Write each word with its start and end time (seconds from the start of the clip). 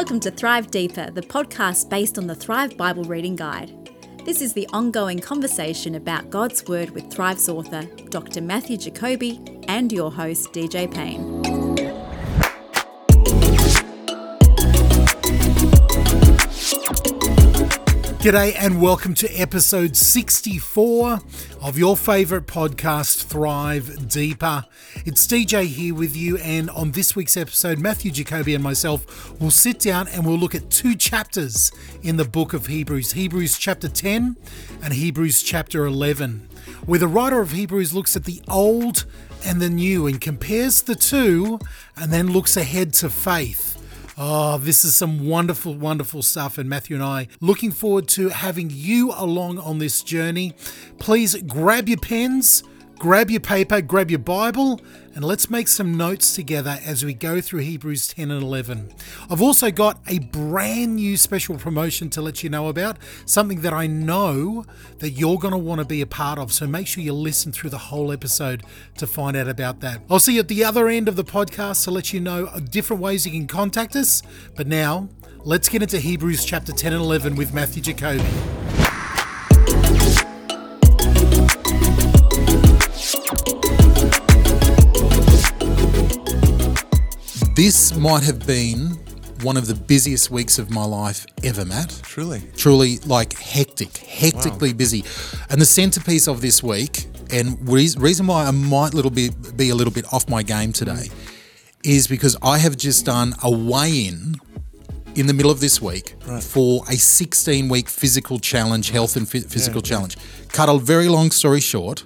Welcome 0.00 0.20
to 0.20 0.30
Thrive 0.30 0.70
Deeper, 0.70 1.10
the 1.10 1.20
podcast 1.20 1.90
based 1.90 2.16
on 2.16 2.26
the 2.26 2.34
Thrive 2.34 2.74
Bible 2.78 3.04
Reading 3.04 3.36
Guide. 3.36 3.70
This 4.24 4.40
is 4.40 4.54
the 4.54 4.66
ongoing 4.72 5.18
conversation 5.18 5.94
about 5.94 6.30
God's 6.30 6.66
Word 6.66 6.88
with 6.92 7.12
Thrive's 7.12 7.50
author, 7.50 7.82
Dr. 8.08 8.40
Matthew 8.40 8.78
Jacoby, 8.78 9.42
and 9.68 9.92
your 9.92 10.10
host, 10.10 10.54
DJ 10.54 10.90
Payne. 10.90 11.59
G'day 18.20 18.54
and 18.58 18.82
welcome 18.82 19.14
to 19.14 19.28
episode 19.32 19.96
64 19.96 21.20
of 21.62 21.78
your 21.78 21.96
favourite 21.96 22.44
podcast, 22.46 23.24
Thrive 23.24 24.10
Deeper. 24.10 24.66
It's 25.06 25.26
DJ 25.26 25.64
here 25.64 25.94
with 25.94 26.14
you, 26.14 26.36
and 26.36 26.68
on 26.68 26.90
this 26.90 27.16
week's 27.16 27.38
episode, 27.38 27.78
Matthew 27.78 28.10
Jacoby 28.10 28.54
and 28.54 28.62
myself 28.62 29.40
will 29.40 29.50
sit 29.50 29.78
down 29.78 30.06
and 30.08 30.26
we'll 30.26 30.36
look 30.36 30.54
at 30.54 30.70
two 30.70 30.96
chapters 30.96 31.72
in 32.02 32.18
the 32.18 32.26
book 32.26 32.52
of 32.52 32.66
Hebrews 32.66 33.12
Hebrews 33.12 33.56
chapter 33.56 33.88
10 33.88 34.36
and 34.82 34.92
Hebrews 34.92 35.42
chapter 35.42 35.86
11, 35.86 36.46
where 36.84 36.98
the 36.98 37.08
writer 37.08 37.40
of 37.40 37.52
Hebrews 37.52 37.94
looks 37.94 38.16
at 38.16 38.24
the 38.24 38.42
old 38.48 39.06
and 39.46 39.62
the 39.62 39.70
new 39.70 40.06
and 40.06 40.20
compares 40.20 40.82
the 40.82 40.94
two 40.94 41.58
and 41.96 42.12
then 42.12 42.30
looks 42.30 42.58
ahead 42.58 42.92
to 42.92 43.08
faith. 43.08 43.69
Oh, 44.22 44.58
this 44.58 44.84
is 44.84 44.94
some 44.94 45.26
wonderful, 45.26 45.74
wonderful 45.74 46.20
stuff. 46.20 46.58
And 46.58 46.68
Matthew 46.68 46.94
and 46.94 47.02
I 47.02 47.26
looking 47.40 47.70
forward 47.70 48.06
to 48.08 48.28
having 48.28 48.68
you 48.70 49.14
along 49.16 49.58
on 49.60 49.78
this 49.78 50.02
journey. 50.02 50.52
Please 50.98 51.34
grab 51.44 51.88
your 51.88 51.96
pens, 51.96 52.62
grab 52.98 53.30
your 53.30 53.40
paper, 53.40 53.80
grab 53.80 54.10
your 54.10 54.18
Bible, 54.18 54.78
and 55.14 55.24
let's 55.24 55.50
make 55.50 55.66
some 55.68 55.96
notes 55.96 56.34
together 56.34 56.78
as 56.84 57.04
we 57.04 57.14
go 57.14 57.40
through 57.40 57.60
Hebrews 57.60 58.08
10 58.08 58.30
and 58.30 58.42
11. 58.42 58.92
I've 59.28 59.42
also 59.42 59.70
got 59.70 60.00
a 60.06 60.20
brand 60.20 60.96
new 60.96 61.16
special 61.16 61.56
promotion 61.56 62.10
to 62.10 62.22
let 62.22 62.42
you 62.42 62.50
know 62.50 62.68
about, 62.68 62.96
something 63.26 63.62
that 63.62 63.72
I 63.72 63.86
know 63.86 64.64
that 64.98 65.10
you're 65.10 65.38
going 65.38 65.52
to 65.52 65.58
want 65.58 65.80
to 65.80 65.84
be 65.84 66.00
a 66.00 66.06
part 66.06 66.38
of. 66.38 66.52
So 66.52 66.66
make 66.66 66.86
sure 66.86 67.02
you 67.02 67.12
listen 67.12 67.52
through 67.52 67.70
the 67.70 67.78
whole 67.78 68.12
episode 68.12 68.62
to 68.98 69.06
find 69.06 69.36
out 69.36 69.48
about 69.48 69.80
that. 69.80 70.02
I'll 70.08 70.20
see 70.20 70.34
you 70.34 70.40
at 70.40 70.48
the 70.48 70.64
other 70.64 70.88
end 70.88 71.08
of 71.08 71.16
the 71.16 71.24
podcast 71.24 71.84
to 71.84 71.90
let 71.90 72.12
you 72.12 72.20
know 72.20 72.48
different 72.70 73.02
ways 73.02 73.26
you 73.26 73.32
can 73.32 73.46
contact 73.46 73.96
us. 73.96 74.22
But 74.56 74.66
now, 74.66 75.08
let's 75.44 75.68
get 75.68 75.82
into 75.82 75.98
Hebrews 75.98 76.44
chapter 76.44 76.72
10 76.72 76.92
and 76.92 77.02
11 77.02 77.34
with 77.34 77.52
Matthew 77.52 77.82
Jacoby. 77.82 78.89
This 87.62 87.94
might 87.94 88.22
have 88.22 88.46
been 88.46 88.98
one 89.42 89.58
of 89.58 89.66
the 89.66 89.74
busiest 89.74 90.30
weeks 90.30 90.58
of 90.58 90.70
my 90.70 90.82
life 90.82 91.26
ever, 91.44 91.66
Matt. 91.66 92.00
Truly. 92.02 92.42
Truly, 92.56 93.00
like 93.00 93.38
hectic, 93.38 93.98
hectically 93.98 94.70
Wow. 94.70 94.78
busy. 94.78 95.04
And 95.50 95.60
the 95.60 95.66
centerpiece 95.66 96.26
of 96.26 96.40
this 96.40 96.62
week, 96.62 97.08
and 97.28 97.58
re- 97.68 97.94
reason 97.98 98.26
why 98.26 98.46
I 98.46 98.50
might 98.50 98.94
little 98.94 99.10
bit 99.10 99.58
be 99.58 99.68
a 99.68 99.74
little 99.74 99.92
bit 99.92 100.10
off 100.10 100.26
my 100.26 100.42
game 100.42 100.72
today, 100.72 101.10
mm. 101.10 101.12
is 101.82 102.06
because 102.06 102.34
I 102.40 102.56
have 102.56 102.78
just 102.78 103.04
done 103.04 103.34
a 103.42 103.50
weigh-in 103.50 104.36
in 105.14 105.26
the 105.26 105.34
middle 105.34 105.50
of 105.50 105.60
this 105.60 105.82
week 105.82 106.14
for 106.40 106.82
a 106.88 106.96
16 106.96 107.68
week 107.68 107.90
physical 107.90 108.38
challenge, 108.38 108.88
health 108.88 109.16
and 109.16 109.28
phy- 109.28 109.40
physical 109.40 109.82
challenge. 109.82 110.16
Cut 110.48 110.70
a 110.70 110.78
very 110.78 111.08
long 111.08 111.30
story 111.30 111.60
short, 111.60 112.04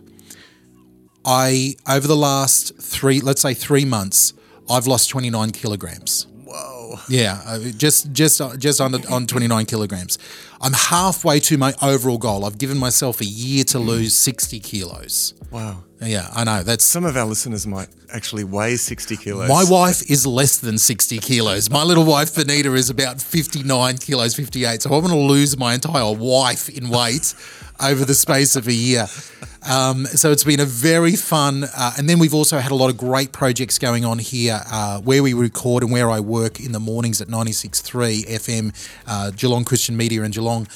I, 1.24 1.76
over 1.88 2.08
the 2.08 2.16
last 2.16 2.76
three, 2.82 3.20
let's 3.20 3.42
say 3.42 3.54
three 3.54 3.84
months, 3.84 4.34
I've 4.70 4.86
lost 4.86 5.10
29 5.10 5.50
kilograms. 5.50 6.26
Whoa. 6.44 6.98
Yeah, 7.08 7.40
uh, 7.46 7.58
just 7.76 8.12
just 8.12 8.40
uh, 8.40 8.56
just 8.56 8.80
on 8.80 8.94
on 9.06 9.26
29 9.26 9.66
kilograms. 9.66 10.18
I'm 10.60 10.72
halfway 10.72 11.40
to 11.40 11.58
my 11.58 11.74
overall 11.82 12.18
goal. 12.18 12.44
I've 12.44 12.58
given 12.58 12.78
myself 12.78 13.20
a 13.20 13.24
year 13.24 13.64
to 13.64 13.78
lose 13.78 14.14
60 14.14 14.60
kilos. 14.60 15.34
Wow. 15.50 15.84
Yeah, 16.00 16.28
I 16.34 16.44
know. 16.44 16.62
That's 16.62 16.84
Some 16.84 17.04
of 17.04 17.16
our 17.16 17.24
listeners 17.24 17.66
might 17.66 17.88
actually 18.12 18.44
weigh 18.44 18.76
60 18.76 19.16
kilos. 19.16 19.48
my 19.48 19.64
wife 19.64 20.08
is 20.10 20.26
less 20.26 20.58
than 20.58 20.76
60 20.78 21.18
kilos. 21.18 21.70
My 21.70 21.82
little 21.82 22.04
wife, 22.04 22.34
Benita, 22.34 22.74
is 22.74 22.90
about 22.90 23.20
59 23.22 23.98
kilos, 23.98 24.34
58. 24.34 24.82
So 24.82 24.90
I 24.90 24.92
want 24.94 25.08
to 25.08 25.16
lose 25.16 25.56
my 25.56 25.74
entire 25.74 26.12
wife 26.12 26.68
in 26.68 26.90
weight 26.90 27.34
over 27.80 28.04
the 28.04 28.14
space 28.14 28.54
of 28.56 28.68
a 28.68 28.72
year. 28.72 29.06
Um, 29.68 30.04
so 30.06 30.30
it's 30.30 30.44
been 30.44 30.60
a 30.60 30.66
very 30.66 31.16
fun, 31.16 31.64
uh, 31.64 31.92
and 31.96 32.08
then 32.08 32.18
we've 32.18 32.34
also 32.34 32.58
had 32.58 32.70
a 32.70 32.74
lot 32.74 32.90
of 32.90 32.98
great 32.98 33.32
projects 33.32 33.78
going 33.78 34.04
on 34.04 34.18
here 34.18 34.60
uh, 34.70 35.00
where 35.00 35.22
we 35.22 35.32
record 35.32 35.82
and 35.82 35.90
where 35.90 36.10
I 36.10 36.20
work 36.20 36.60
in 36.60 36.72
the 36.72 36.80
mornings 36.80 37.22
at 37.22 37.28
96.3 37.28 38.26
FM, 38.26 38.92
uh, 39.06 39.30
Geelong 39.30 39.64
Christian 39.64 39.96
Media 39.96 40.22
in 40.22 40.32
Geelong. 40.32 40.68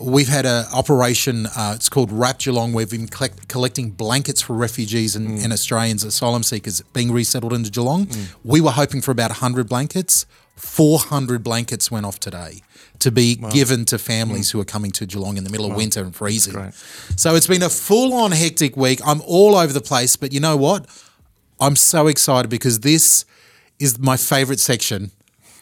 We've 0.00 0.28
had 0.28 0.44
an 0.44 0.66
operation, 0.72 1.46
uh, 1.46 1.72
it's 1.76 1.88
called 1.88 2.10
Wrap 2.10 2.38
Geelong. 2.38 2.72
We've 2.72 2.90
been 2.90 3.06
collect- 3.06 3.46
collecting 3.48 3.90
blankets 3.90 4.42
for 4.42 4.54
refugees 4.54 5.14
and, 5.14 5.28
mm. 5.38 5.44
and 5.44 5.52
Australians, 5.52 6.02
asylum 6.02 6.42
seekers 6.42 6.80
being 6.92 7.12
resettled 7.12 7.52
into 7.52 7.70
Geelong. 7.70 8.06
Mm. 8.06 8.34
We 8.44 8.60
were 8.60 8.72
hoping 8.72 9.00
for 9.00 9.12
about 9.12 9.30
100 9.30 9.68
blankets. 9.68 10.26
400 10.56 11.44
blankets 11.44 11.90
went 11.90 12.06
off 12.06 12.18
today 12.18 12.62
to 13.00 13.10
be 13.10 13.36
given 13.36 13.84
to 13.86 13.98
families 13.98 14.48
mm. 14.48 14.52
who 14.52 14.60
are 14.60 14.64
coming 14.64 14.90
to 14.92 15.06
Geelong 15.06 15.36
in 15.36 15.44
the 15.44 15.50
middle 15.50 15.66
of 15.66 15.76
winter 15.76 16.02
and 16.02 16.14
freezing. 16.14 16.72
So 17.16 17.34
it's 17.34 17.46
been 17.46 17.62
a 17.62 17.68
full 17.68 18.14
on 18.14 18.32
hectic 18.32 18.76
week. 18.76 19.00
I'm 19.04 19.20
all 19.22 19.54
over 19.56 19.72
the 19.72 19.80
place, 19.80 20.16
but 20.16 20.32
you 20.32 20.40
know 20.40 20.56
what? 20.56 20.86
I'm 21.60 21.76
so 21.76 22.08
excited 22.08 22.50
because 22.50 22.80
this 22.80 23.24
is 23.78 23.98
my 23.98 24.16
favorite 24.16 24.60
section 24.60 25.10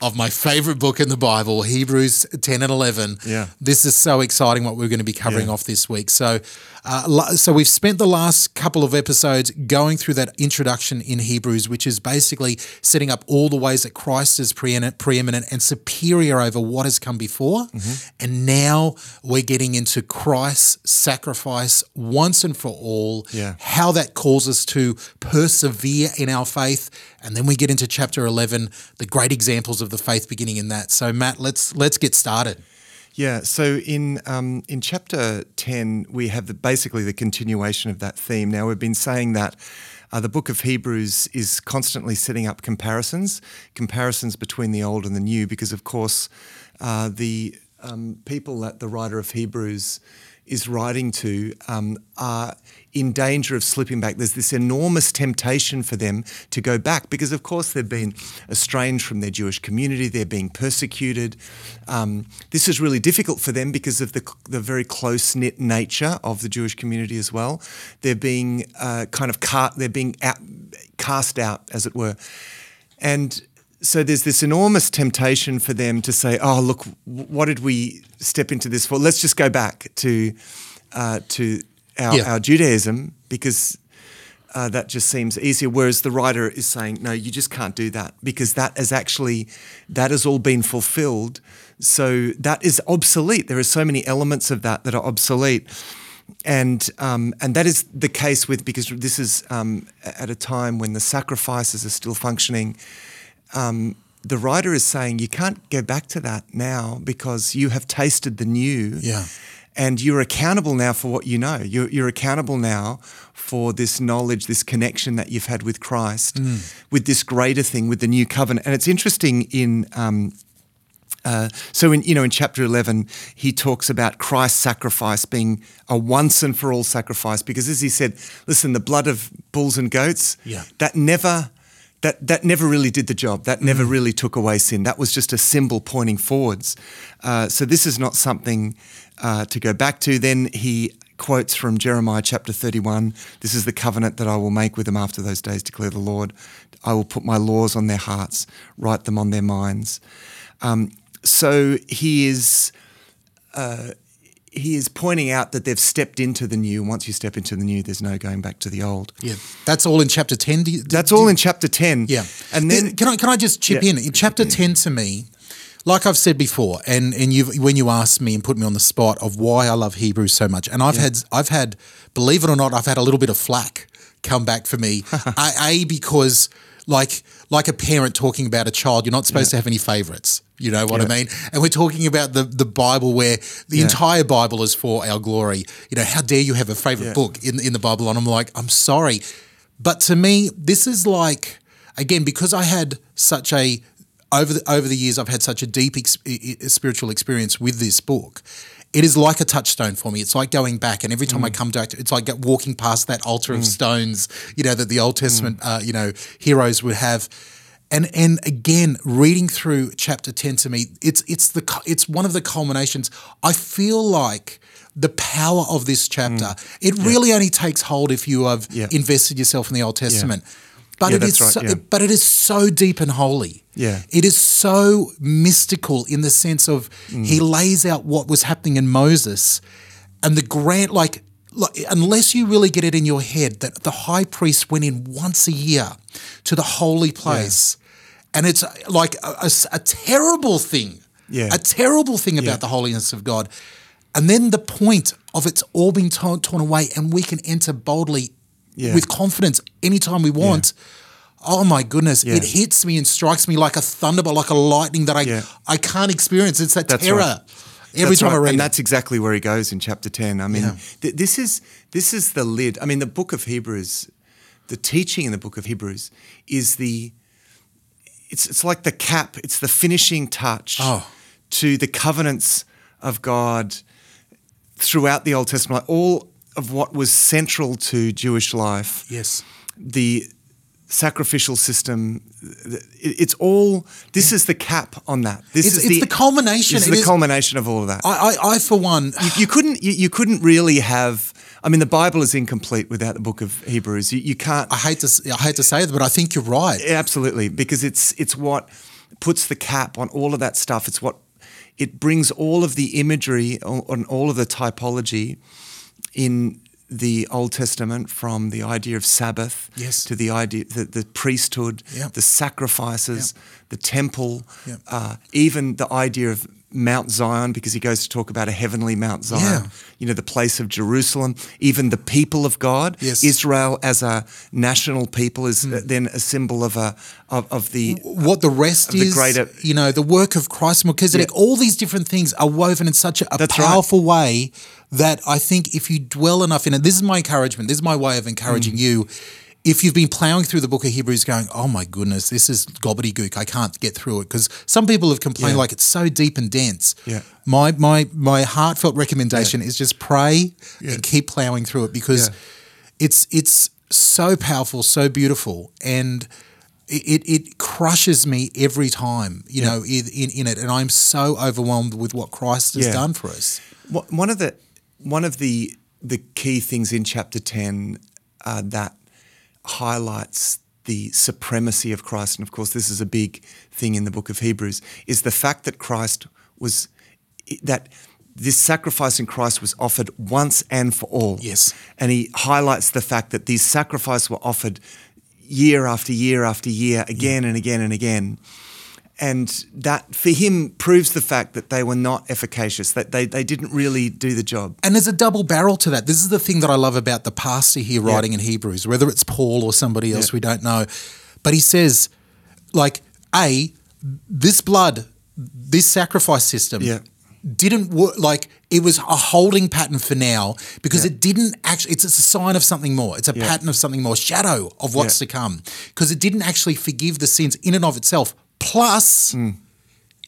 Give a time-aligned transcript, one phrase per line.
[0.03, 3.19] of my favorite book in the Bible, Hebrews 10 and 11.
[3.25, 3.47] Yeah.
[3.61, 5.53] This is so exciting what we're going to be covering Yeah.
[5.53, 6.11] off this week.
[6.11, 6.41] So,
[6.85, 11.69] uh, so we've spent the last couple of episodes going through that introduction in Hebrews,
[11.69, 16.41] which is basically setting up all the ways that Christ is preeminent, preeminent and superior
[16.41, 17.67] over what has come before.
[17.67, 18.09] Mm-hmm.
[18.25, 23.55] And now we're getting into Christ's sacrifice once and for all, Yeah.
[23.61, 26.91] how that calls us to persevere in our faith.
[27.23, 30.69] And then we get into chapter 11, the great examples of the faith beginning in
[30.69, 30.91] that.
[30.91, 32.63] So Matt, let's let's get started.
[33.15, 33.41] Yeah.
[33.41, 38.51] So in um, in chapter 10, we have the, basically the continuation of that theme.
[38.51, 39.55] Now, we've been saying that
[40.13, 43.43] uh, the book of Hebrews is constantly setting up comparisons,
[43.75, 46.31] comparisons between the old and the new, because, of course,
[46.81, 50.01] uh, the um, people that the writer of Hebrews
[50.53, 52.55] is writing to um, are
[52.93, 54.17] in danger of slipping back.
[54.17, 58.13] There's this enormous temptation for them to go back because, of course, they've been
[58.51, 60.09] estranged from their Jewish community.
[60.09, 61.37] They're being persecuted.
[61.89, 66.19] Um, this is really difficult for them because of the, the very close knit nature
[66.23, 67.63] of the Jewish community as well.
[68.03, 69.41] They're being uh, kind of
[69.79, 70.37] they're being out,
[70.99, 72.17] cast out, as it were,
[72.99, 73.41] and
[73.83, 78.53] so there's this enormous temptation for them to say, "Oh, look, what did we step
[78.53, 78.99] into this for?
[78.99, 80.33] Let's just go back to
[80.93, 81.61] uh, to
[81.99, 82.33] our, Yeah.
[82.33, 83.77] our Judaism because
[84.55, 87.91] uh, that just seems easier." Whereas the writer is saying, "No, you just can't do
[87.91, 89.49] that because that is actually
[89.89, 91.41] that has all been fulfilled.
[91.81, 93.49] So that is obsolete.
[93.49, 95.67] There are so many elements of that that are obsolete."
[96.45, 100.79] and um, and that is the case with because this is um, at a time
[100.79, 102.77] when the sacrifices are still functioning.
[103.55, 107.87] Um, the writer is saying you can't go back to that now because you have
[107.87, 108.99] tasted the new.
[109.01, 109.25] Yeah.
[109.75, 111.57] And you're accountable now for what you know.
[111.57, 112.99] You're, you're accountable now
[113.33, 116.39] for this knowledge, this connection that you've had with Christ,
[116.91, 118.67] with this greater thing, with the new covenant.
[118.67, 120.33] And it's interesting in um,
[121.25, 125.97] Uh, so in you know in chapter eleven, he talks about Christ's sacrifice being a
[125.97, 128.13] once and for all sacrifice because as he said,
[128.47, 130.65] listen, the blood of bulls and goats, Yeah.
[130.79, 131.51] that never
[132.03, 133.45] that that never really did the job.
[133.45, 134.83] That never really took away sin.
[134.83, 136.77] That was just a symbol pointing forwards.
[137.23, 138.77] Uh, so this is not something
[139.23, 140.19] uh, to go back to.
[140.19, 144.77] Then he quotes from Jeremiah chapter 31 This is the covenant that I will make
[144.77, 146.33] with them after those days, declare the Lord.
[146.85, 148.47] I will put my laws on their hearts,
[148.77, 150.01] write them on their minds.
[150.61, 150.91] Um,
[151.23, 152.73] so he is.
[153.55, 153.91] Uh,
[154.55, 156.83] he is pointing out that they've stepped into the new.
[156.85, 159.13] Once you step into the new, there's no going back to the old.
[159.23, 159.35] Yeah,
[159.65, 160.63] that's all in chapter ten.
[160.63, 162.07] Do you- That's do all in chapter 10.
[162.09, 163.91] Yeah, And then can I can I just chip Yeah.
[163.91, 163.99] in?
[163.99, 165.25] In chapter ten, to me,
[165.85, 168.75] like I've said before, and and you when you asked me and put me on
[168.75, 171.77] the spot of why I love Hebrews so much, and I've had I've had
[172.15, 173.89] believe it or not, I've had a little bit of flack
[174.23, 175.03] come back for me.
[175.39, 176.49] a because
[176.87, 177.23] like
[177.53, 180.43] like a parent talking about a child, you're not supposed to have any favorites.
[180.59, 181.27] You know what I mean?
[181.53, 183.37] And we're talking about the the Bible where
[183.69, 185.65] the entire Bible is for our glory.
[185.91, 187.13] You know, how dare you have a favorite Yeah.
[187.21, 188.09] book in in the Bible?
[188.09, 189.21] And I'm like, I'm sorry.
[189.79, 191.59] But to me, this is like
[191.99, 193.83] again because I had such a
[194.31, 196.19] over the over the years I've had such a deep ex-
[196.73, 198.41] spiritual experience with this book.
[198.93, 200.21] It is like a touchstone for me.
[200.21, 201.55] It's like going back, and every time I mm.
[201.55, 203.65] come back, to, it's like walking past that altar of mm.
[203.65, 205.21] stones, you know, that the Old mm.
[205.21, 207.29] Testament, uh, you know, heroes would have.
[207.91, 212.33] And and again, reading through chapter ten to me, it's it's the it's one of
[212.33, 213.11] the culminations.
[213.43, 214.61] I feel like
[214.95, 216.55] the power of this chapter.
[216.81, 218.89] It really only takes hold if you have Yeah.
[218.91, 220.45] invested yourself in the Old Testament.
[221.03, 221.75] But Yeah, it is right, so, yeah.
[221.93, 223.55] but it is so deep and holy.
[223.75, 224.03] Yeah.
[224.19, 227.27] It is so mystical in the sense of Mm.
[227.27, 229.61] he lays out what was happening in Moses
[230.23, 231.23] and the grant like
[231.55, 235.05] like, unless you really get it in your head that the high priest went in
[235.25, 235.89] once a year
[236.45, 237.77] to the holy place
[238.33, 238.65] and it's
[239.01, 239.15] like
[239.79, 240.91] a terrible thing
[241.29, 241.51] Yeah.
[241.53, 242.65] a terrible thing about Yeah.
[242.65, 243.45] the holiness of god
[244.15, 247.73] and then the point of it's all being torn, torn away and we can enter
[247.75, 248.33] boldly
[248.75, 248.95] Yeah.
[248.95, 250.73] with confidence anytime we want
[251.47, 252.37] oh my goodness Yeah.
[252.37, 255.43] it hits me and strikes me like a thunderbolt like a lightning that i Yeah.
[255.67, 257.41] i can't experience it's that That's terror right.
[257.95, 258.63] every That's time i right, read and it.
[258.65, 260.41] that's exactly where he goes in chapter ten.
[260.41, 260.77] I mean, Yeah.
[261.01, 261.61] th- this is
[261.91, 262.79] this is the lid.
[262.81, 264.09] I mean, the book of Hebrews,
[264.69, 266.11] the teaching in the book of Hebrews
[266.47, 267.13] is the
[268.31, 269.37] it's it's like the cap.
[269.45, 271.07] It's the finishing touch Oh.
[271.61, 272.65] to the covenants
[273.03, 273.77] of God
[274.77, 275.83] throughout the Old Testament.
[275.83, 279.43] Like all of what was central to Jewish life yes.
[279.77, 280.25] the
[280.87, 282.21] sacrificial system
[283.01, 285.43] it's all this is the cap on that.
[285.53, 286.77] This It's- is it's the culmination.
[286.77, 288.01] this is It the is- culmination of all of that.
[288.05, 291.33] I, I, I for one, you, you couldn't you, you couldn't really have
[291.65, 294.13] i mean the bible is incomplete without the book of hebrews.
[294.13, 296.45] You, you can't I hate to, I hate to say it, but I think you're
[296.45, 296.81] right.
[297.03, 298.69] absolutely because it's it's what
[299.21, 300.89] puts the cap on all of that stuff.
[300.89, 301.17] It's what
[301.79, 305.39] it brings all of the imagery on all of the typology
[306.15, 306.61] in
[306.91, 310.05] the Old Testament from the idea of Sabbath Yes.
[310.05, 312.09] to the idea the, the priesthood, Yeah.
[312.13, 313.35] the sacrifices,
[313.71, 314.77] the temple, Yeah.
[314.89, 318.97] uh, even the idea of Mount Zion, because he goes to talk about a heavenly
[318.97, 319.67] Mount Zion, Yeah.
[319.99, 322.97] you know, the place of Jerusalem, even the people of God.
[323.01, 323.23] Yes.
[323.23, 326.95] Israel as a national people is then a symbol of a
[327.29, 330.49] of, of the what the rest of the is, greater- you know, the work of
[330.49, 331.37] Christ, Melchizedek, Yeah.
[331.43, 333.67] all these different things are woven in such a, a That's right.
[333.69, 334.51] powerful way
[334.93, 337.83] that I think if you dwell enough in it, this is my encouragement, this is
[337.83, 338.29] my way of Mm.
[338.31, 339.07] encouraging you.
[339.65, 342.67] If you've been plowing through the book of Hebrews going, oh my goodness, this is
[342.67, 344.25] gobbledygook, I can't get through it.
[344.29, 345.59] Because some people have complained Yeah.
[345.59, 346.95] like it's so deep and dense.
[347.07, 347.23] Yeah.
[347.47, 350.93] My my my heartfelt recommendation is just pray Yeah.
[350.93, 352.35] and keep plowing through it because Yeah.
[353.07, 356.27] it's it's so powerful, so beautiful, and
[356.89, 360.59] it, it, crushes me every time, you know, in, in, in it.
[360.59, 362.93] And I'm so overwhelmed with what Christ has Yeah.
[362.93, 363.61] done for us.
[364.11, 364.55] One of the
[365.03, 367.99] one of the the key things in chapter ten
[368.45, 368.97] uh, that
[369.65, 374.11] highlights the supremacy of Christ, and of course this is a big thing in the
[374.11, 376.27] book of Hebrews, is the fact that Christ
[376.59, 376.89] was
[377.63, 377.89] that
[378.35, 381.39] this sacrifice in Christ was offered once and for all.
[381.41, 381.75] Yes.
[381.99, 384.81] and he highlights the fact that these sacrifices were offered
[385.39, 388.39] year after year after year, again and again and again
[389.21, 393.45] and that for him proves the fact that they were not efficacious that they, they
[393.45, 396.07] didn't really do the job And there's a double barrel to that.
[396.07, 399.09] This is the thing that I love about the pastor here writing in Hebrews, whether
[399.09, 400.37] it's Paul or somebody else, Yeah.
[400.37, 400.87] we don't know.
[401.43, 402.09] But he says,
[402.73, 403.03] like,
[403.35, 403.73] A,
[404.29, 405.05] this blood,
[405.37, 407.01] this sacrifice system Yeah.
[407.57, 408.19] didn't work.
[408.19, 411.11] Like, it was a holding pattern for now because Yeah.
[411.13, 413.19] it didn't actually, it's, it's a sign of something more.
[413.19, 413.47] It's a Yeah.
[413.47, 415.27] pattern of something more, shadow of what's Yeah.
[415.27, 418.35] to come because it didn't actually forgive the sins in and of itself.
[418.63, 419.55] Plus, Mm.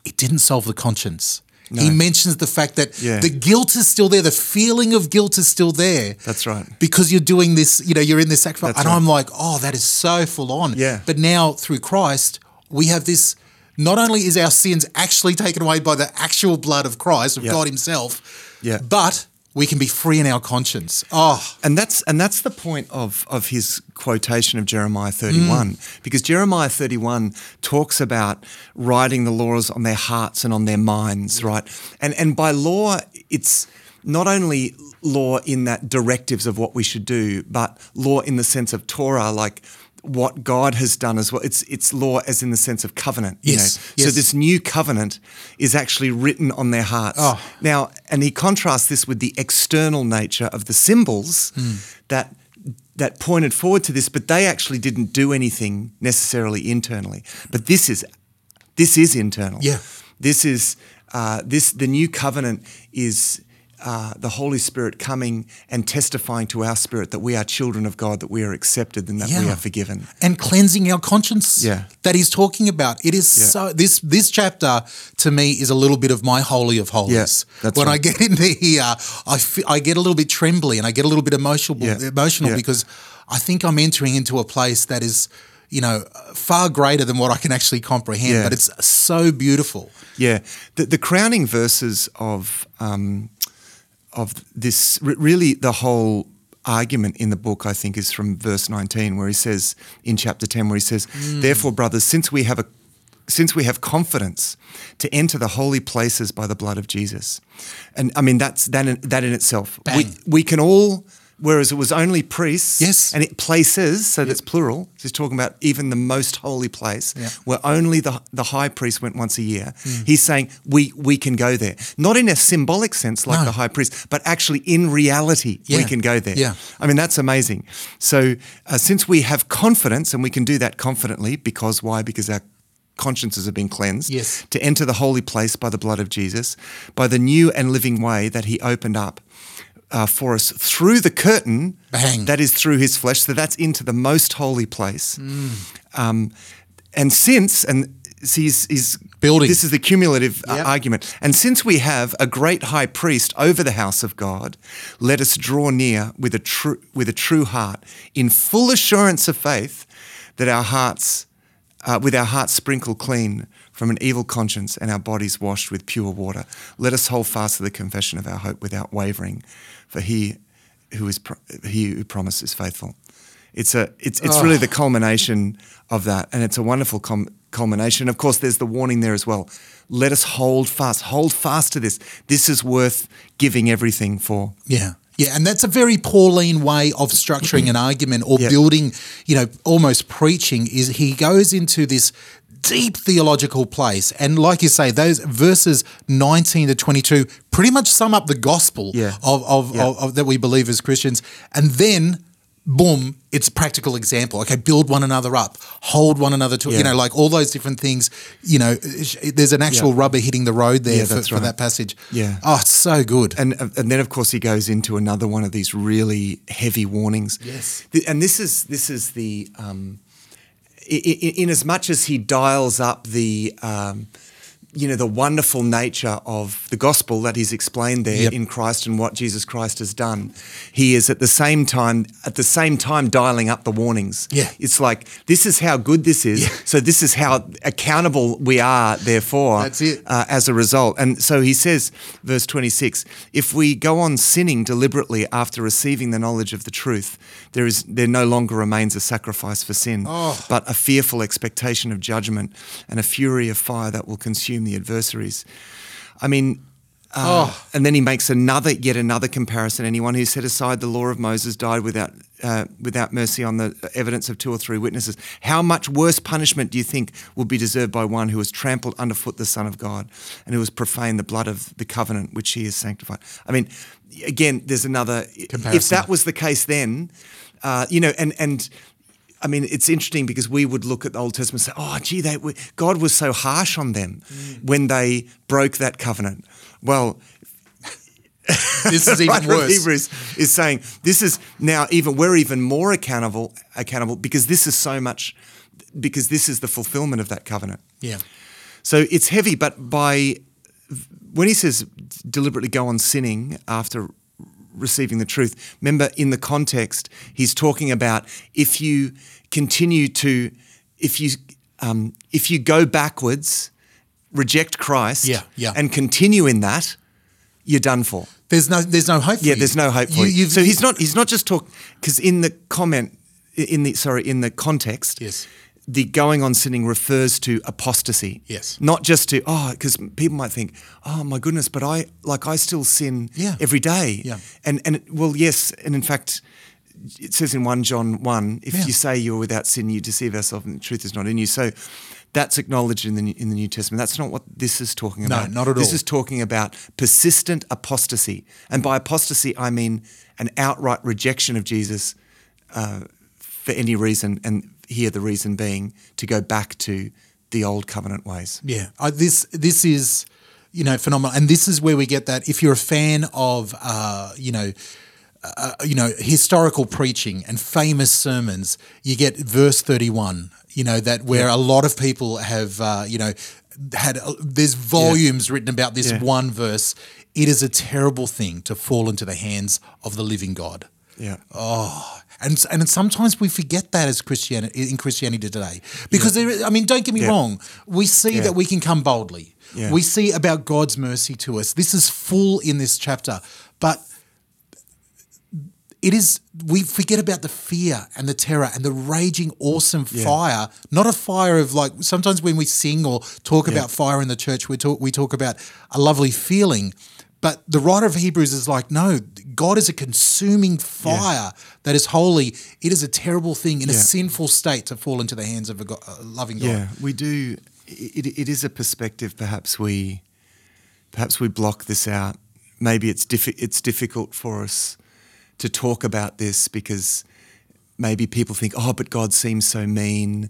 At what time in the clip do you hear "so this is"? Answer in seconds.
236.64-237.14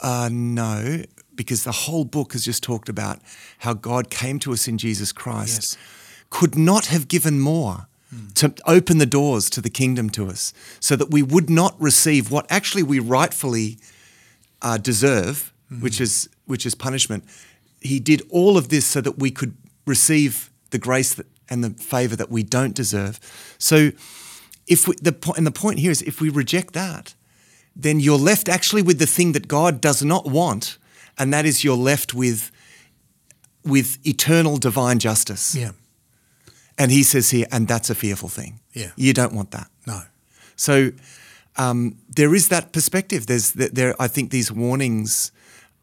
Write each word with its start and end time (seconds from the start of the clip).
Uh, 0.00 0.28
no, 0.30 1.02
because 1.40 1.64
the 1.64 1.72
whole 1.72 2.04
book 2.04 2.34
has 2.34 2.44
just 2.44 2.62
talked 2.62 2.90
about 2.90 3.18
how 3.60 3.72
God 3.72 4.10
came 4.10 4.38
to 4.40 4.52
us 4.52 4.68
in 4.68 4.76
Jesus 4.76 5.10
Christ, 5.10 5.62
Yes. 5.62 5.76
could 6.28 6.54
not 6.54 6.86
have 6.86 7.08
given 7.08 7.40
more 7.40 7.86
to 8.34 8.52
open 8.66 8.98
the 8.98 9.06
doors 9.06 9.48
to 9.50 9.60
the 9.62 9.70
kingdom 9.70 10.10
to 10.10 10.26
us, 10.28 10.52
so 10.80 10.96
that 10.96 11.10
we 11.10 11.22
would 11.22 11.48
not 11.48 11.80
receive 11.80 12.30
what 12.30 12.44
actually 12.50 12.82
we 12.82 12.98
rightfully 12.98 13.78
uh, 14.60 14.76
deserve, 14.76 15.50
which 15.80 15.98
is 16.00 16.28
which 16.46 16.66
is 16.66 16.74
punishment. 16.74 17.24
He 17.80 18.00
did 18.00 18.20
all 18.28 18.58
of 18.58 18.68
this 18.68 18.84
so 18.84 19.00
that 19.00 19.18
we 19.18 19.30
could 19.30 19.54
receive 19.86 20.50
the 20.70 20.78
grace 20.78 21.14
that, 21.14 21.26
and 21.48 21.64
the 21.64 21.70
favor 21.82 22.16
that 22.16 22.30
we 22.30 22.42
don't 22.42 22.74
deserve. 22.74 23.18
So, 23.58 23.92
if 24.66 24.86
we, 24.86 24.94
the 25.02 25.12
po- 25.12 25.34
and 25.38 25.46
the 25.46 25.50
point 25.62 25.78
here 25.78 25.90
is, 25.92 26.02
if 26.02 26.20
we 26.20 26.28
reject 26.28 26.74
that, 26.74 27.14
then 27.82 28.00
you're 28.00 28.18
left 28.30 28.48
actually 28.48 28.82
with 28.82 28.98
the 28.98 29.06
thing 29.06 29.32
that 29.32 29.46
God 29.48 29.80
does 29.80 30.02
not 30.02 30.26
want, 30.26 30.78
and 31.20 31.32
that 31.32 31.44
is 31.44 31.62
you're 31.62 31.84
left 31.92 32.14
with 32.14 32.50
with 33.64 33.98
eternal 34.06 34.58
divine 34.58 34.98
justice. 34.98 35.54
yeah 35.54 35.72
And 36.78 36.90
He 36.90 37.02
says 37.02 37.30
here, 37.30 37.46
and 37.52 37.68
that's 37.68 37.90
a 37.90 37.94
fearful 37.94 38.28
thing. 38.28 38.60
Yeah. 38.72 38.92
you 38.96 39.12
don't 39.12 39.34
want 39.34 39.50
that. 39.50 39.68
no 39.86 40.00
So 40.56 40.92
um, 41.56 41.96
there 42.16 42.34
is 42.34 42.48
that 42.48 42.72
perspective. 42.72 43.26
There's 43.26 43.52
there. 43.52 43.94
I 44.04 44.08
think 44.08 44.30
these 44.30 44.50
warnings 44.52 45.32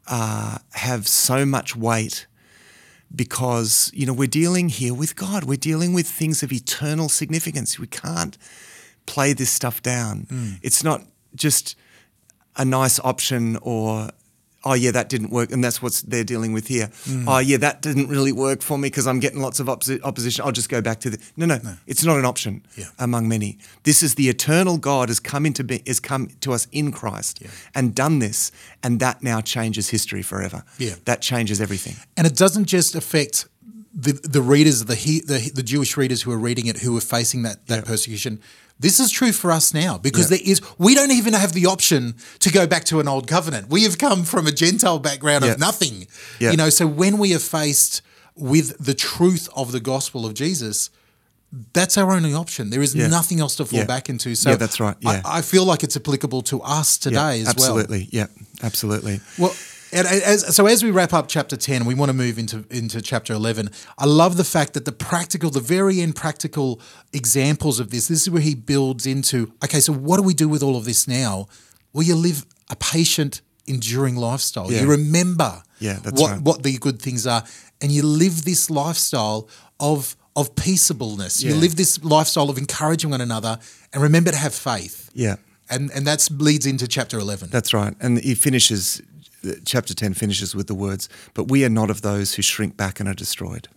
uh, 0.07 0.57
have 0.71 1.07
so 1.07 1.45
much 1.45 1.75
weight 1.75 2.27
because 3.15 3.91
you 3.93 4.05
know 4.05 4.13
we're 4.13 4.27
dealing 4.41 4.69
here 4.69 4.93
with 4.93 5.15
God. 5.15 5.43
We're 5.43 5.57
dealing 5.71 5.95
with 5.95 6.07
things 6.07 6.43
of 6.43 6.51
eternal 6.51 7.09
significance. 7.09 7.79
We 7.79 7.87
can't 7.87 8.37
play 9.05 9.33
this 9.33 9.49
stuff 9.49 9.81
down. 9.81 10.27
It's 10.61 10.83
not 10.83 11.01
just 11.35 11.75
a 12.55 12.65
nice 12.65 12.99
option 13.03 13.57
or. 13.61 14.09
Oh 14.63 14.73
yeah, 14.73 14.91
that 14.91 15.07
didn't 15.07 15.29
work, 15.29 15.51
and 15.51 15.63
that's 15.63 15.81
what 15.81 16.03
they're 16.07 16.23
dealing 16.23 16.51
with 16.51 16.67
here. 16.67 16.89
Hmm. 17.05 17.27
Oh 17.29 17.37
yeah, 17.39 17.57
that 17.57 17.81
didn't 17.81 18.07
really 18.09 18.31
work 18.31 18.61
for 18.61 18.77
me 18.77 18.87
because 18.89 19.05
I'm 19.07 19.19
getting 19.19 19.39
lots 19.39 19.59
of 19.59 19.67
opposi- 19.67 20.01
opposition. 20.03 20.43
I'll 20.45 20.51
just 20.51 20.67
go 20.69 20.81
back 20.81 20.99
to 21.01 21.09
the 21.11 21.19
no, 21.37 21.45
no, 21.45 21.59
no. 21.63 21.75
It's 21.85 22.03
not 22.03 22.17
an 22.17 22.25
option 22.25 22.63
Yeah. 22.75 22.85
among 22.99 23.27
many. 23.27 23.59
This 23.83 24.01
is 24.03 24.15
the 24.15 24.29
eternal 24.29 24.77
God 24.77 25.09
has 25.09 25.19
come 25.19 25.45
into 25.45 25.63
be, 25.63 25.83
has 25.87 25.99
come 25.99 26.29
to 26.41 26.53
us 26.53 26.67
in 26.71 26.91
Christ 26.91 27.41
and 27.75 27.93
done 27.95 28.19
this, 28.19 28.51
and 28.83 28.99
that 28.99 29.21
now 29.23 29.41
changes 29.41 29.89
history 29.89 30.21
forever. 30.23 30.63
Yeah. 30.79 30.95
that 31.05 31.21
changes 31.21 31.61
everything. 31.61 31.95
And 32.17 32.25
it 32.27 32.35
doesn't 32.35 32.65
just 32.65 32.95
affect 32.95 33.47
the 33.99 34.13
the 34.35 34.41
readers, 34.41 34.85
the 34.85 34.95
he, 34.95 35.19
the, 35.21 35.49
the 35.53 35.63
Jewish 35.63 35.97
readers 35.97 36.21
who 36.21 36.31
are 36.31 36.37
reading 36.37 36.67
it, 36.67 36.77
who 36.77 36.95
are 36.97 37.01
facing 37.01 37.41
that 37.43 37.65
that 37.67 37.85
persecution. 37.85 38.39
This 38.79 38.99
is 38.99 39.09
true 39.11 39.31
for 39.31 39.51
us 39.51 39.73
now 39.73 39.97
because 39.97 40.29
Yeah. 40.29 40.37
there 40.37 40.51
is 40.51 40.61
we 40.77 40.93
don't 40.93 41.11
even 41.11 41.33
have 41.33 41.53
the 41.53 41.65
option 41.65 42.13
to 42.39 42.51
go 42.51 42.67
back 42.67 42.83
to 42.85 42.99
an 42.99 43.07
old 43.07 43.25
covenant. 43.27 43.69
We 43.69 43.83
have 43.85 43.97
come 43.97 44.23
from 44.23 44.45
a 44.45 44.51
Gentile 44.51 44.99
background 44.99 45.43
Yeah. 45.45 45.53
of 45.53 45.59
nothing. 45.59 46.05
Yeah. 46.39 46.51
You 46.51 46.57
know, 46.57 46.69
so 46.69 46.85
when 46.85 47.17
we 47.17 47.33
are 47.35 47.39
faced 47.39 48.03
with 48.35 48.77
the 48.77 48.93
truth 48.93 49.49
of 49.55 49.71
the 49.71 49.79
gospel 49.79 50.27
of 50.27 50.35
Jesus, 50.35 50.91
that's 51.73 51.97
our 51.97 52.11
only 52.11 52.33
option. 52.35 52.69
There 52.69 52.83
is 52.83 52.93
Yeah. 52.93 53.07
nothing 53.07 53.39
else 53.39 53.55
to 53.55 53.65
fall 53.65 53.79
Yeah. 53.79 53.85
back 53.85 54.09
into. 54.09 54.35
So 54.35 54.51
Yeah, 54.51 54.57
that's 54.57 54.79
right. 54.79 54.95
Yeah. 54.99 55.21
I, 55.25 55.39
I 55.39 55.41
feel 55.41 55.65
like 55.65 55.83
it's 55.83 55.95
applicable 55.97 56.43
to 56.43 56.61
us 56.61 56.97
today 56.99 57.37
yeah, 57.41 57.49
as 57.49 57.55
well. 57.55 57.69
absolutely. 57.79 58.09
Yeah, 58.11 58.27
absolutely. 58.61 59.21
Well, 59.39 59.55
and 59.91 60.05
as, 60.07 60.55
so 60.55 60.65
as 60.67 60.83
we 60.83 60.91
wrap 60.91 61.13
up 61.13 61.27
chapter 61.27 61.55
10, 61.57 61.85
we 61.85 61.93
want 61.95 62.09
to 62.09 62.13
move 62.13 62.37
into, 62.37 62.65
into 62.69 63.01
chapter 63.01 63.33
11. 63.33 63.69
I 63.97 64.05
love 64.05 64.37
the 64.37 64.43
fact 64.43 64.73
that 64.73 64.85
the 64.85 64.91
practical, 64.91 65.49
the 65.49 65.59
very 65.59 66.01
end 66.01 66.15
practical 66.15 66.79
examples 67.13 67.79
of 67.79 67.89
this, 67.89 68.07
this 68.07 68.21
is 68.23 68.29
where 68.29 68.41
he 68.41 68.55
builds 68.55 69.05
into, 69.05 69.53
okay, 69.63 69.79
so 69.79 69.93
what 69.93 70.17
do 70.17 70.23
we 70.23 70.33
do 70.33 70.47
with 70.49 70.61
all 70.63 70.75
of 70.75 70.85
this 70.85 71.07
now? 71.07 71.47
Well, 71.93 72.03
you 72.03 72.15
live 72.15 72.45
a 72.69 72.75
patient, 72.75 73.41
enduring 73.65 74.15
lifestyle. 74.15 74.71
Yeah. 74.71 74.81
You 74.81 74.87
remember 74.91 75.63
Yeah, 75.79 75.99
what, 75.99 76.31
right. 76.31 76.41
what 76.41 76.63
the 76.63 76.77
good 76.77 77.01
things 77.01 77.25
are, 77.25 77.43
and 77.81 77.91
you 77.91 78.03
live 78.03 78.43
this 78.45 78.69
lifestyle 78.69 79.47
of, 79.79 80.15
of 80.35 80.55
peaceableness. 80.55 81.43
You 81.43 81.55
live 81.55 81.75
this 81.75 82.03
lifestyle 82.03 82.49
of 82.49 82.57
encouraging 82.57 83.09
one 83.11 83.21
another, 83.21 83.59
and 83.93 84.03
remember 84.03 84.31
to 84.31 84.37
have 84.37 84.53
faith. 84.53 85.09
Yeah, 85.13 85.35
And, 85.69 85.91
and 85.95 86.05
that 86.07 86.27
leads 86.31 86.65
into 86.65 86.87
chapter 86.87 87.17
11. 87.19 87.49
that's 87.49 87.73
right. 87.73 87.93
And 87.99 88.19
he 88.19 88.35
finishes, 88.35 89.01
chapter 89.65 89.93
10 89.93 90.13
finishes 90.13 90.55
with 90.55 90.67
the 90.67 90.75
words, 90.75 91.09
but 91.33 91.49
we 91.49 91.63
are 91.65 91.69
not 91.69 91.89
of 91.89 92.01
those 92.01 92.35
who 92.35 92.41
shrink 92.41 92.77
back 92.77 92.99
and 92.99 93.07
are 93.09 93.13
destroyed. 93.15 93.67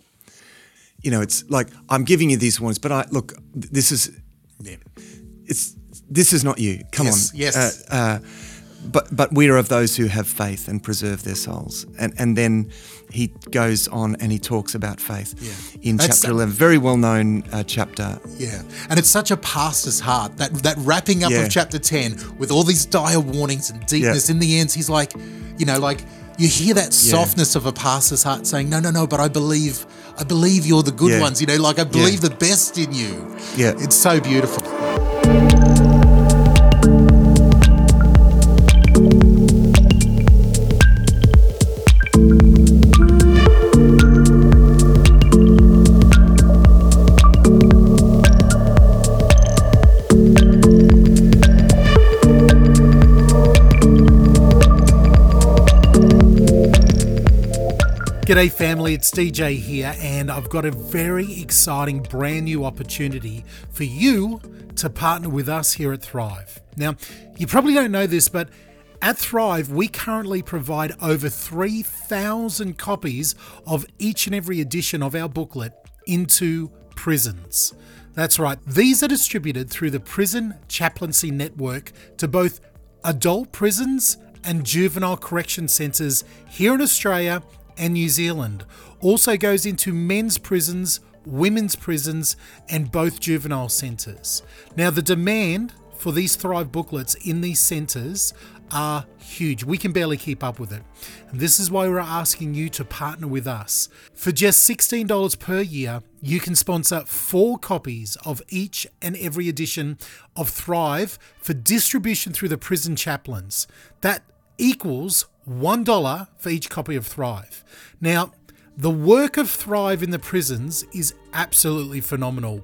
You 1.01 1.11
know, 1.11 1.21
it's 1.21 1.49
like, 1.49 1.67
I'm 1.89 2.03
giving 2.03 2.29
you 2.29 2.37
these 2.37 2.59
warnings, 2.61 2.77
but 2.79 2.91
I, 2.91 3.05
look, 3.11 3.33
this 3.55 3.91
is, 3.91 4.11
it's, 5.45 5.75
this 6.09 6.33
is 6.33 6.43
not 6.43 6.59
you. 6.59 6.83
Come 6.91 7.07
Yes, 7.07 7.31
on. 7.31 7.37
yes. 7.39 7.83
Uh, 7.89 7.93
uh, 7.95 8.19
but, 8.91 9.15
but 9.15 9.33
we 9.33 9.47
are 9.49 9.57
of 9.57 9.69
those 9.69 9.95
who 9.95 10.07
have 10.07 10.27
faith 10.27 10.67
and 10.67 10.81
preserve 10.81 11.23
their 11.23 11.35
souls. 11.35 11.85
And, 11.99 12.13
and 12.17 12.37
then 12.37 12.71
he 13.11 13.27
goes 13.51 13.87
on 13.89 14.15
and 14.19 14.31
he 14.31 14.39
talks 14.39 14.73
about 14.75 14.99
faith 14.99 15.35
Yeah. 15.41 15.89
in 15.89 15.97
That's- 15.97 16.21
chapter 16.21 16.31
11, 16.31 16.53
very 16.53 16.77
well 16.77 16.97
known 16.97 17.43
uh, 17.51 17.63
chapter. 17.63 18.19
Yeah, 18.37 18.61
and 18.89 18.97
it's 18.99 19.09
such 19.09 19.31
a 19.31 19.37
pastor's 19.37 19.99
heart 19.99 20.37
that 20.37 20.53
that 20.63 20.75
wrapping 20.79 21.23
up 21.23 21.31
Yeah. 21.31 21.39
of 21.43 21.49
chapter 21.49 21.79
ten 21.79 22.17
with 22.37 22.51
all 22.51 22.63
these 22.63 22.85
dire 22.85 23.19
warnings 23.19 23.69
and 23.69 23.85
deepness. 23.85 24.27
Yeah. 24.29 24.33
In 24.33 24.39
the 24.39 24.59
end, 24.59 24.71
he's 24.71 24.89
like, 24.89 25.13
you 25.57 25.65
know, 25.65 25.79
like 25.79 26.03
you 26.37 26.47
hear 26.47 26.73
that 26.73 26.93
softness 26.93 27.55
of 27.55 27.65
a 27.65 27.71
pastor's 27.73 28.23
heart 28.23 28.47
saying, 28.47 28.69
"No, 28.69 28.79
no, 28.79 28.89
no, 28.89 29.05
but 29.05 29.19
I 29.19 29.27
believe, 29.27 29.85
I 30.17 30.23
believe 30.23 30.65
you're 30.65 30.81
the 30.83 30.91
good 30.91 31.19
ones." 31.21 31.39
You 31.41 31.47
know, 31.47 31.57
like 31.57 31.77
I 31.79 31.83
believe 31.83 32.21
the 32.21 32.29
best 32.31 32.77
in 32.77 32.91
you. 32.93 33.35
Yeah. 33.55 33.73
it's 33.77 33.95
so 33.95 34.19
beautiful. 34.19 34.63
G'day, 58.31 58.49
family. 58.49 58.93
It's 58.93 59.11
DJ 59.11 59.57
here, 59.57 59.93
and 59.99 60.31
I've 60.31 60.47
got 60.47 60.63
a 60.63 60.71
very 60.71 61.41
exciting 61.41 62.01
brand 62.01 62.45
new 62.45 62.63
opportunity 62.63 63.43
for 63.71 63.83
you 63.83 64.39
to 64.77 64.89
partner 64.89 65.27
with 65.27 65.49
us 65.49 65.73
here 65.73 65.91
at 65.91 66.01
Thrive. 66.01 66.61
Now, 66.77 66.95
you 67.35 67.45
probably 67.45 67.73
don't 67.73 67.91
know 67.91 68.07
this, 68.07 68.29
but 68.29 68.47
at 69.01 69.17
Thrive, 69.17 69.69
we 69.69 69.89
currently 69.89 70.41
provide 70.41 70.93
over 71.01 71.27
3,000 71.27 72.77
copies 72.77 73.35
of 73.67 73.85
each 73.99 74.27
and 74.27 74.33
every 74.33 74.61
edition 74.61 75.03
of 75.03 75.13
our 75.13 75.27
booklet 75.27 75.73
into 76.07 76.69
prisons. 76.95 77.73
That's 78.13 78.39
right, 78.39 78.59
these 78.65 79.03
are 79.03 79.09
distributed 79.09 79.69
through 79.69 79.91
the 79.91 79.99
Prison 79.99 80.55
Chaplaincy 80.69 81.31
Network 81.31 81.91
to 82.15 82.29
both 82.29 82.61
adult 83.03 83.51
prisons 83.51 84.15
and 84.45 84.65
juvenile 84.65 85.17
correction 85.17 85.67
centres 85.67 86.23
here 86.47 86.73
in 86.73 86.81
Australia 86.81 87.43
and 87.81 87.93
New 87.93 88.07
Zealand. 88.07 88.63
Also 89.01 89.35
goes 89.35 89.65
into 89.65 89.91
men's 89.91 90.37
prisons, 90.37 91.01
women's 91.25 91.75
prisons, 91.75 92.37
and 92.69 92.91
both 92.91 93.19
juvenile 93.19 93.69
centres. 93.69 94.43
Now, 94.77 94.91
the 94.91 95.01
demand 95.01 95.73
for 95.97 96.11
these 96.11 96.35
Thrive 96.35 96.71
booklets 96.71 97.15
in 97.15 97.41
these 97.41 97.59
centres 97.59 98.33
are 98.71 99.05
huge. 99.19 99.63
We 99.63 99.77
can 99.77 99.91
barely 99.91 100.15
keep 100.15 100.43
up 100.43 100.59
with 100.59 100.71
it. 100.71 100.83
And 101.29 101.39
this 101.39 101.59
is 101.59 101.69
why 101.69 101.87
we're 101.87 101.99
asking 101.99 102.53
you 102.53 102.69
to 102.69 102.85
partner 102.85 103.27
with 103.27 103.47
us. 103.47 103.89
For 104.13 104.31
just 104.31 104.69
$16 104.69 105.39
per 105.39 105.61
year, 105.61 106.01
you 106.21 106.39
can 106.39 106.55
sponsor 106.55 107.01
four 107.01 107.57
copies 107.57 108.15
of 108.25 108.41
each 108.49 108.87
and 109.01 109.17
every 109.17 109.49
edition 109.49 109.97
of 110.35 110.49
Thrive 110.49 111.19
for 111.39 111.53
distribution 111.53 112.31
through 112.31 112.49
the 112.49 112.57
prison 112.57 112.95
chaplains. 112.95 113.67
That 114.01 114.23
equals 114.57 115.25
$1 115.49 116.27
for 116.37 116.49
each 116.49 116.69
copy 116.69 116.95
of 116.95 117.07
Thrive. 117.07 117.63
Now, 117.99 118.33
the 118.77 118.89
work 118.89 119.37
of 119.37 119.49
Thrive 119.49 120.01
in 120.01 120.11
the 120.11 120.19
prisons 120.19 120.85
is 120.93 121.13
absolutely 121.33 122.01
phenomenal. 122.01 122.63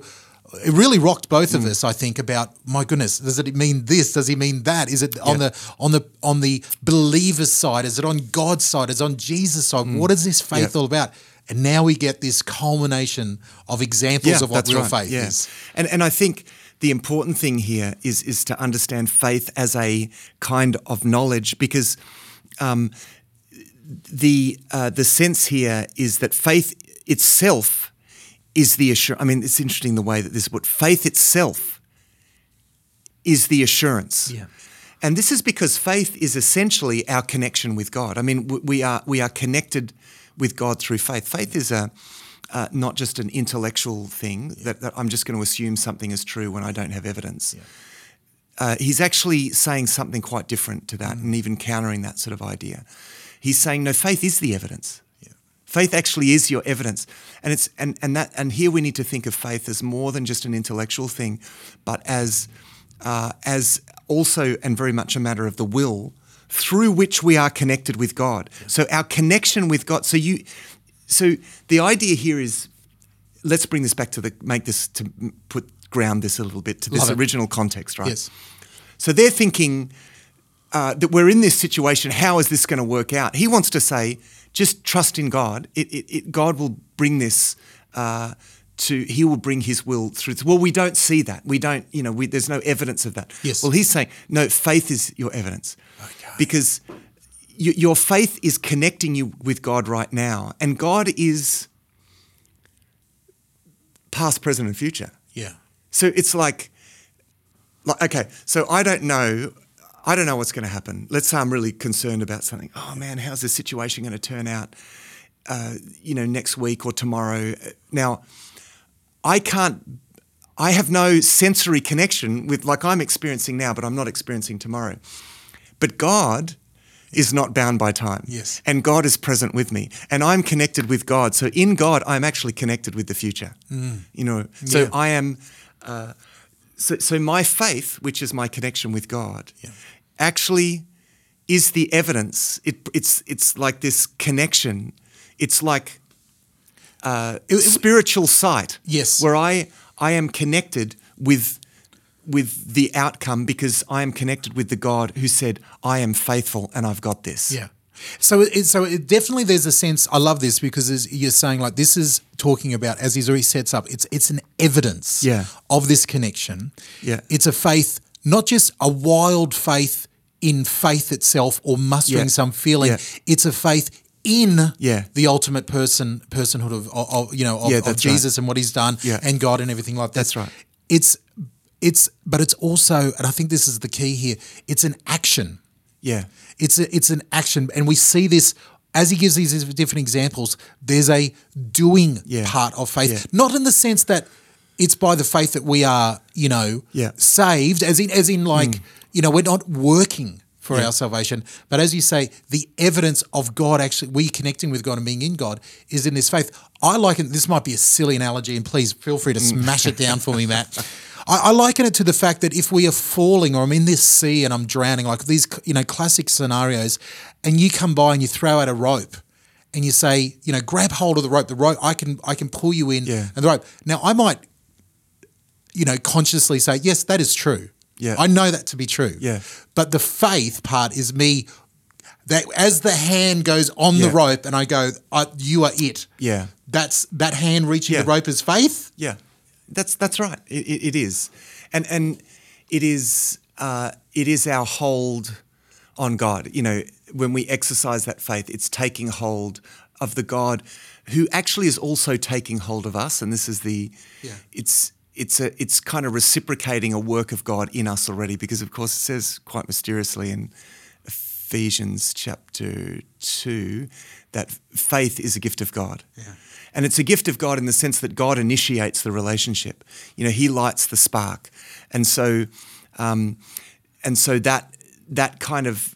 it 0.63 0.71
really 0.71 0.99
rocked 0.99 1.27
both 1.27 1.55
of 1.55 1.65
us, 1.65 1.83
I 1.83 1.91
think, 1.91 2.19
about 2.19 2.53
my 2.67 2.83
goodness, 2.83 3.17
does 3.17 3.39
it 3.39 3.55
mean 3.55 3.85
this? 3.85 4.13
Does 4.13 4.27
he 4.27 4.35
mean 4.35 4.61
that? 4.63 4.89
Is 4.89 5.01
it 5.01 5.19
on 5.19 5.39
the 5.39 5.73
on 5.79 5.91
the 5.91 6.05
on 6.21 6.41
the 6.41 6.63
believer's 6.83 7.51
side? 7.51 7.83
Is 7.83 7.97
it 7.97 8.05
on 8.05 8.19
God's 8.31 8.63
side? 8.63 8.91
Is 8.91 9.01
it 9.01 9.03
on 9.03 9.17
Jesus' 9.17 9.67
side? 9.67 9.87
What 9.87 10.11
is 10.11 10.23
this 10.23 10.39
faith 10.39 10.75
Yeah. 10.75 10.79
all 10.79 10.85
about? 10.85 11.11
And 11.49 11.61
now 11.63 11.83
we 11.83 11.95
get 11.95 12.21
this 12.21 12.41
culmination 12.41 13.39
of 13.67 13.81
examples 13.81 14.41
of 14.41 14.49
what 14.51 14.67
real 14.67 14.81
right. 14.81 14.89
faith 14.89 15.11
Yeah. 15.11 15.27
is. 15.27 15.47
And 15.73 15.87
and 15.87 16.03
I 16.03 16.09
think 16.09 16.45
the 16.85 16.91
important 16.91 17.35
thing 17.35 17.57
here 17.57 17.95
is 18.03 18.21
is 18.21 18.45
to 18.45 18.53
understand 18.61 19.09
faith 19.09 19.49
as 19.55 19.75
a 19.75 20.07
kind 20.39 20.77
of 20.85 21.03
knowledge 21.03 21.57
because 21.57 21.97
um, 22.61 22.91
the 24.13 24.59
uh, 24.69 24.91
the 24.91 25.03
sense 25.03 25.47
here 25.47 25.87
is 25.95 26.19
that 26.19 26.31
faith 26.31 26.75
itself 27.07 27.91
is 28.53 28.75
the 28.75 28.91
assurance. 28.91 29.19
I 29.19 29.25
mean, 29.25 29.41
it's 29.41 29.59
interesting 29.59 29.95
the 29.95 30.03
way 30.03 30.21
that 30.21 30.31
this, 30.31 30.47
but 30.47 30.67
faith 30.67 31.07
itself 31.07 31.81
is 33.23 33.47
the 33.47 33.63
assurance. 33.63 34.31
Yeah. 34.31 34.45
And 35.01 35.17
this 35.17 35.31
is 35.31 35.41
because 35.41 35.79
faith 35.79 36.15
is 36.17 36.35
essentially 36.35 37.09
our 37.09 37.23
connection 37.23 37.75
with 37.75 37.89
God. 37.89 38.19
I 38.19 38.21
mean, 38.21 38.47
we 38.63 38.83
are 38.83 39.01
we 39.07 39.21
are 39.21 39.29
connected 39.29 39.91
with 40.37 40.55
God 40.55 40.77
through 40.77 40.99
faith. 40.99 41.27
Faith 41.27 41.55
is 41.55 41.71
a 41.71 41.89
uh, 42.53 42.67
not 42.71 42.95
just 42.95 43.19
an 43.19 43.29
intellectual 43.29 44.07
thing 44.07 44.49
that, 44.63 44.81
that 44.81 44.93
I'm 44.95 45.09
just 45.09 45.25
going 45.25 45.37
to 45.37 45.43
assume 45.43 45.75
something 45.75 46.11
is 46.11 46.23
true 46.23 46.51
when 46.51 46.63
I 46.63 46.71
don't 46.71 46.91
have 46.91 47.05
evidence. 47.05 47.55
Uh, 48.57 48.75
he's 48.79 49.01
actually 49.01 49.49
saying 49.49 49.87
something 49.87 50.21
quite 50.21 50.47
different 50.47 50.87
to 50.87 50.97
that, 50.97 51.17
and 51.17 51.35
even 51.35 51.57
countering 51.57 52.01
that 52.03 52.19
sort 52.19 52.33
of 52.33 52.41
idea. 52.41 52.85
He's 53.39 53.59
saying, 53.59 53.83
no, 53.83 53.93
faith 53.93 54.23
is 54.23 54.39
the 54.39 54.55
evidence. 54.55 55.01
Faith 55.65 55.93
actually 55.93 56.31
is 56.31 56.49
your 56.49 56.61
evidence, 56.65 57.05
and 57.43 57.51
it's 57.51 57.69
and 57.77 57.97
and 58.01 58.15
that 58.15 58.31
and 58.37 58.53
here 58.53 58.71
we 58.71 58.81
need 58.81 58.95
to 58.95 59.03
think 59.03 59.25
of 59.25 59.35
faith 59.35 59.67
as 59.67 59.83
more 59.83 60.11
than 60.13 60.23
just 60.23 60.45
an 60.45 60.53
intellectual 60.53 61.09
thing, 61.09 61.39
but 61.83 62.01
as 62.05 62.47
uh, 63.01 63.31
as 63.45 63.81
also 64.07 64.55
and 64.63 64.77
very 64.77 64.93
much 64.93 65.15
a 65.15 65.19
matter 65.19 65.45
of 65.45 65.57
the 65.57 65.65
will 65.65 66.13
through 66.47 66.91
which 66.91 67.23
we 67.23 67.35
are 67.35 67.49
connected 67.49 67.97
with 67.97 68.15
God. 68.15 68.49
So 68.67 68.85
our 68.91 69.03
connection 69.03 69.67
with 69.67 69.85
God. 69.85 70.05
So 70.05 70.15
you, 70.15 70.45
so 71.05 71.35
the 71.67 71.79
idea 71.79 72.15
here 72.15 72.39
is, 72.39 72.67
let's 73.43 73.65
bring 73.65 73.83
this 73.83 73.93
back 73.93 74.11
to 74.11 74.21
the 74.21 74.33
make 74.41 74.65
this 74.65 74.87
to 74.89 75.11
put 75.49 75.69
ground 75.89 76.23
this 76.23 76.39
a 76.39 76.43
little 76.43 76.61
bit 76.61 76.81
to 76.81 76.89
this 76.89 77.01
Love 77.01 77.11
it. 77.11 77.19
original 77.19 77.47
context, 77.47 77.99
right? 77.99 78.09
Yes. 78.09 78.29
So 78.97 79.13
they're 79.13 79.29
thinking 79.29 79.91
uh, 80.73 80.93
that 80.95 81.11
we're 81.11 81.29
in 81.29 81.41
this 81.41 81.57
situation. 81.57 82.11
How 82.11 82.39
is 82.39 82.49
this 82.49 82.65
going 82.65 82.79
to 82.79 82.83
work 82.83 83.13
out? 83.13 83.35
He 83.35 83.47
wants 83.47 83.69
to 83.69 83.79
say, 83.79 84.17
just 84.51 84.83
trust 84.83 85.19
in 85.19 85.29
God. 85.29 85.67
It, 85.75 85.87
it, 85.93 86.15
it, 86.15 86.31
God 86.31 86.57
will 86.59 86.77
bring 86.97 87.19
this 87.19 87.55
uh, 87.93 88.33
to. 88.77 89.03
He 89.03 89.23
will 89.23 89.37
bring 89.37 89.61
His 89.61 89.85
will 89.85 90.09
through. 90.09 90.35
Well, 90.45 90.57
we 90.57 90.71
don't 90.71 90.97
see 90.97 91.21
that. 91.23 91.45
We 91.45 91.59
don't. 91.59 91.85
You 91.91 92.03
know, 92.03 92.11
we, 92.11 92.27
there's 92.27 92.49
no 92.49 92.59
evidence 92.59 93.05
of 93.05 93.13
that. 93.13 93.33
Yes. 93.43 93.63
Well, 93.63 93.71
he's 93.71 93.89
saying 93.89 94.07
no. 94.27 94.49
Faith 94.49 94.91
is 94.91 95.13
your 95.17 95.31
evidence, 95.33 95.77
because 96.37 96.81
your 97.57 97.95
faith 97.95 98.39
is 98.43 98.57
connecting 98.57 99.15
you 99.15 99.33
with 99.43 99.61
God 99.61 99.87
right 99.87 100.11
now, 100.11 100.53
and 100.59 100.77
God 100.77 101.09
is 101.17 101.67
past, 104.11 104.41
present, 104.41 104.67
and 104.67 104.77
future. 104.77 105.11
Yeah. 105.33 105.53
So 105.91 106.11
it's 106.15 106.33
like, 106.33 106.71
like 107.85 108.01
okay, 108.03 108.27
so 108.45 108.67
I 108.69 108.83
don't 108.83 109.03
know, 109.03 109.53
I 110.05 110.15
don't 110.15 110.25
know 110.25 110.35
what's 110.35 110.51
going 110.51 110.63
to 110.63 110.71
happen. 110.71 111.07
Let's 111.09 111.27
say 111.27 111.37
I'm 111.37 111.51
really 111.51 111.71
concerned 111.71 112.21
about 112.21 112.43
something. 112.43 112.71
Oh 112.75 112.95
man, 112.95 113.17
how's 113.17 113.41
this 113.41 113.53
situation 113.53 114.03
going 114.03 114.13
to 114.13 114.19
turn 114.19 114.47
out? 114.47 114.75
Uh, 115.47 115.75
you 116.01 116.15
know, 116.15 116.25
next 116.25 116.57
week 116.57 116.85
or 116.85 116.91
tomorrow. 116.91 117.53
Now, 117.91 118.23
I 119.23 119.39
can't. 119.39 119.99
I 120.57 120.71
have 120.71 120.89
no 120.89 121.19
sensory 121.19 121.81
connection 121.81 122.47
with 122.47 122.65
like 122.65 122.85
I'm 122.85 123.01
experiencing 123.01 123.57
now, 123.57 123.73
but 123.73 123.83
I'm 123.83 123.95
not 123.95 124.07
experiencing 124.07 124.57
tomorrow. 124.57 124.97
But 125.79 125.97
God 125.97 126.55
is 127.15 127.33
not 127.33 127.53
bound 127.53 127.79
by 127.79 127.91
time. 127.91 128.23
Yes. 128.27 128.61
And 128.65 128.83
God 128.83 129.05
is 129.05 129.17
present 129.17 129.53
with 129.55 129.71
me. 129.71 129.89
And 130.09 130.23
I'm 130.23 130.43
connected 130.43 130.89
with 130.89 131.05
God. 131.05 131.33
So 131.35 131.47
in 131.53 131.75
God, 131.75 132.03
I'm 132.07 132.23
actually 132.23 132.53
connected 132.53 132.95
with 132.95 133.07
the 133.07 133.13
future. 133.13 133.53
You 133.69 134.23
know, 134.23 134.47
so 134.65 134.79
Yeah. 134.79 134.89
I 134.93 135.07
am. 135.09 135.37
Uh, 135.81 136.13
so, 136.77 136.97
so 136.99 137.19
my 137.19 137.43
faith, 137.43 137.99
which 138.01 138.21
is 138.21 138.33
my 138.33 138.47
connection 138.49 138.91
with 138.93 139.07
God, 139.07 139.51
actually 140.19 140.83
is 141.47 141.71
the 141.71 141.91
evidence. 141.93 142.59
It, 142.63 142.75
it's 142.93 143.23
it's 143.27 143.57
like 143.57 143.79
this 143.79 144.07
connection. 144.17 144.91
It's 145.37 145.61
like 145.63 145.99
uh, 147.03 147.39
spiritual 147.59 148.27
sight. 148.27 148.79
Yes. 148.85 149.21
where 149.21 149.35
I 149.35 149.67
I 149.97 150.11
am 150.17 150.29
connected 150.29 150.95
with 151.17 151.59
with 152.27 152.73
the 152.73 152.91
outcome 152.95 153.45
because 153.45 153.83
I 153.89 154.01
am 154.01 154.11
connected 154.11 154.53
with 154.55 154.69
the 154.69 154.75
God 154.75 155.11
who 155.17 155.27
said 155.27 155.59
I 155.83 155.99
am 155.99 156.13
faithful 156.13 156.71
and 156.73 156.85
I've 156.85 157.01
got 157.01 157.23
this. 157.23 157.51
Yeah. 157.51 157.67
So 158.19 158.41
it, 158.41 158.65
so 158.65 158.83
it 158.83 159.07
definitely 159.07 159.45
there's 159.45 159.65
a 159.65 159.71
sense. 159.71 160.07
I 160.11 160.17
love 160.17 160.39
this 160.41 160.59
because 160.59 160.89
as 160.89 161.11
you're 161.13 161.31
saying 161.31 161.61
like 161.61 161.75
this 161.75 161.95
is 161.95 162.21
talking 162.37 162.73
about 162.73 162.99
as 162.99 163.15
he's 163.15 163.29
already 163.29 163.43
sets 163.43 163.73
up. 163.73 163.87
It's 163.89 164.05
it's 164.11 164.29
an 164.29 164.41
evidence 164.59 165.23
Yeah. 165.23 165.45
of 165.69 165.87
this 165.87 166.05
connection. 166.05 166.71
Yeah. 167.01 167.21
It's 167.29 167.47
a 167.47 167.51
faith, 167.53 167.99
not 168.25 168.47
just 168.47 168.71
a 168.81 168.89
wild 168.89 169.53
faith 169.53 170.07
in 170.41 170.65
faith 170.65 171.11
itself 171.11 171.61
or 171.63 171.77
mustering 171.77 172.23
Yeah. 172.25 172.27
some 172.27 172.51
feeling. 172.51 172.91
Yeah. 172.91 172.97
It's 173.25 173.45
a 173.45 173.51
faith 173.53 174.03
in 174.25 174.73
Yeah. 174.77 175.05
the 175.13 175.27
ultimate 175.27 175.65
person 175.65 176.21
personhood 176.29 176.73
of, 176.73 176.89
of, 176.93 177.13
of, 177.13 177.33
you 177.35 177.45
know 177.45 177.59
of, 177.59 177.87
of 177.87 177.95
Jesus 177.97 178.33
right. 178.33 178.37
and 178.39 178.47
what 178.47 178.57
he's 178.57 178.73
done 178.73 178.97
Yeah. 179.03 179.19
and 179.23 179.39
God 179.39 179.61
and 179.61 179.71
everything 179.71 179.95
like 179.95 180.11
that. 180.11 180.19
That's 180.19 180.35
right. 180.35 180.49
It's 180.89 181.15
it's 181.81 182.09
but 182.25 182.41
it's 182.41 182.53
also 182.55 183.11
and 183.17 183.25
I 183.27 183.31
think 183.31 183.49
this 183.49 183.67
is 183.67 183.79
the 183.79 183.89
key 183.89 184.15
here. 184.15 184.35
It's 184.67 184.83
an 184.83 184.95
action. 185.07 185.59
Yeah. 186.01 186.25
It's 186.59 186.79
a, 186.79 186.93
it's 186.95 187.09
an 187.09 187.21
action, 187.31 187.69
and 187.75 187.87
we 187.87 187.95
see 187.95 188.27
this 188.27 188.53
as 188.93 189.09
he 189.09 189.17
gives 189.17 189.35
these 189.35 189.63
different 189.73 189.99
examples. 190.01 190.55
There's 190.81 191.09
a 191.09 191.33
doing 191.71 192.21
Yeah. 192.25 192.45
part 192.47 192.73
of 192.75 192.89
faith, 192.89 193.11
Yeah. 193.11 193.23
not 193.31 193.53
in 193.55 193.63
the 193.63 193.71
sense 193.71 194.03
that 194.05 194.27
it's 194.77 194.95
by 194.95 195.15
the 195.15 195.23
faith 195.23 195.53
that 195.53 195.63
we 195.63 195.83
are, 195.83 196.21
you 196.33 196.47
know, 196.49 196.83
Yeah. 196.93 197.11
Saved, 197.17 197.83
as 197.83 197.99
in 197.99 198.09
as 198.11 198.29
in 198.29 198.45
like, 198.45 198.79
you 199.13 199.21
know, 199.21 199.29
we're 199.31 199.41
not 199.43 199.67
working 199.69 200.41
for 200.59 200.79
our 200.79 200.91
salvation, 200.91 201.43
but 201.69 201.79
as 201.79 201.93
you 201.93 202.01
say, 202.01 202.29
the 202.49 202.67
evidence 202.79 203.23
of 203.33 203.53
God 203.53 203.81
actually 203.81 204.09
we 204.11 204.29
connecting 204.29 204.71
with 204.71 204.81
God 204.83 204.97
and 204.97 205.05
being 205.05 205.21
in 205.21 205.35
God 205.35 205.59
is 205.89 206.05
in 206.07 206.13
this 206.15 206.29
faith. 206.29 206.49
I 206.81 206.97
liken 206.97 207.31
this 207.31 207.47
might 207.47 207.63
be 207.63 207.73
a 207.73 207.77
silly 207.77 208.15
analogy, 208.15 208.55
and 208.55 208.65
please 208.65 208.93
feel 208.93 209.17
free 209.17 209.33
to 209.33 209.39
Hmm. 209.39 209.61
smash 209.61 209.85
it 209.85 209.97
down 209.97 210.19
for 210.19 210.33
me, 210.35 210.45
Matt. 210.45 210.85
I, 211.27 211.39
I 211.45 211.51
liken 211.51 211.85
it 211.85 211.93
to 211.95 212.03
the 212.03 212.13
fact 212.13 212.41
that 212.41 212.53
if 212.55 212.71
we 212.71 212.87
are 212.87 212.91
falling 212.91 213.55
or 213.55 213.63
I'm 213.63 213.71
in 213.71 213.85
this 213.85 214.03
sea 214.03 214.43
and 214.45 214.53
I'm 214.53 214.65
drowning, 214.65 215.05
like 215.05 215.25
these, 215.25 215.47
you 215.63 215.73
know, 215.73 215.83
classic 215.83 216.29
scenarios, 216.29 216.99
and 217.43 217.59
you 217.59 217.69
come 217.69 217.95
by 217.95 218.13
and 218.13 218.21
you 218.21 218.27
throw 218.27 218.59
out 218.59 218.69
a 218.69 218.73
rope 218.73 219.17
and 219.73 219.83
you 219.83 219.91
say, 219.91 220.35
you 220.43 220.53
know, 220.53 220.61
grab 220.61 220.91
hold 220.91 221.17
of 221.17 221.23
the 221.23 221.29
rope. 221.29 221.47
The 221.47 221.55
rope, 221.55 221.77
I 221.81 221.93
can, 221.93 222.19
I 222.23 222.35
can 222.35 222.49
pull 222.49 222.73
you 222.73 222.91
in, 222.91 223.05
Yeah. 223.05 223.27
and 223.35 223.43
the 223.43 223.47
rope. 223.49 223.65
Now, 223.85 223.99
I 224.03 224.13
might, 224.13 224.39
you 225.73 225.85
know, 225.85 225.97
consciously 225.97 226.59
say, 226.59 226.77
yes, 226.77 227.03
that 227.05 227.19
is 227.19 227.33
true. 227.33 227.69
Yeah. 227.97 228.15
I 228.19 228.27
know 228.27 228.51
that 228.51 228.67
to 228.67 228.75
be 228.77 228.85
true. 228.85 229.13
Yeah. 229.19 229.39
But 229.73 229.91
the 229.91 229.99
faith 229.99 230.63
part 230.63 230.95
is 230.97 231.13
me. 231.13 231.47
That 232.27 232.45
as 232.57 232.81
the 232.81 232.91
hand 232.91 233.45
goes 233.45 233.69
on 233.77 233.99
the 233.99 234.09
rope 234.09 234.45
and 234.45 234.55
I 234.55 234.65
go, 234.65 234.89
I, 235.11 235.27
you 235.37 235.63
are 235.65 235.71
it. 235.75 236.07
Yeah. 236.17 236.47
That's 236.67 237.05
that 237.11 237.33
hand 237.35 237.69
reaching 237.69 237.93
Yeah. 237.95 238.01
the 238.01 238.07
rope 238.07 238.27
is 238.27 238.41
faith. 238.41 238.91
Yeah, 238.95 239.15
that's 239.69 239.95
that's 239.95 240.19
right. 240.19 240.39
It, 240.47 240.65
it, 240.67 240.87
it 240.87 240.95
is, 240.95 241.29
and 241.73 241.85
and 241.89 242.21
it 242.69 242.83
is 242.83 243.39
uh, 243.57 243.91
it 244.13 244.27
is 244.27 244.47
our 244.47 244.65
hold 244.65 245.41
on 245.97 246.17
God. 246.17 246.49
You 246.53 246.61
know, 246.61 246.83
when 247.13 247.33
we 247.33 247.45
exercise 247.47 248.05
that 248.05 248.21
faith, 248.21 248.49
it's 248.49 248.69
taking 248.69 249.07
hold 249.07 249.61
of 250.01 250.15
the 250.15 250.23
God 250.23 250.61
who 251.09 251.27
actually 251.31 251.67
is 251.67 251.77
also 251.77 252.17
taking 252.17 252.57
hold 252.57 252.85
of 252.85 252.95
us. 252.95 253.21
And 253.21 253.31
this 253.31 253.47
is 253.47 253.61
the 253.61 253.91
Yeah. 254.21 254.33
it's 254.51 254.91
it's 255.13 255.39
a 255.39 255.59
it's 255.61 255.79
kind 255.79 256.05
of 256.05 256.13
reciprocating 256.13 256.93
a 256.93 256.99
work 256.99 257.31
of 257.31 257.43
God 257.43 257.69
in 257.73 257.87
us 257.87 258.09
already, 258.09 258.35
because 258.35 258.61
of 258.61 258.71
course 258.71 258.95
it 258.95 258.99
says 258.99 259.39
quite 259.45 259.67
mysteriously 259.67 260.31
in 260.31 260.51
Ephesians 261.05 262.13
chapter 262.13 263.01
2 263.19 263.87
that 264.35 264.51
faith 264.75 265.19
is 265.19 265.35
a 265.35 265.39
gift 265.39 265.61
of 265.61 265.71
God. 265.71 266.03
And 266.73 266.85
it's 266.85 266.99
a 266.99 267.03
gift 267.03 267.29
of 267.29 267.37
God 267.37 267.57
in 267.57 267.65
the 267.65 267.71
sense 267.73 268.01
that 268.01 268.15
God 268.15 268.37
initiates 268.37 269.01
the 269.01 269.11
relationship. 269.11 269.83
You 270.17 270.25
know, 270.25 270.29
He 270.31 270.49
lights 270.49 270.85
the 270.87 270.97
spark, 270.97 271.49
and 271.89 272.05
so, 272.05 272.47
um, 272.99 273.37
and 274.03 274.17
so 274.17 274.39
that 274.39 274.63
that 275.09 275.39
kind 275.39 275.67
of 275.67 275.95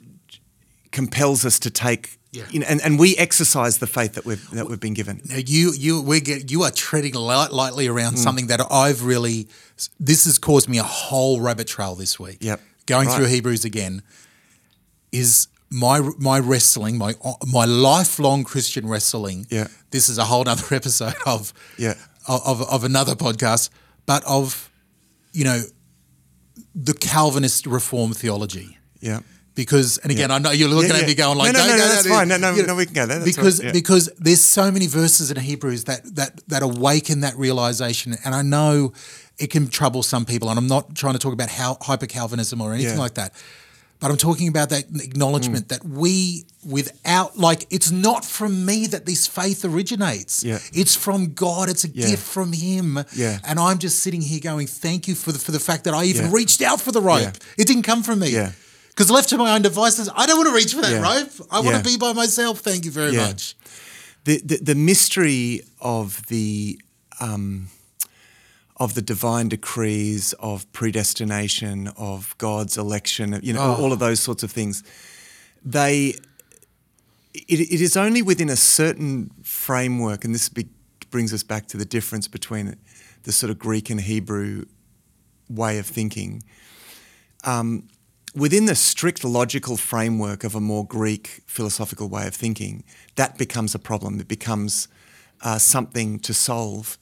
compels 0.91 1.45
us 1.45 1.59
to 1.59 1.69
take. 1.69 2.17
Yeah. 2.31 2.43
You 2.51 2.59
know, 2.61 2.67
and, 2.69 2.79
and 2.81 2.97
we 2.99 3.17
exercise 3.17 3.79
the 3.79 3.87
faith 3.87 4.13
that 4.13 4.23
we've 4.25 4.49
that 4.51 4.67
we've 4.69 4.79
been 4.79 4.93
given. 4.93 5.19
Now 5.25 5.37
you 5.45 5.73
you 5.73 6.01
we 6.01 6.21
get 6.21 6.49
you 6.51 6.63
are 6.63 6.71
treading 6.71 7.15
light, 7.15 7.51
lightly 7.51 7.87
around 7.87 8.13
Mm. 8.15 8.23
something 8.23 8.47
that 8.47 8.61
I've 8.71 9.03
really 9.03 9.47
this 9.99 10.23
has 10.25 10.37
caused 10.39 10.69
me 10.69 10.77
a 10.77 10.83
whole 10.83 11.41
rabbit 11.41 11.67
trail 11.67 11.95
this 11.95 12.17
week. 12.19 12.37
Yep. 12.41 12.61
Going 12.85 13.07
Right. 13.07 13.15
through 13.17 13.25
Hebrews 13.27 13.65
again 13.65 14.01
is 15.11 15.47
my 15.71 15.99
my 16.17 16.39
wrestling 16.39 16.97
my 16.97 17.13
my 17.45 17.65
lifelong 17.65 18.43
Christian 18.43 18.87
wrestling. 18.87 19.45
Yeah. 19.49 19.67
This 19.91 20.09
is 20.09 20.17
a 20.17 20.25
whole 20.25 20.47
other 20.47 20.75
episode 20.75 21.15
of 21.25 21.53
Yeah. 21.77 21.93
of, 22.27 22.61
of 22.61 22.83
another 22.83 23.15
podcast, 23.15 23.69
but 24.05 24.23
of 24.25 24.69
you 25.33 25.43
know 25.43 25.61
the 26.75 26.93
Calvinist 26.93 27.65
Reformed 27.65 28.15
theology 28.17 28.77
Yeah, 28.99 29.19
because, 29.55 29.97
and 29.99 30.11
again, 30.11 30.29
I 30.31 30.37
know 30.39 30.51
you're 30.51 30.69
looking 30.69 30.89
Yeah, 30.91 30.97
at 30.97 31.01
yeah. 31.01 31.07
me 31.07 31.15
going 31.15 31.37
like, 31.37 31.53
No, 31.53 31.59
no, 31.59 31.67
"Don't 31.67 31.77
no, 31.77 31.83
go 31.83 31.89
that's 31.89 32.03
there." 32.03 32.13
fine. 32.13 32.27
No, 32.27 32.37
no, 32.37 32.51
You 32.55 32.61
know, 32.61 32.67
no, 32.69 32.75
we 32.75 32.85
can 32.85 32.93
go 32.93 33.05
there. 33.05 33.19
That's 33.19 33.35
because 33.35 33.59
right. 33.59 33.67
Yeah. 33.67 33.71
because 33.71 34.09
there's 34.19 34.43
so 34.43 34.71
many 34.71 34.87
verses 34.87 35.31
in 35.31 35.37
Hebrews 35.37 35.85
that 35.85 36.15
that 36.15 36.39
that 36.47 36.61
awaken 36.63 37.21
that 37.21 37.35
realization, 37.37 38.15
and 38.23 38.33
I 38.35 38.41
know 38.41 38.93
it 39.37 39.47
can 39.51 39.67
trouble 39.67 40.03
some 40.03 40.25
people, 40.25 40.49
and 40.49 40.57
I'm 40.59 40.67
not 40.67 40.95
trying 40.95 41.13
to 41.13 41.19
talk 41.19 41.33
about 41.33 41.49
how 41.49 41.77
hyper 41.81 42.05
Calvinism 42.07 42.61
or 42.61 42.73
anything 42.73 42.93
Yeah. 42.95 42.99
like 42.99 43.13
that. 43.15 43.33
But 43.99 44.11
I'm 44.11 44.17
talking 44.17 44.47
about 44.47 44.69
that 44.69 44.85
acknowledgement 45.01 45.65
Mm. 45.65 45.69
that 45.69 45.83
we, 45.85 46.45
without, 46.65 47.37
like, 47.37 47.67
it's 47.69 47.91
not 47.91 48.23
from 48.23 48.65
me 48.65 48.87
that 48.87 49.05
this 49.05 49.27
faith 49.27 49.65
originates. 49.65 50.41
Yeah. 50.43 50.59
It's 50.73 50.95
from 50.95 51.33
God. 51.33 51.67
It's 51.69 51.83
a 51.83 51.89
Yeah. 51.89 52.07
gift 52.07 52.23
from 52.23 52.53
Him. 52.53 53.03
Yeah. 53.13 53.39
And 53.43 53.59
I'm 53.59 53.77
just 53.77 53.99
sitting 53.99 54.21
here 54.21 54.39
going, 54.39 54.67
thank 54.67 55.07
you 55.09 55.15
for 55.15 55.33
the, 55.33 55.39
for 55.39 55.51
the 55.51 55.59
fact 55.59 55.83
that 55.83 55.93
I 55.93 56.05
even 56.05 56.25
Yeah. 56.27 56.31
reached 56.33 56.61
out 56.61 56.79
for 56.79 56.93
the 56.93 57.01
rope. 57.01 57.21
Yeah. 57.21 57.31
It 57.57 57.67
didn't 57.67 57.83
come 57.83 58.01
from 58.03 58.19
me. 58.19 58.29
Yeah. 58.29 58.51
Because 58.89 59.11
left 59.11 59.29
to 59.29 59.37
my 59.37 59.53
own 59.55 59.61
devices, 59.63 60.09
I 60.15 60.25
don't 60.25 60.37
want 60.37 60.49
to 60.49 60.55
reach 60.55 60.73
for 60.73 60.81
that 60.81 61.01
rope. 61.01 61.47
I 61.51 61.59
want 61.59 61.77
to 61.77 61.83
be 61.83 61.97
by 61.97 62.13
myself. 62.13 62.59
Thank 62.59 62.85
you 62.85 62.91
very 62.91 63.15
much. 63.15 63.55
the, 64.25 64.41
the 64.43 64.57
the 64.61 64.75
mystery 64.75 65.61
of 65.79 66.21
the 66.27 66.79
um, 67.21 67.69
of 68.79 68.93
the 68.93 69.01
divine 69.01 69.49
decrees 69.49 70.33
of 70.39 70.71
predestination 70.71 71.89
of 71.97 72.35
God's 72.37 72.77
election, 72.77 73.39
you 73.43 73.53
know, 73.53 73.75
Oh. 73.77 73.83
all 73.83 73.91
of 73.91 73.99
those 73.99 74.19
sorts 74.19 74.43
of 74.43 74.51
things. 74.51 74.83
They 75.65 76.15
it, 77.33 77.59
it 77.59 77.81
is 77.81 77.95
only 77.95 78.21
within 78.21 78.49
a 78.49 78.55
certain 78.55 79.31
framework, 79.43 80.25
and 80.25 80.33
this 80.33 80.49
be, 80.49 80.67
brings 81.11 81.33
us 81.33 81.43
back 81.43 81.67
to 81.67 81.77
the 81.77 81.85
difference 81.85 82.27
between 82.27 82.75
the 83.23 83.31
sort 83.31 83.49
of 83.51 83.59
Greek 83.59 83.89
and 83.89 84.01
Hebrew 84.01 84.65
way 85.49 85.77
of 85.77 85.85
thinking. 85.85 86.43
Um, 87.43 87.87
within 88.35 88.65
the 88.65 88.75
strict 88.75 89.23
logical 89.23 89.77
framework 89.77 90.43
of 90.43 90.55
a 90.55 90.59
more 90.59 90.85
Greek 90.85 91.41
philosophical 91.45 92.09
way 92.09 92.27
of 92.27 92.33
thinking, 92.35 92.83
that 93.15 93.37
becomes 93.37 93.75
a 93.75 93.79
problem. 93.79 94.19
It 94.19 94.27
becomes 94.27 94.87
uh, 95.41 95.57
something 95.57 96.19
to 96.19 96.33
solve. 96.33 96.97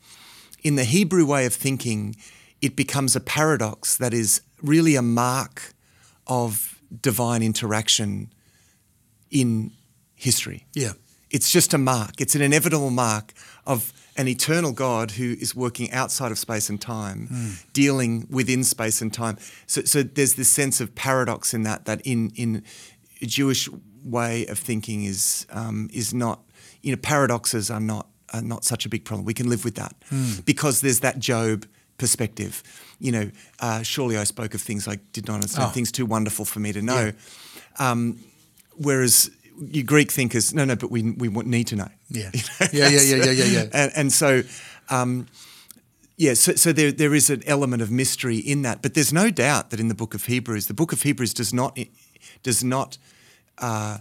In 0.63 0.75
the 0.75 0.83
Hebrew 0.83 1.25
way 1.25 1.45
of 1.45 1.53
thinking, 1.53 2.15
it 2.61 2.75
becomes 2.75 3.15
a 3.15 3.19
paradox 3.19 3.97
that 3.97 4.13
is 4.13 4.41
really 4.61 4.95
a 4.95 5.01
mark 5.01 5.73
of 6.25 6.81
divine 7.01 7.43
interaction 7.43 8.33
in 9.29 9.71
history. 10.15 10.65
Yeah. 10.73 10.93
It's 11.29 11.51
just 11.51 11.73
a 11.73 11.77
mark. 11.77 12.21
It's 12.21 12.35
an 12.35 12.41
inevitable 12.41 12.89
mark 12.89 13.33
of 13.65 13.93
an 14.15 14.27
eternal 14.27 14.71
God 14.71 15.11
who 15.11 15.35
is 15.39 15.55
working 15.55 15.91
outside 15.91 16.31
of 16.31 16.39
space 16.39 16.69
and 16.69 16.81
time, 16.81 17.27
dealing 17.73 18.27
within 18.29 18.63
space 18.63 19.01
and 19.01 19.13
time. 19.13 19.37
So, 19.67 19.81
so 19.83 20.03
there's 20.03 20.35
this 20.35 20.49
sense 20.49 20.81
of 20.81 20.95
paradox 20.95 21.53
in 21.53 21.63
that. 21.63 21.85
That 21.85 22.01
in 22.01 22.31
in 22.35 22.63
a 23.21 23.25
Jewish 23.25 23.69
way 24.03 24.45
of 24.47 24.57
thinking 24.57 25.03
is 25.03 25.45
um, 25.51 25.89
is 25.93 26.13
not. 26.13 26.41
You 26.81 26.91
know, 26.91 26.97
paradoxes 27.01 27.69
are 27.69 27.79
not 27.79 28.07
are 28.33 28.41
not 28.41 28.63
such 28.65 28.85
a 28.85 28.89
big 28.89 29.05
problem. 29.05 29.25
We 29.25 29.33
can 29.33 29.49
live 29.49 29.63
with 29.63 29.75
that 29.75 29.95
because 30.45 30.81
there's 30.81 30.99
that 31.01 31.19
Job 31.19 31.65
perspective. 31.97 32.63
You 32.99 33.11
know, 33.11 33.31
uh, 33.59 33.83
surely 33.83 34.17
I 34.17 34.23
spoke 34.25 34.53
of 34.53 34.61
things 34.61 34.87
I 34.87 34.97
did 35.13 35.27
not 35.27 35.35
understand, 35.35 35.67
Oh. 35.69 35.71
things 35.73 35.91
too 35.91 36.05
wonderful 36.05 36.45
for 36.45 36.59
me 36.59 36.71
to 36.73 36.81
know. 36.81 37.11
Um, 37.79 38.19
whereas 38.75 39.29
you 39.59 39.83
Greek 39.83 40.11
thinkers, 40.11 40.53
no, 40.53 40.65
no, 40.65 40.75
but 40.75 40.91
we 40.91 41.01
we 41.11 41.29
need 41.43 41.67
to 41.67 41.75
know. 41.75 41.89
Yeah. 42.09 42.31
You 42.33 42.41
know, 42.59 42.67
Yeah, 42.73 42.89
yeah, 42.89 43.01
yeah, 43.01 43.23
yeah, 43.25 43.31
yeah, 43.31 43.45
yeah. 43.45 43.69
And, 43.73 43.91
and 43.95 44.13
so, 44.13 44.43
um, 44.89 45.27
yeah, 46.17 46.33
so, 46.35 46.55
so 46.55 46.73
there, 46.73 46.91
there 46.91 47.13
is 47.13 47.29
an 47.29 47.43
element 47.45 47.81
of 47.81 47.91
mystery 47.91 48.37
in 48.37 48.63
that, 48.63 48.81
but 48.81 48.93
there's 48.93 49.13
no 49.13 49.29
doubt 49.29 49.69
that 49.69 49.79
in 49.79 49.87
the 49.87 49.95
book 49.95 50.13
of 50.15 50.25
Hebrews, 50.25 50.65
the 50.67 50.73
book 50.73 50.91
of 50.93 51.03
Hebrews 51.03 51.33
does 51.33 51.53
not 51.53 51.77
does 52.43 52.63
not 52.63 52.97
uh, 53.59 53.99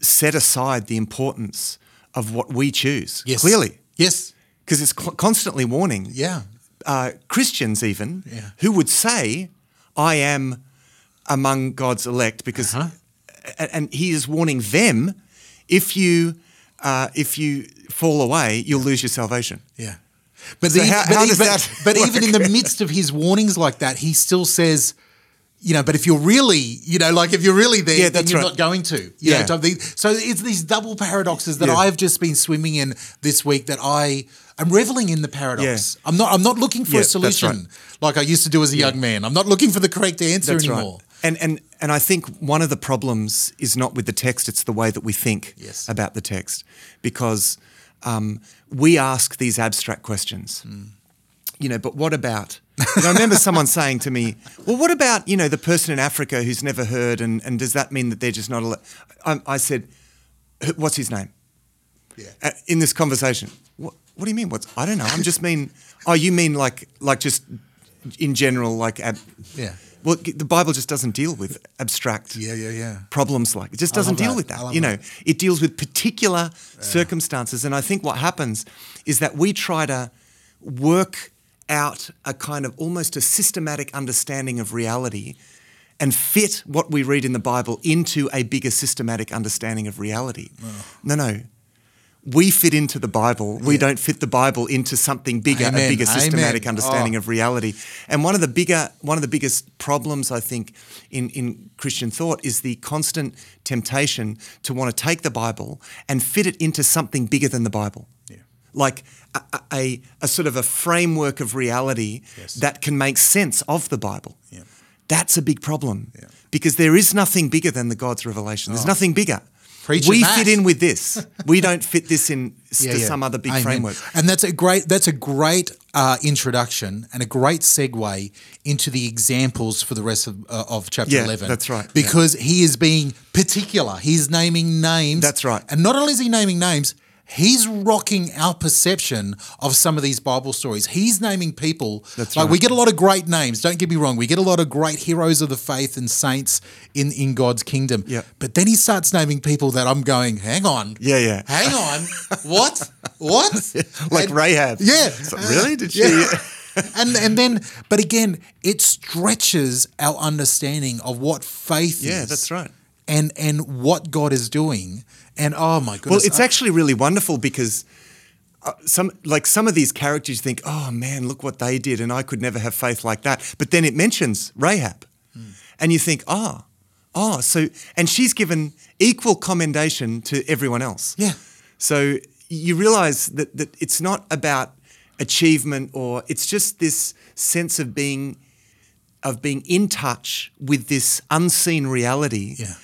set 0.00 0.34
aside 0.34 0.86
the 0.86 0.96
importance 0.96 1.78
of 2.14 2.32
what 2.34 2.52
we 2.52 2.70
choose. 2.70 3.22
Yes. 3.26 3.40
clearly, 3.40 3.78
Yes. 3.96 4.32
because 4.64 4.80
it's 4.82 4.92
co- 4.92 5.12
constantly 5.16 5.64
warning 5.64 6.08
Yeah. 6.12 6.42
uh, 6.86 7.12
Christians 7.28 7.82
even 7.82 8.22
Yeah. 8.30 8.50
who 8.58 8.72
would 8.72 8.88
say, 8.90 9.50
"I 9.96 10.16
am 10.16 10.62
among 11.26 11.74
God's 11.74 12.06
elect," 12.06 12.44
because 12.44 12.74
Uh-huh. 12.74 12.90
a- 13.58 13.74
and 13.74 13.92
He 13.94 14.10
is 14.10 14.26
warning 14.28 14.60
them, 14.70 15.14
if 15.68 15.96
you 15.96 16.34
uh, 16.84 17.08
if 17.14 17.38
you 17.38 17.68
fall 17.90 18.20
away, 18.20 18.64
you'll 18.66 18.82
lose 18.82 19.02
your 19.04 19.08
salvation. 19.10 19.60
Yeah. 19.76 19.94
But, 20.58 20.72
So 20.72 20.78
the- 20.80 20.86
how- 20.86 21.04
but, 21.08 21.16
how 21.16 21.26
does 21.26 21.38
but, 21.38 21.44
that 21.46 21.70
but 21.84 21.96
even 22.08 22.24
in 22.24 22.32
the 22.32 22.48
midst 22.48 22.80
of 22.80 22.90
his 22.90 23.12
warnings 23.12 23.56
like 23.56 23.78
that, 23.78 23.98
he 23.98 24.12
still 24.12 24.44
says, 24.44 24.94
you 25.64 25.74
know, 25.74 25.82
but 25.82 25.94
if 25.94 26.06
you're 26.06 26.18
really, 26.18 26.58
you 26.58 26.98
know, 26.98 27.12
like 27.12 27.32
if 27.32 27.42
you're 27.44 27.54
really 27.54 27.80
there, 27.82 27.96
Yeah, 27.98 28.08
then 28.10 28.26
you're 28.26 28.40
right. 28.40 28.48
not 28.48 28.56
going 28.56 28.82
to. 28.84 28.98
You 29.20 29.32
Yeah. 29.32 29.46
know, 29.46 29.60
so 29.96 30.10
it's 30.10 30.42
these 30.42 30.62
double 30.64 30.96
paradoxes 30.96 31.58
that 31.58 31.68
Yeah. 31.68 31.76
I've 31.76 31.96
just 31.96 32.18
been 32.20 32.34
swimming 32.34 32.74
in 32.74 32.94
this 33.20 33.44
week 33.44 33.66
that 33.66 33.78
I 33.80 34.24
am 34.58 34.70
reveling 34.70 35.08
in 35.08 35.22
the 35.22 35.28
paradox. 35.28 35.96
Yeah. 35.96 36.08
I'm 36.08 36.16
not 36.16 36.32
I'm 36.34 36.42
not 36.42 36.58
looking 36.58 36.84
for 36.84 36.98
a 37.00 37.04
solution 37.04 37.48
right. 37.56 37.66
like 38.06 38.16
I 38.16 38.22
used 38.32 38.42
to 38.44 38.50
do 38.50 38.62
as 38.62 38.72
a 38.72 38.76
young 38.76 38.98
man. 39.00 39.24
I'm 39.24 39.34
not 39.34 39.46
looking 39.46 39.70
for 39.70 39.80
the 39.80 39.88
correct 39.88 40.20
answer 40.20 40.52
That's 40.54 40.66
anymore. 40.68 40.98
right. 40.98 41.06
And 41.24 41.36
and 41.44 41.60
and 41.80 41.92
I 41.92 42.00
think 42.00 42.26
one 42.40 42.62
of 42.64 42.68
the 42.68 42.76
problems 42.76 43.52
is 43.58 43.76
not 43.76 43.94
with 43.94 44.06
the 44.06 44.12
text; 44.26 44.48
it's 44.48 44.64
the 44.64 44.72
way 44.72 44.90
that 44.90 45.04
we 45.04 45.12
think 45.12 45.54
Yes. 45.56 45.88
about 45.88 46.14
the 46.14 46.20
text, 46.20 46.64
because 47.02 47.56
um, 48.02 48.40
we 48.68 48.98
ask 48.98 49.36
these 49.36 49.58
abstract 49.62 50.02
questions. 50.02 50.62
You 51.62 51.68
know, 51.68 51.78
but 51.78 51.94
what 51.94 52.12
about? 52.12 52.60
And 52.96 53.04
I 53.06 53.12
remember 53.12 53.36
someone 53.36 53.66
saying 53.66 54.00
to 54.00 54.10
me, 54.10 54.34
"Well, 54.66 54.76
what 54.76 54.90
about 54.90 55.28
you 55.28 55.36
know 55.36 55.48
the 55.48 55.58
person 55.58 55.92
in 55.92 55.98
Africa 55.98 56.42
who's 56.42 56.62
never 56.62 56.84
heard, 56.84 57.20
and, 57.20 57.42
and 57.44 57.58
does 57.58 57.72
that 57.74 57.92
mean 57.92 58.08
that 58.10 58.20
they're 58.20 58.32
just 58.32 58.50
not?" 58.50 58.62
Al-? 58.62 58.82
I, 59.24 59.54
I 59.54 59.56
said, 59.58 59.86
"What's 60.76 60.96
his 60.96 61.10
name?" 61.10 61.28
Yeah. 62.16 62.26
uh, 62.42 62.50
in 62.66 62.78
this 62.78 62.92
conversation. 62.92 63.50
What, 63.76 63.94
what 64.16 64.24
do 64.24 64.30
you 64.30 64.34
mean? 64.34 64.48
What's 64.48 64.66
I 64.76 64.86
don't 64.86 64.98
know. 64.98 65.06
I'm 65.06 65.22
just 65.22 65.40
mean. 65.42 65.70
Oh, 66.06 66.14
you 66.14 66.32
mean 66.32 66.54
like 66.54 66.88
like 67.00 67.20
just 67.20 67.44
in 68.18 68.34
general, 68.34 68.76
like 68.76 69.00
ab, 69.00 69.16
Yeah. 69.54 69.74
Well, 70.04 70.16
the 70.16 70.44
Bible 70.44 70.72
just 70.72 70.88
doesn't 70.88 71.14
deal 71.14 71.36
with 71.36 71.64
abstract 71.78 72.34
Yeah, 72.34 72.54
yeah, 72.54 72.70
yeah. 72.70 72.98
problems 73.10 73.54
like 73.54 73.72
it 73.72 73.78
just 73.78 73.94
doesn't 73.94 74.16
deal 74.18 74.30
that. 74.30 74.36
with 74.36 74.48
that. 74.48 74.74
You 74.74 74.80
know, 74.80 74.96
that. 74.96 75.22
it 75.24 75.38
deals 75.38 75.60
with 75.60 75.76
particular 75.76 76.50
circumstances, 76.80 77.64
and 77.64 77.74
I 77.74 77.80
think 77.80 78.02
what 78.02 78.18
happens 78.18 78.64
is 79.06 79.18
that 79.20 79.36
we 79.36 79.52
try 79.52 79.86
to 79.86 80.10
work 80.60 81.31
out 81.72 82.10
a 82.24 82.34
kind 82.34 82.64
of 82.66 82.74
almost 82.78 83.16
a 83.16 83.20
systematic 83.20 83.92
understanding 83.94 84.60
of 84.60 84.72
reality 84.72 85.34
and 85.98 86.14
fit 86.14 86.62
what 86.66 86.90
we 86.90 87.02
read 87.02 87.24
in 87.24 87.32
the 87.32 87.38
Bible 87.38 87.80
into 87.82 88.28
a 88.32 88.42
bigger 88.42 88.70
systematic 88.70 89.32
understanding 89.32 89.86
of 89.88 89.98
reality. 89.98 90.50
No, 91.02 91.14
no. 91.14 91.40
We 92.24 92.52
fit 92.52 92.72
into 92.72 93.00
the 93.00 93.08
Bible. 93.08 93.58
We 93.58 93.76
don't 93.78 93.98
fit 93.98 94.20
the 94.20 94.28
Bible 94.28 94.66
into 94.66 94.96
something 94.96 95.40
bigger, 95.40 95.64
Amen. 95.64 95.86
a 95.86 95.88
bigger 95.88 96.06
systematic 96.06 96.62
Amen. 96.62 96.68
understanding 96.68 97.14
Oh. 97.16 97.18
of 97.18 97.26
reality. 97.26 97.72
And 98.06 98.22
one 98.22 98.36
of 98.36 98.40
the 98.40 98.46
bigger, 98.48 98.90
one 99.00 99.18
of 99.18 99.22
the 99.22 99.28
biggest 99.28 99.76
problems 99.78 100.30
I 100.30 100.38
think 100.38 100.72
in, 101.10 101.30
in 101.30 101.70
Christian 101.78 102.12
thought 102.12 102.44
is 102.44 102.60
the 102.60 102.76
constant 102.76 103.34
temptation 103.64 104.38
to 104.62 104.72
want 104.72 104.96
to 104.96 105.02
take 105.04 105.22
the 105.22 105.32
Bible 105.32 105.80
and 106.08 106.22
fit 106.22 106.46
it 106.46 106.56
into 106.58 106.84
something 106.84 107.26
bigger 107.26 107.48
than 107.48 107.64
the 107.64 107.70
Bible. 107.70 108.06
Like 108.74 109.04
a, 109.34 109.40
a- 109.72 110.00
a, 110.20 110.28
sort 110.28 110.46
of 110.46 110.56
a 110.56 110.62
framework 110.62 111.40
of 111.40 111.54
reality 111.54 112.22
Yes. 112.38 112.54
that 112.54 112.80
can 112.80 112.96
make 112.98 113.18
sense 113.18 113.62
of 113.68 113.88
the 113.88 113.98
Bible. 113.98 114.36
Yeah. 114.50 114.64
That's 115.08 115.36
a 115.36 115.42
big 115.42 115.60
problem 115.60 116.12
Yeah. 116.18 116.28
because 116.50 116.76
there 116.76 116.96
is 116.96 117.12
nothing 117.14 117.48
bigger 117.50 117.70
than 117.70 117.88
the 117.88 117.96
God's 117.96 118.24
revelation. 118.24 118.72
There's 118.72 118.86
nothing 118.86 119.12
bigger. 119.14 119.40
Preaching 119.84 120.10
we 120.10 120.20
that. 120.22 120.36
fit 120.38 120.46
in 120.48 120.62
with 120.62 120.78
this. 120.78 121.26
We 121.44 121.60
don't 121.60 121.84
fit 121.84 122.08
this 122.08 122.30
in 122.30 122.54
Yeah, 122.80 122.92
to 122.92 122.98
yeah. 123.00 123.06
some 123.06 123.22
other 123.24 123.36
big 123.38 123.50
Amen. 123.50 123.62
framework. 123.64 123.96
And 124.14 124.28
that's 124.28 124.44
a 124.44 124.52
great 124.52 124.84
that's 124.88 125.08
a 125.08 125.12
great 125.12 125.72
uh, 125.92 126.16
introduction 126.22 127.08
and 127.12 127.20
a 127.22 127.26
great 127.26 127.62
segue 127.62 128.30
into 128.64 128.90
the 128.90 129.06
examples 129.08 129.82
for 129.82 129.94
the 129.94 130.02
rest 130.02 130.26
of, 130.28 130.36
uh, 130.48 130.64
of 130.68 130.88
chapter 130.90 131.14
Yeah, 131.16 131.24
eleven. 131.24 131.48
that's 131.48 131.68
right. 131.68 131.92
Because 131.94 132.34
he 132.34 132.62
is 132.62 132.76
being 132.76 133.12
particular. 133.32 133.96
He's 133.96 134.30
naming 134.30 134.80
names. 134.80 135.20
That's 135.22 135.44
right. 135.44 135.64
And 135.68 135.82
not 135.82 135.96
only 135.96 136.12
is 136.12 136.20
he 136.20 136.28
naming 136.28 136.58
names. 136.60 136.94
He's 137.24 137.66
rocking 137.66 138.30
our 138.36 138.52
perception 138.52 139.36
of 139.60 139.74
some 139.74 139.96
of 139.96 140.02
these 140.02 140.20
Bible 140.20 140.52
stories. 140.52 140.88
He's 140.88 141.18
naming 141.20 141.52
people. 141.54 142.04
That's 142.16 142.36
like 142.36 142.50
we 142.50 142.58
get 142.58 142.70
a 142.70 142.74
lot 142.74 142.88
of 142.88 142.96
great 142.96 143.26
names. 143.26 143.62
Don't 143.62 143.78
get 143.78 143.88
me 143.88 143.96
wrong. 143.96 144.16
We 144.16 144.26
get 144.26 144.38
a 144.38 144.42
lot 144.42 144.60
of 144.60 144.68
great 144.68 144.98
heroes 144.98 145.40
of 145.40 145.48
the 145.48 145.56
faith 145.56 145.96
and 145.96 146.10
saints 146.10 146.60
in 146.94 147.10
in 147.12 147.34
God's 147.34 147.62
kingdom. 147.62 148.04
Yeah. 148.06 148.22
But 148.38 148.54
then 148.54 148.66
he 148.66 148.74
starts 148.74 149.14
naming 149.14 149.40
people 149.40 149.70
that 149.70 149.86
I'm 149.86 150.02
going, 150.02 150.36
hang 150.38 150.66
on. 150.66 150.96
Yeah, 151.00 151.18
yeah. 151.18 151.42
Hang 151.46 151.72
on. 151.72 152.00
what? 152.42 152.90
What? 153.18 153.52
Like 154.10 154.26
And- 154.28 154.36
Rahab. 154.36 154.78
Yeah. 154.80 155.10
Like, 155.32 155.48
really? 155.48 155.76
Did 155.76 155.92
she? 155.92 156.00
Yeah. 156.00 156.26
and 156.96 157.16
and 157.16 157.38
then, 157.38 157.60
but 157.88 157.98
again, 158.00 158.40
it 158.62 158.82
stretches 158.82 159.86
our 159.98 160.16
understanding 160.16 161.00
of 161.02 161.18
what 161.18 161.44
faith 161.44 162.02
Yeah, 162.02 162.22
is. 162.24 162.28
that's 162.28 162.50
right. 162.50 162.70
And 163.08 163.32
and 163.36 163.82
what 163.82 164.10
God 164.10 164.32
is 164.32 164.48
doing. 164.50 165.04
And 165.38 165.54
oh 165.56 165.80
my 165.80 165.96
goodness. 165.96 166.10
Well, 166.10 166.20
it's 166.26 166.40
I- 166.40 166.44
actually 166.44 166.70
really 166.70 166.94
wonderful 166.94 167.38
because 167.38 167.84
uh, 168.62 168.72
some 168.84 169.10
like 169.24 169.46
some 169.46 169.66
of 169.68 169.74
these 169.74 169.92
characters 169.92 170.36
you 170.38 170.42
think, 170.42 170.60
oh 170.64 170.90
man, 170.90 171.26
look 171.28 171.42
what 171.42 171.58
they 171.58 171.78
did, 171.78 172.00
and 172.00 172.12
I 172.12 172.22
could 172.22 172.40
never 172.42 172.58
have 172.58 172.74
faith 172.74 173.04
like 173.04 173.22
that. 173.22 173.54
But 173.58 173.70
then 173.70 173.84
it 173.84 173.94
mentions 173.94 174.52
Rahab, 174.56 175.06
Hmm. 175.34 175.50
and 175.80 175.92
you 175.92 175.98
think, 175.98 176.22
oh, 176.26 176.64
oh, 177.14 177.40
so 177.40 177.68
and 177.96 178.08
she's 178.08 178.34
given 178.34 178.72
equal 178.98 179.34
commendation 179.36 180.20
to 180.22 180.44
everyone 180.48 180.82
else. 180.82 181.14
Yeah. 181.18 181.32
So 181.78 182.18
you 182.48 182.76
realize 182.76 183.26
that 183.36 183.56
that 183.56 183.74
it's 183.80 184.00
not 184.00 184.26
about 184.30 184.74
achievement 185.18 185.90
or 185.94 186.22
it's 186.28 186.46
just 186.46 186.78
this 186.78 187.14
sense 187.34 187.78
of 187.82 187.94
being 187.94 188.36
of 189.22 189.40
being 189.40 189.62
in 189.66 189.88
touch 189.88 190.52
with 190.60 190.86
this 190.88 191.20
unseen 191.30 191.86
reality 191.86 192.54
Yeah. 192.58 192.74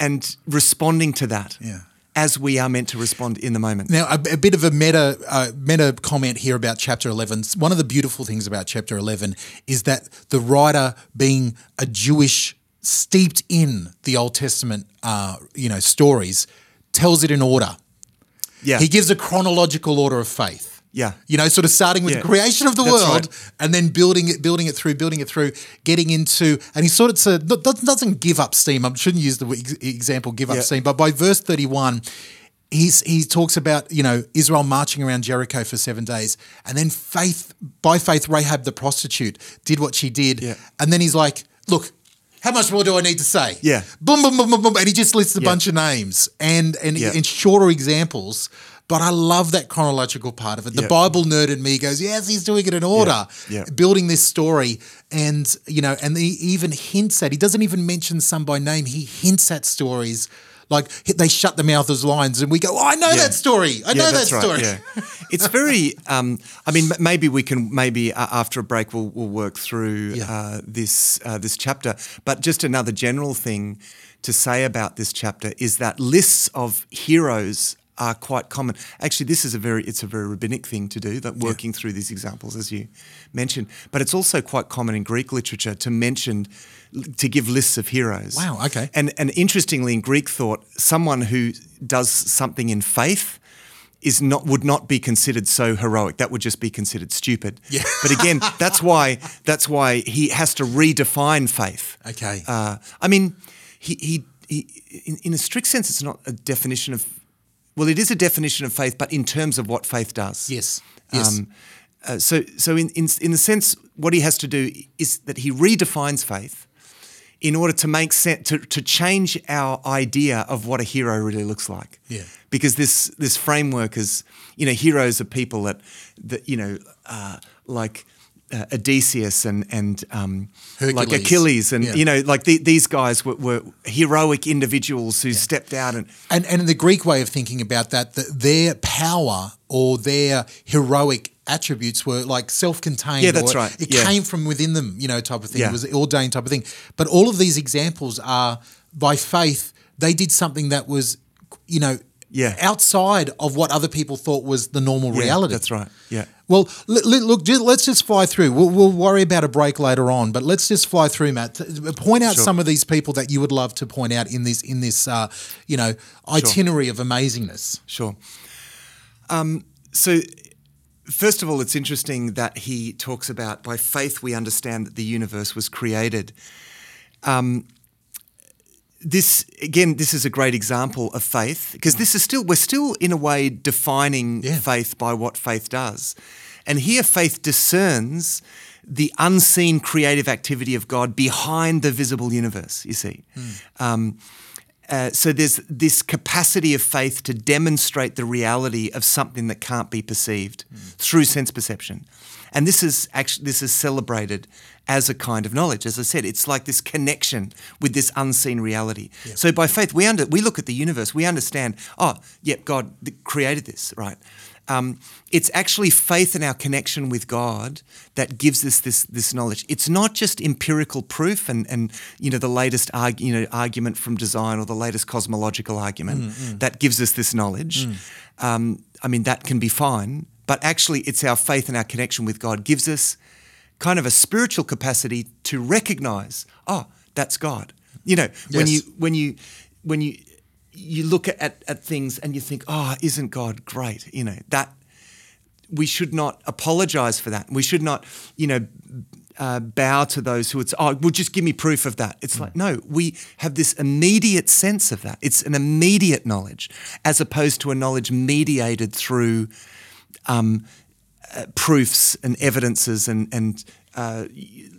And 0.00 0.36
responding 0.46 1.12
to 1.14 1.26
that 1.26 1.56
Yeah. 1.60 1.80
as 2.14 2.38
we 2.38 2.58
are 2.58 2.68
meant 2.68 2.88
to 2.88 2.98
respond 2.98 3.38
in 3.38 3.52
the 3.52 3.58
moment. 3.58 3.90
Now, 3.90 4.06
a, 4.08 4.18
a 4.32 4.36
bit 4.36 4.54
of 4.54 4.64
a 4.64 4.70
meta 4.70 5.16
uh, 5.28 5.52
meta 5.56 5.94
comment 6.02 6.38
here 6.38 6.56
about 6.56 6.78
chapter 6.78 7.08
eleven. 7.10 7.42
One 7.58 7.72
of 7.72 7.78
the 7.78 7.84
beautiful 7.84 8.24
things 8.24 8.46
about 8.46 8.66
chapter 8.66 8.96
eleven 8.96 9.34
is 9.66 9.82
that 9.82 10.08
the 10.30 10.40
writer, 10.40 10.94
being 11.14 11.54
a 11.78 11.86
Jewish, 11.86 12.56
steeped 12.82 13.42
in 13.48 13.90
the 14.02 14.16
Old 14.16 14.34
Testament, 14.34 14.86
uh, 15.02 15.36
you 15.54 15.68
know, 15.68 15.80
stories, 15.80 16.46
tells 16.92 17.22
it 17.24 17.30
in 17.30 17.42
order. 17.42 17.76
yeah. 18.62 18.78
He 18.80 18.88
gives 18.88 19.10
a 19.10 19.16
chronological 19.16 19.98
order 20.00 20.18
of 20.20 20.28
faith. 20.28 20.79
Yeah. 20.92 21.12
You 21.28 21.36
know, 21.38 21.48
sort 21.48 21.64
of 21.64 21.70
starting 21.70 22.02
with 22.04 22.14
Yeah. 22.14 22.22
the 22.22 22.26
creation 22.28 22.66
of 22.66 22.74
the 22.76 22.82
That's 22.82 22.92
world 22.92 23.26
right. 23.26 23.52
and 23.60 23.72
then 23.72 23.88
building 23.88 24.28
it, 24.28 24.42
building 24.42 24.66
it 24.66 24.74
through, 24.74 24.96
building 24.96 25.20
it 25.20 25.28
through, 25.28 25.52
getting 25.84 26.10
into, 26.10 26.58
and 26.74 26.84
he 26.84 26.88
sort 26.88 27.10
of 27.10 27.18
said, 27.18 27.46
doesn't 27.46 28.20
give 28.20 28.40
up 28.40 28.54
steam. 28.54 28.84
I 28.84 28.92
shouldn't 28.94 29.22
use 29.22 29.38
the 29.38 29.48
example 29.80 30.32
give 30.32 30.50
up 30.50 30.56
Yeah. 30.56 30.62
steam, 30.62 30.82
but 30.82 30.94
by 30.96 31.12
verse 31.12 31.38
31, 31.40 32.02
he's, 32.72 33.02
he 33.02 33.24
talks 33.24 33.56
about, 33.56 33.90
you 33.92 34.02
know, 34.02 34.24
Israel 34.34 34.62
marching 34.64 35.02
around 35.02 35.22
Jericho 35.22 35.62
for 35.64 35.76
seven 35.76 36.04
days. 36.04 36.36
And 36.66 36.76
then 36.76 36.90
faith, 36.90 37.52
by 37.82 37.98
faith, 37.98 38.28
Rahab 38.28 38.64
the 38.64 38.72
prostitute 38.72 39.38
did 39.64 39.78
what 39.80 39.94
she 39.94 40.10
did. 40.10 40.42
Yeah. 40.42 40.54
And 40.80 40.92
then 40.92 41.00
he's 41.00 41.14
like, 41.14 41.44
look, 41.68 41.92
how 42.40 42.52
much 42.52 42.72
more 42.72 42.82
do 42.82 42.96
I 42.96 43.00
need 43.02 43.18
to 43.18 43.24
say? 43.24 43.58
Yeah. 43.60 43.82
Boom, 44.00 44.22
boom, 44.22 44.36
boom, 44.36 44.50
boom, 44.50 44.62
boom. 44.62 44.76
And 44.76 44.86
he 44.86 44.92
just 44.92 45.14
lists 45.14 45.36
a 45.36 45.40
Yeah. 45.40 45.44
bunch 45.50 45.66
of 45.66 45.74
names 45.74 46.28
and, 46.40 46.76
and, 46.82 46.96
Yeah. 46.98 47.12
and 47.14 47.24
shorter 47.24 47.68
examples. 47.70 48.48
But 48.90 49.02
I 49.02 49.10
love 49.10 49.52
that 49.52 49.68
chronological 49.68 50.32
part 50.32 50.58
of 50.58 50.66
it. 50.66 50.74
The 50.74 50.82
Yeah. 50.82 50.88
Bible 50.88 51.22
nerd 51.22 51.48
in 51.48 51.62
me 51.62 51.78
goes, 51.78 52.00
yes, 52.00 52.26
he's 52.26 52.42
doing 52.42 52.66
it 52.66 52.74
in 52.74 52.82
order, 52.82 53.28
Yeah. 53.48 53.62
building 53.72 54.08
this 54.08 54.20
story, 54.20 54.80
and 55.12 55.46
you 55.68 55.80
know, 55.80 55.96
and 56.02 56.16
he 56.16 56.30
even 56.54 56.72
hints 56.72 57.22
at. 57.22 57.30
He 57.30 57.38
doesn't 57.38 57.62
even 57.62 57.86
mention 57.86 58.20
some 58.20 58.44
by 58.44 58.58
name. 58.58 58.86
He 58.86 59.04
hints 59.04 59.48
at 59.52 59.64
stories 59.64 60.26
like 60.70 60.88
they 61.04 61.28
shut 61.28 61.56
the 61.56 61.62
mouth 61.62 61.88
as 61.88 62.04
lions, 62.04 62.42
and 62.42 62.50
we 62.50 62.58
go, 62.58 62.70
oh, 62.72 62.84
I 62.84 62.96
know 62.96 63.10
Yeah. 63.10 63.16
that 63.28 63.34
story. 63.34 63.82
I 63.86 63.92
know 63.94 64.10
that 64.10 64.26
story. 64.26 64.62
Yeah, 64.62 64.78
it's 65.30 65.46
very. 65.46 65.94
Um, 66.08 66.40
I 66.66 66.72
mean, 66.72 66.90
maybe 66.98 67.28
we 67.28 67.44
can 67.44 67.72
maybe 67.72 68.12
uh, 68.12 68.26
after 68.42 68.58
a 68.58 68.64
break 68.64 68.92
we'll, 68.92 69.10
we'll 69.14 69.28
work 69.28 69.56
through 69.56 70.14
Yeah. 70.16 70.28
uh, 70.32 70.60
this 70.66 71.20
uh, 71.24 71.38
this 71.38 71.56
chapter. 71.56 71.94
But 72.24 72.40
just 72.40 72.64
another 72.64 72.90
general 72.92 73.34
thing 73.34 73.78
to 74.22 74.32
say 74.32 74.64
about 74.64 74.96
this 74.96 75.12
chapter 75.12 75.52
is 75.58 75.76
that 75.76 76.00
lists 76.00 76.48
of 76.54 76.86
heroes 76.90 77.76
are 78.00 78.14
quite 78.14 78.48
common. 78.48 78.74
Actually, 78.98 79.26
this 79.26 79.44
is 79.44 79.54
a 79.54 79.58
very 79.58 79.84
it's 79.84 80.02
a 80.02 80.06
very 80.06 80.26
rabbinic 80.26 80.66
thing 80.66 80.88
to 80.88 80.98
do. 80.98 81.20
That 81.20 81.36
working 81.36 81.72
through 81.72 81.92
these 81.92 82.10
examples, 82.10 82.56
as 82.56 82.72
you 82.72 82.88
mentioned, 83.32 83.68
but 83.92 84.00
it's 84.00 84.14
also 84.14 84.40
quite 84.40 84.68
common 84.68 84.94
in 84.94 85.04
Greek 85.04 85.32
literature 85.32 85.74
to 85.74 85.90
mention 85.90 86.46
to 87.16 87.28
give 87.28 87.48
lists 87.48 87.78
of 87.78 87.88
heroes. 87.88 88.36
Wow, 88.36 88.58
okay. 88.66 88.90
And 88.94 89.12
and 89.18 89.30
interestingly, 89.36 89.94
in 89.94 90.00
Greek 90.00 90.28
thought, 90.28 90.64
someone 90.72 91.22
who 91.22 91.52
does 91.86 92.10
something 92.10 92.70
in 92.70 92.80
faith 92.80 93.38
is 94.02 94.22
not 94.22 94.46
would 94.46 94.64
not 94.64 94.88
be 94.88 94.98
considered 94.98 95.46
so 95.46 95.76
heroic. 95.76 96.16
That 96.16 96.30
would 96.30 96.40
just 96.40 96.60
be 96.60 96.70
considered 96.70 97.12
stupid. 97.12 97.60
Yeah. 97.68 97.82
But 98.02 98.12
again, 98.12 98.40
that's 98.58 98.82
why 98.82 99.18
that's 99.44 99.68
why 99.68 99.96
he 100.06 100.28
has 100.30 100.54
to 100.54 100.64
redefine 100.64 101.48
faith. 101.48 101.98
Okay. 102.06 102.42
Uh, 102.46 102.78
I 103.00 103.08
mean, 103.08 103.36
he 103.78 103.94
he, 104.00 104.24
he 104.48 105.02
in, 105.04 105.18
in 105.22 105.34
a 105.34 105.38
strict 105.38 105.66
sense, 105.66 105.90
it's 105.90 106.02
not 106.02 106.20
a 106.26 106.32
definition 106.32 106.94
of. 106.94 107.06
Well, 107.76 107.88
it 107.88 107.98
is 107.98 108.10
a 108.10 108.16
definition 108.16 108.66
of 108.66 108.72
faith, 108.72 108.98
but 108.98 109.12
in 109.12 109.24
terms 109.24 109.58
of 109.58 109.66
what 109.66 109.86
faith 109.86 110.12
does. 110.12 110.50
Yes. 110.50 110.80
Yes. 111.12 111.38
Um, 111.38 111.48
uh, 112.06 112.18
so, 112.18 112.42
so 112.56 112.76
in, 112.76 112.88
in 112.90 113.08
in 113.20 113.30
the 113.30 113.38
sense, 113.38 113.76
what 113.96 114.12
he 114.14 114.20
has 114.20 114.38
to 114.38 114.48
do 114.48 114.70
is 114.98 115.18
that 115.20 115.38
he 115.38 115.50
redefines 115.50 116.24
faith 116.24 116.66
in 117.40 117.56
order 117.56 117.72
to 117.72 117.88
make 117.88 118.12
sense 118.12 118.48
to, 118.48 118.58
to 118.58 118.82
change 118.82 119.38
our 119.48 119.80
idea 119.86 120.44
of 120.48 120.66
what 120.66 120.80
a 120.80 120.84
hero 120.84 121.18
really 121.18 121.44
looks 121.44 121.68
like. 121.68 122.00
Yeah. 122.08 122.24
Because 122.50 122.76
this 122.76 123.08
this 123.18 123.36
framework 123.36 123.96
is, 123.96 124.24
you 124.56 124.66
know, 124.66 124.72
heroes 124.72 125.20
are 125.20 125.26
people 125.26 125.62
that 125.64 125.80
that 126.24 126.48
you 126.48 126.56
know, 126.56 126.78
uh, 127.06 127.38
like. 127.66 128.06
Uh, 128.52 128.64
Odysseus 128.72 129.44
and 129.44 129.64
and 129.70 130.04
um, 130.10 130.48
like 130.80 131.12
Achilles 131.12 131.72
and 131.72 131.84
Yeah. 131.84 131.94
you 131.94 132.04
know 132.04 132.20
like 132.26 132.42
the, 132.42 132.58
these 132.58 132.88
guys 132.88 133.24
were, 133.24 133.36
were 133.36 133.62
heroic 133.84 134.44
individuals 134.46 135.22
who 135.22 135.32
stepped 135.32 135.72
out 135.72 135.94
and 135.94 136.06
And 136.30 136.44
and 136.46 136.60
in 136.60 136.66
the 136.66 136.74
Greek 136.74 137.04
way 137.04 137.22
of 137.22 137.28
thinking 137.28 137.60
about 137.60 137.90
that, 137.90 138.14
that 138.14 138.40
their 138.40 138.74
power 138.74 139.52
or 139.68 139.98
their 139.98 140.46
heroic 140.64 141.30
attributes 141.46 142.04
were 142.04 142.24
like 142.24 142.50
self-contained. 142.50 143.22
Yeah, 143.22 143.30
that's 143.32 143.54
right. 143.54 143.72
It 143.80 143.94
Yeah. 143.94 144.04
came 144.04 144.24
from 144.24 144.44
within 144.44 144.72
them, 144.72 144.96
you 144.98 145.06
know, 145.06 145.20
type 145.20 145.44
of 145.44 145.50
thing. 145.50 145.60
Yeah. 145.60 145.68
It 145.68 145.72
was 145.72 145.84
ordained 145.92 146.32
type 146.32 146.44
of 146.44 146.50
thing. 146.50 146.64
But 146.96 147.06
all 147.06 147.28
of 147.28 147.38
these 147.38 147.56
examples 147.56 148.18
are 148.18 148.58
by 148.92 149.14
faith. 149.16 149.72
They 149.98 150.12
did 150.12 150.32
something 150.32 150.70
that 150.70 150.88
was, 150.88 151.18
you 151.68 151.78
know, 151.78 151.98
Yeah. 152.32 152.54
outside 152.60 153.30
of 153.40 153.56
what 153.56 153.70
other 153.72 153.88
people 153.88 154.16
thought 154.16 154.44
was 154.44 154.68
the 154.68 154.80
normal 154.80 155.12
Yeah, 155.14 155.22
reality. 155.22 155.52
that's 155.52 155.70
right. 155.70 155.88
Yeah. 156.10 156.26
Well, 156.48 156.68
look, 156.86 157.46
let's 157.46 157.84
just 157.84 158.04
fly 158.06 158.26
through. 158.26 158.52
We'll, 158.52 158.70
we'll 158.70 158.90
worry 158.92 159.22
about 159.22 159.44
a 159.44 159.48
break 159.48 159.78
later 159.78 160.10
on, 160.10 160.32
but 160.32 160.42
let's 160.42 160.66
just 160.68 160.88
fly 160.88 161.08
through, 161.08 161.32
Matt. 161.32 161.54
Point 161.96 162.24
out 162.24 162.34
Sure. 162.34 162.44
some 162.44 162.58
of 162.58 162.66
these 162.66 162.82
people 162.84 163.12
that 163.14 163.30
you 163.30 163.40
would 163.40 163.52
love 163.52 163.74
to 163.76 163.86
point 163.86 164.12
out 164.12 164.30
in 164.32 164.42
this 164.44 164.62
in 164.62 164.80
this 164.80 165.06
uh, 165.06 165.28
you 165.66 165.76
know 165.76 165.94
itinerary 166.28 166.88
of 166.88 166.96
amazingness. 166.98 167.80
Sure. 167.86 168.16
Um, 169.28 169.64
so, 169.92 170.20
first 171.04 171.42
of 171.42 171.48
all, 171.50 171.60
it's 171.60 171.76
interesting 171.76 172.34
that 172.34 172.58
he 172.58 172.92
talks 172.92 173.30
about 173.30 173.62
by 173.62 173.76
faith 173.76 174.22
we 174.22 174.34
understand 174.34 174.86
that 174.86 174.96
the 174.96 175.04
universe 175.04 175.54
was 175.54 175.68
created. 175.68 176.32
Um, 177.22 177.66
this 179.00 179.44
again, 179.62 179.96
this 179.96 180.12
is 180.14 180.24
a 180.24 180.30
great 180.30 180.54
example 180.54 181.08
of 181.14 181.22
faith 181.22 181.70
because 181.72 181.96
this 181.96 182.14
is 182.14 182.22
still 182.22 182.44
we're 182.44 182.54
still 182.56 182.94
in 183.00 183.12
a 183.12 183.16
way 183.16 183.48
defining 183.48 184.42
Yeah. 184.42 184.58
faith 184.60 184.98
by 184.98 185.12
what 185.14 185.36
faith 185.38 185.68
does, 185.68 186.14
and 186.66 186.80
here 186.80 187.02
faith 187.02 187.40
discerns 187.42 188.42
the 188.86 189.12
unseen 189.18 189.80
creative 189.80 190.28
activity 190.28 190.74
of 190.74 190.86
God 190.88 191.14
behind 191.16 191.82
the 191.82 191.90
visible 191.92 192.32
universe. 192.32 192.84
You 192.84 192.92
see. 192.94 193.24
Um, 193.78 194.18
uh, 194.88 195.10
so 195.12 195.32
there's 195.32 195.60
this 195.68 196.02
capacity 196.02 196.74
of 196.74 196.82
faith 196.82 197.22
to 197.22 197.32
demonstrate 197.32 198.16
the 198.16 198.24
reality 198.24 198.90
of 198.92 199.04
something 199.04 199.46
that 199.46 199.60
can't 199.60 199.88
be 199.88 200.02
perceived 200.02 200.64
through 200.98 201.24
sense 201.24 201.52
perception, 201.52 202.04
and 202.52 202.66
this 202.66 202.82
is 202.82 203.08
actually 203.12 203.44
this 203.44 203.62
is 203.62 203.72
celebrated 203.72 204.46
as 204.88 205.08
a 205.08 205.14
kind 205.14 205.46
of 205.46 205.54
knowledge. 205.54 205.86
As 205.86 205.98
I 205.98 206.02
said, 206.02 206.24
it's 206.24 206.48
like 206.48 206.64
this 206.64 206.80
connection 206.80 207.52
with 207.80 207.94
this 207.94 208.10
unseen 208.16 208.60
reality. 208.60 209.10
So 209.36 209.52
by 209.52 209.66
faith, 209.66 209.94
we 209.94 210.06
under 210.06 210.26
we 210.26 210.40
look 210.40 210.58
at 210.58 210.66
the 210.66 210.74
universe, 210.74 211.14
we 211.14 211.24
understand. 211.26 211.74
Oh, 211.98 212.14
yep, 212.42 212.64
God 212.64 212.92
created 213.24 213.66
this, 213.66 213.94
right? 213.96 214.16
Um, 214.68 215.00
it's 215.32 215.50
actually 215.52 215.90
faith 215.90 216.36
in 216.36 216.44
our 216.44 216.54
connection 216.54 217.08
with 217.08 217.26
God 217.26 217.82
that 218.14 218.38
gives 218.38 218.64
us 218.64 218.80
this 218.80 219.04
this 219.04 219.34
knowledge. 219.34 219.64
It's 219.68 219.88
not 219.88 220.14
just 220.14 220.40
empirical 220.40 221.02
proof 221.02 221.48
and 221.48 221.66
and 221.68 221.92
you 222.20 222.30
know 222.30 222.38
the 222.38 222.48
latest 222.48 222.90
arg- 222.94 223.20
you 223.20 223.32
know 223.32 223.46
argument 223.50 223.96
from 223.96 224.16
design 224.16 224.58
or 224.60 224.66
the 224.66 224.74
latest 224.74 225.06
cosmological 225.08 225.76
argument 225.78 226.32
that 226.60 226.78
gives 226.78 227.00
us 227.00 227.12
this 227.12 227.32
knowledge. 227.34 227.86
Um, 228.38 228.84
I 229.02 229.08
mean 229.08 229.24
that 229.24 229.42
can 229.44 229.58
be 229.58 229.68
fine, 229.68 230.26
but 230.50 230.58
actually 230.64 230.98
it's 231.02 231.22
our 231.22 231.36
faith 231.36 231.68
and 231.68 231.76
our 231.76 231.84
connection 231.84 232.24
with 232.24 232.40
God 232.40 232.64
gives 232.64 232.88
us 232.88 233.16
kind 233.78 234.00
of 234.00 234.04
a 234.04 234.10
spiritual 234.10 234.64
capacity 234.64 235.28
to 235.44 235.62
recognize, 235.62 236.44
oh, 236.66 236.86
that's 237.14 237.36
God. 237.36 237.72
You 238.02 238.16
know, 238.16 238.28
when 238.50 238.66
you 238.66 238.80
when 238.98 239.14
you 239.14 239.36
when 239.84 240.00
you 240.00 240.18
you 240.72 241.04
look 241.04 241.28
at, 241.28 241.62
at 241.68 241.84
things 241.84 242.18
and 242.18 242.34
you 242.34 242.40
think, 242.40 242.64
oh, 242.66 242.96
isn't 243.00 243.28
God 243.28 243.64
great? 243.64 244.12
You 244.12 244.24
know, 244.24 244.38
that 244.48 244.74
we 245.70 245.86
should 245.86 246.12
not 246.12 246.42
apologize 246.46 247.20
for 247.20 247.30
that. 247.30 247.46
We 247.48 247.62
should 247.62 247.82
not, 247.82 248.04
you 248.34 248.48
know, 248.48 248.66
uh, 249.38 249.60
bow 249.60 250.02
to 250.06 250.20
those 250.20 250.50
who 250.50 250.58
it's, 250.58 250.74
oh, 250.80 250.96
well, 251.00 251.10
just 251.10 251.32
give 251.32 251.44
me 251.44 251.52
proof 251.52 251.86
of 251.86 251.94
that. 251.96 252.16
It's 252.22 252.40
like, 252.40 252.56
no, 252.56 252.80
we 252.88 253.14
have 253.36 253.54
this 253.54 253.72
immediate 253.74 254.48
sense 254.48 254.90
of 254.90 255.02
that. 255.02 255.18
It's 255.22 255.42
an 255.42 255.54
immediate 255.54 256.26
knowledge 256.26 256.70
as 257.04 257.20
opposed 257.20 257.60
to 257.60 257.70
a 257.70 257.76
knowledge 257.76 258.10
mediated 258.10 258.92
through 258.92 259.46
um, 260.26 260.64
uh, 261.34 261.46
proofs 261.54 262.16
and 262.22 262.36
evidences 262.40 263.08
and, 263.08 263.32
and 263.32 263.64
uh, 263.94 264.24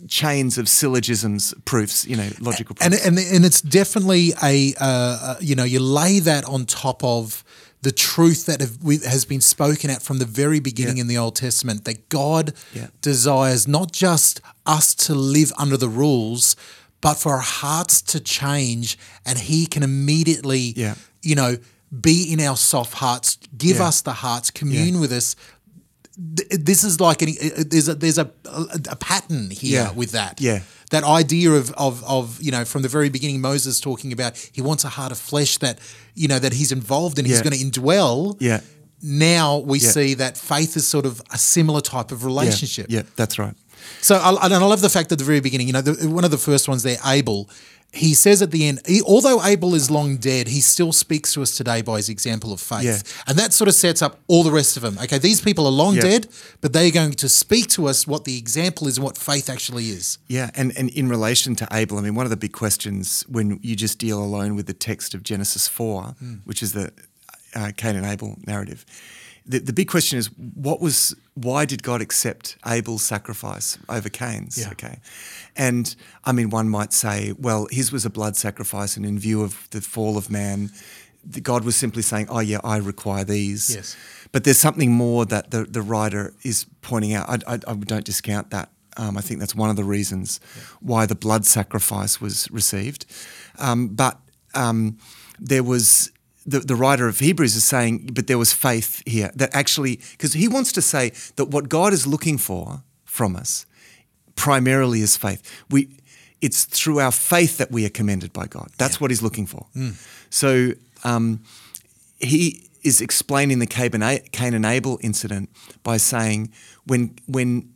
chains 0.08 0.58
of 0.58 0.68
syllogisms, 0.68 1.54
proofs, 1.64 2.06
you 2.06 2.16
know, 2.16 2.28
logical 2.40 2.74
proofs. 2.74 2.86
And 3.04 3.18
and 3.18 3.18
and 3.34 3.44
it's 3.44 3.60
definitely 3.62 4.32
a 4.42 4.74
uh, 4.80 4.84
uh, 4.84 5.36
you 5.40 5.54
know 5.54 5.64
you 5.64 5.80
lay 5.80 6.18
that 6.20 6.44
on 6.44 6.64
top 6.66 7.02
of 7.04 7.44
the 7.82 7.92
truth 7.92 8.46
that 8.46 8.60
have, 8.60 8.78
has 9.04 9.24
been 9.24 9.40
spoken 9.40 9.90
at 9.90 10.02
from 10.02 10.18
the 10.18 10.24
very 10.24 10.60
beginning 10.60 10.96
Yeah. 10.98 11.00
in 11.02 11.08
the 11.08 11.18
Old 11.18 11.34
Testament 11.36 11.84
that 11.84 12.08
God 12.08 12.52
Yeah. 12.72 12.86
desires 13.00 13.66
not 13.66 13.90
just 13.92 14.40
us 14.66 14.94
to 15.06 15.14
live 15.14 15.52
under 15.58 15.76
the 15.76 15.88
rules, 15.88 16.54
but 17.00 17.14
for 17.14 17.32
our 17.32 17.38
hearts 17.40 18.00
to 18.02 18.20
change 18.20 18.96
and 19.26 19.36
He 19.38 19.66
can 19.66 19.82
immediately, 19.82 20.72
Yeah. 20.76 20.94
you 21.22 21.34
know, 21.34 21.56
be 22.00 22.32
in 22.32 22.40
our 22.40 22.56
soft 22.56 22.94
hearts, 22.94 23.38
give 23.56 23.76
Yeah. 23.76 23.88
us 23.88 24.00
the 24.00 24.12
hearts, 24.12 24.50
commune 24.50 24.98
with 25.00 25.12
us. 25.12 25.36
This 26.18 26.84
is 26.84 27.00
like 27.00 27.22
an, 27.22 27.30
uh, 27.30 27.64
there's 27.66 27.88
a 27.88 27.94
there's 27.94 28.18
a, 28.18 28.30
a, 28.44 28.64
a 28.90 28.96
pattern 28.96 29.50
here 29.50 29.84
Yeah. 29.84 29.92
with 29.92 30.12
that. 30.12 30.40
Yeah. 30.40 30.60
That 30.90 31.04
idea 31.04 31.52
of, 31.52 31.72
of 31.72 32.04
of 32.04 32.40
you 32.42 32.50
know 32.50 32.64
from 32.66 32.82
the 32.82 32.88
very 32.88 33.08
beginning 33.08 33.40
Moses 33.40 33.80
talking 33.80 34.12
about 34.12 34.36
he 34.52 34.60
wants 34.60 34.84
a 34.84 34.88
heart 34.90 35.10
of 35.10 35.18
flesh 35.18 35.56
that 35.58 35.78
you 36.14 36.28
know 36.28 36.38
that 36.38 36.52
he's 36.52 36.70
involved 36.70 37.18
in 37.18 37.24
he's 37.24 37.40
going 37.40 37.56
to 37.58 37.64
indwell. 37.64 38.36
Yeah. 38.40 38.60
Now 39.00 39.58
we 39.58 39.78
Yeah. 39.78 39.90
see 39.90 40.14
that 40.14 40.36
faith 40.36 40.76
is 40.76 40.86
sort 40.86 41.06
of 41.06 41.22
a 41.30 41.38
similar 41.38 41.80
type 41.80 42.12
of 42.12 42.24
relationship. 42.24 42.86
Yeah, 42.90 43.02
that's 43.16 43.38
right. 43.38 43.54
So, 44.00 44.14
I, 44.16 44.44
and 44.44 44.54
I 44.54 44.58
love 44.58 44.80
the 44.80 44.88
fact 44.90 45.10
at 45.10 45.18
the 45.18 45.24
very 45.24 45.40
beginning, 45.40 45.66
you 45.66 45.72
know, 45.72 45.80
the, 45.80 46.08
one 46.08 46.24
of 46.24 46.30
the 46.30 46.38
first 46.38 46.68
ones 46.68 46.84
there, 46.84 46.98
Abel, 47.04 47.50
he 47.94 48.14
says 48.14 48.40
at 48.40 48.50
the 48.50 48.66
end, 48.66 48.80
he, 48.86 49.02
although 49.02 49.44
Abel 49.44 49.74
is 49.74 49.90
long 49.90 50.16
dead, 50.16 50.48
he 50.48 50.60
still 50.62 50.92
speaks 50.92 51.34
to 51.34 51.42
us 51.42 51.54
today 51.56 51.82
by 51.82 51.96
his 51.98 52.08
example 52.08 52.50
of 52.52 52.60
faith. 52.60 52.84
Yeah. 52.84 52.98
And 53.26 53.38
that 53.38 53.52
sort 53.52 53.68
of 53.68 53.74
sets 53.74 54.00
up 54.00 54.18
all 54.28 54.42
the 54.42 54.50
rest 54.50 54.76
of 54.78 54.82
them. 54.82 54.98
Okay, 55.02 55.18
these 55.18 55.42
people 55.42 55.66
are 55.66 55.70
long 55.72 55.96
Yeah. 55.96 56.02
dead, 56.02 56.28
but 56.62 56.72
they're 56.72 56.90
going 56.90 57.12
to 57.12 57.28
speak 57.28 57.68
to 57.70 57.86
us 57.88 58.06
what 58.06 58.24
the 58.24 58.38
example 58.38 58.88
is 58.88 58.96
and 58.96 59.04
what 59.04 59.18
faith 59.18 59.50
actually 59.50 59.90
is. 59.90 60.16
Yeah, 60.26 60.50
and, 60.54 60.72
and 60.78 60.88
in 60.90 61.08
relation 61.08 61.54
to 61.56 61.68
Abel, 61.70 61.98
I 61.98 62.00
mean, 62.00 62.14
one 62.14 62.24
of 62.24 62.30
the 62.30 62.36
big 62.38 62.52
questions 62.52 63.26
when 63.28 63.60
you 63.62 63.76
just 63.76 63.98
deal 63.98 64.22
alone 64.22 64.56
with 64.56 64.66
the 64.66 64.72
text 64.74 65.14
of 65.14 65.22
Genesis 65.22 65.68
4, 65.68 66.14
which 66.44 66.62
is 66.62 66.72
the 66.72 66.92
uh, 67.54 67.72
Cain 67.76 67.96
and 67.96 68.06
Abel 68.06 68.38
narrative, 68.46 68.86
the, 69.46 69.58
the 69.58 69.72
big 69.72 69.88
question 69.88 70.18
is 70.18 70.26
what 70.54 70.80
was, 70.80 71.14
why 71.34 71.64
did 71.64 71.82
God 71.82 72.00
accept 72.00 72.56
Abel's 72.66 73.02
sacrifice 73.02 73.78
over 73.88 74.08
Cain's? 74.08 74.58
Yeah. 74.58 74.70
Okay. 74.72 74.98
And 75.56 75.94
I 76.24 76.32
mean, 76.32 76.50
one 76.50 76.68
might 76.68 76.92
say, 76.92 77.32
well, 77.38 77.66
his 77.70 77.92
was 77.92 78.04
a 78.04 78.10
blood 78.10 78.36
sacrifice, 78.36 78.96
and 78.96 79.04
in 79.04 79.18
view 79.18 79.42
of 79.42 79.68
the 79.70 79.80
fall 79.80 80.16
of 80.16 80.30
man, 80.30 80.70
the- 81.24 81.40
God 81.40 81.64
was 81.64 81.76
simply 81.76 82.02
saying, 82.02 82.26
oh, 82.28 82.40
yeah, 82.40 82.60
I 82.64 82.76
require 82.78 83.24
these. 83.24 83.74
Yes. 83.74 83.96
But 84.32 84.44
there's 84.44 84.58
something 84.58 84.90
more 84.92 85.26
that 85.26 85.50
the, 85.50 85.64
the 85.64 85.82
writer 85.82 86.34
is 86.42 86.66
pointing 86.80 87.12
out. 87.14 87.28
I, 87.28 87.54
I, 87.54 87.58
I 87.66 87.74
don't 87.74 88.04
discount 88.04 88.50
that. 88.50 88.70
Um, 88.96 89.16
I 89.16 89.20
think 89.22 89.40
that's 89.40 89.54
one 89.54 89.70
of 89.70 89.76
the 89.76 89.84
reasons 89.84 90.38
why 90.80 91.06
the 91.06 91.14
blood 91.14 91.46
sacrifice 91.46 92.20
was 92.20 92.50
received. 92.50 93.06
Um, 93.58 93.88
but 93.88 94.18
um, 94.54 94.98
there 95.38 95.62
was 95.62 96.12
the, 96.46 96.60
the 96.60 96.74
writer 96.74 97.08
of 97.08 97.18
Hebrews 97.18 97.56
is 97.56 97.64
saying, 97.64 98.10
but 98.12 98.26
there 98.26 98.38
was 98.38 98.52
faith 98.52 99.02
here 99.06 99.30
that 99.36 99.54
actually, 99.54 100.00
because 100.12 100.32
he 100.32 100.48
wants 100.48 100.72
to 100.72 100.82
say 100.82 101.12
that 101.36 101.46
what 101.46 101.68
God 101.68 101.92
is 101.92 102.06
looking 102.06 102.38
for 102.38 102.82
from 103.04 103.36
us 103.36 103.66
primarily 104.34 105.00
is 105.02 105.16
faith. 105.16 105.42
We, 105.70 105.88
it's 106.40 106.64
through 106.64 106.98
our 107.00 107.12
faith 107.12 107.58
that 107.58 107.70
we 107.70 107.86
are 107.86 107.90
commended 107.90 108.32
by 108.32 108.46
God. 108.46 108.70
That's 108.78 109.00
what 109.00 109.10
he's 109.10 109.22
looking 109.22 109.46
for. 109.46 109.66
So 110.30 110.72
um, 111.04 111.42
he 112.18 112.68
is 112.82 113.00
explaining 113.00 113.60
the 113.60 113.66
Cain 113.66 114.02
and 114.02 114.32
Cain 114.32 114.54
and 114.54 114.66
Abel 114.66 114.98
incident 115.02 115.50
by 115.84 115.98
saying 115.98 116.52
when 116.84 117.16
when 117.26 117.72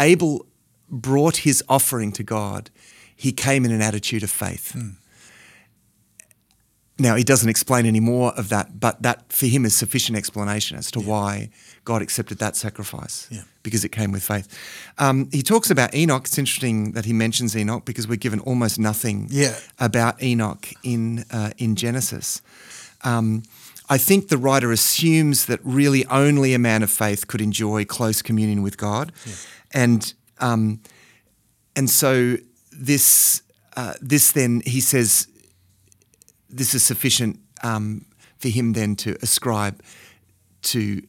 Abel 0.00 0.46
brought 0.90 1.38
his 1.38 1.62
offering 1.68 2.10
to 2.12 2.24
God, 2.24 2.70
he 3.14 3.30
came 3.30 3.64
in 3.64 3.70
an 3.70 3.80
attitude 3.82 4.24
of 4.24 4.30
faith. 4.30 4.74
Now 7.00 7.14
he 7.14 7.22
doesn't 7.24 7.48
explain 7.48 7.86
any 7.86 8.00
more 8.00 8.32
of 8.36 8.48
that, 8.48 8.80
but 8.80 9.02
that 9.02 9.32
for 9.32 9.46
him 9.46 9.64
is 9.64 9.74
sufficient 9.74 10.18
explanation 10.18 10.76
as 10.76 10.90
to 10.90 11.00
why 11.00 11.50
God 11.84 12.02
accepted 12.02 12.38
that 12.38 12.56
sacrifice 12.56 13.28
Yeah. 13.30 13.42
because 13.62 13.84
it 13.84 13.92
came 13.92 14.10
with 14.12 14.22
faith. 14.24 14.48
Um, 14.98 15.28
he 15.30 15.42
talks 15.42 15.70
about 15.70 15.94
Enoch. 15.94 16.24
It's 16.26 16.38
interesting 16.38 16.92
that 16.92 17.04
he 17.04 17.12
mentions 17.12 17.56
Enoch 17.56 17.84
because 17.84 18.08
we're 18.08 18.16
given 18.16 18.40
almost 18.40 18.78
nothing 18.78 19.28
Yeah. 19.30 19.54
about 19.78 20.20
Enoch 20.22 20.68
in 20.82 21.24
uh, 21.30 21.50
in 21.56 21.76
Genesis. 21.76 22.42
Um, 23.04 23.42
I 23.88 23.96
think 23.98 24.28
the 24.28 24.36
writer 24.36 24.72
assumes 24.72 25.46
that 25.46 25.60
really 25.62 26.04
only 26.06 26.52
a 26.52 26.58
man 26.58 26.82
of 26.82 26.90
faith 26.90 27.26
could 27.28 27.40
enjoy 27.40 27.84
close 27.84 28.22
communion 28.22 28.62
with 28.62 28.76
God, 28.76 29.12
and 29.72 30.12
um, 30.40 30.80
and 31.76 31.88
so 31.88 32.36
this 32.72 33.42
uh, 33.76 33.94
this 34.02 34.32
then 34.32 34.62
he 34.66 34.80
says 34.80 35.28
this 36.48 36.74
is 36.74 36.82
sufficient 36.82 37.38
um, 37.62 38.06
for 38.38 38.48
him 38.48 38.72
then 38.72 38.96
to 38.96 39.16
ascribe 39.22 39.82
to 40.62 41.02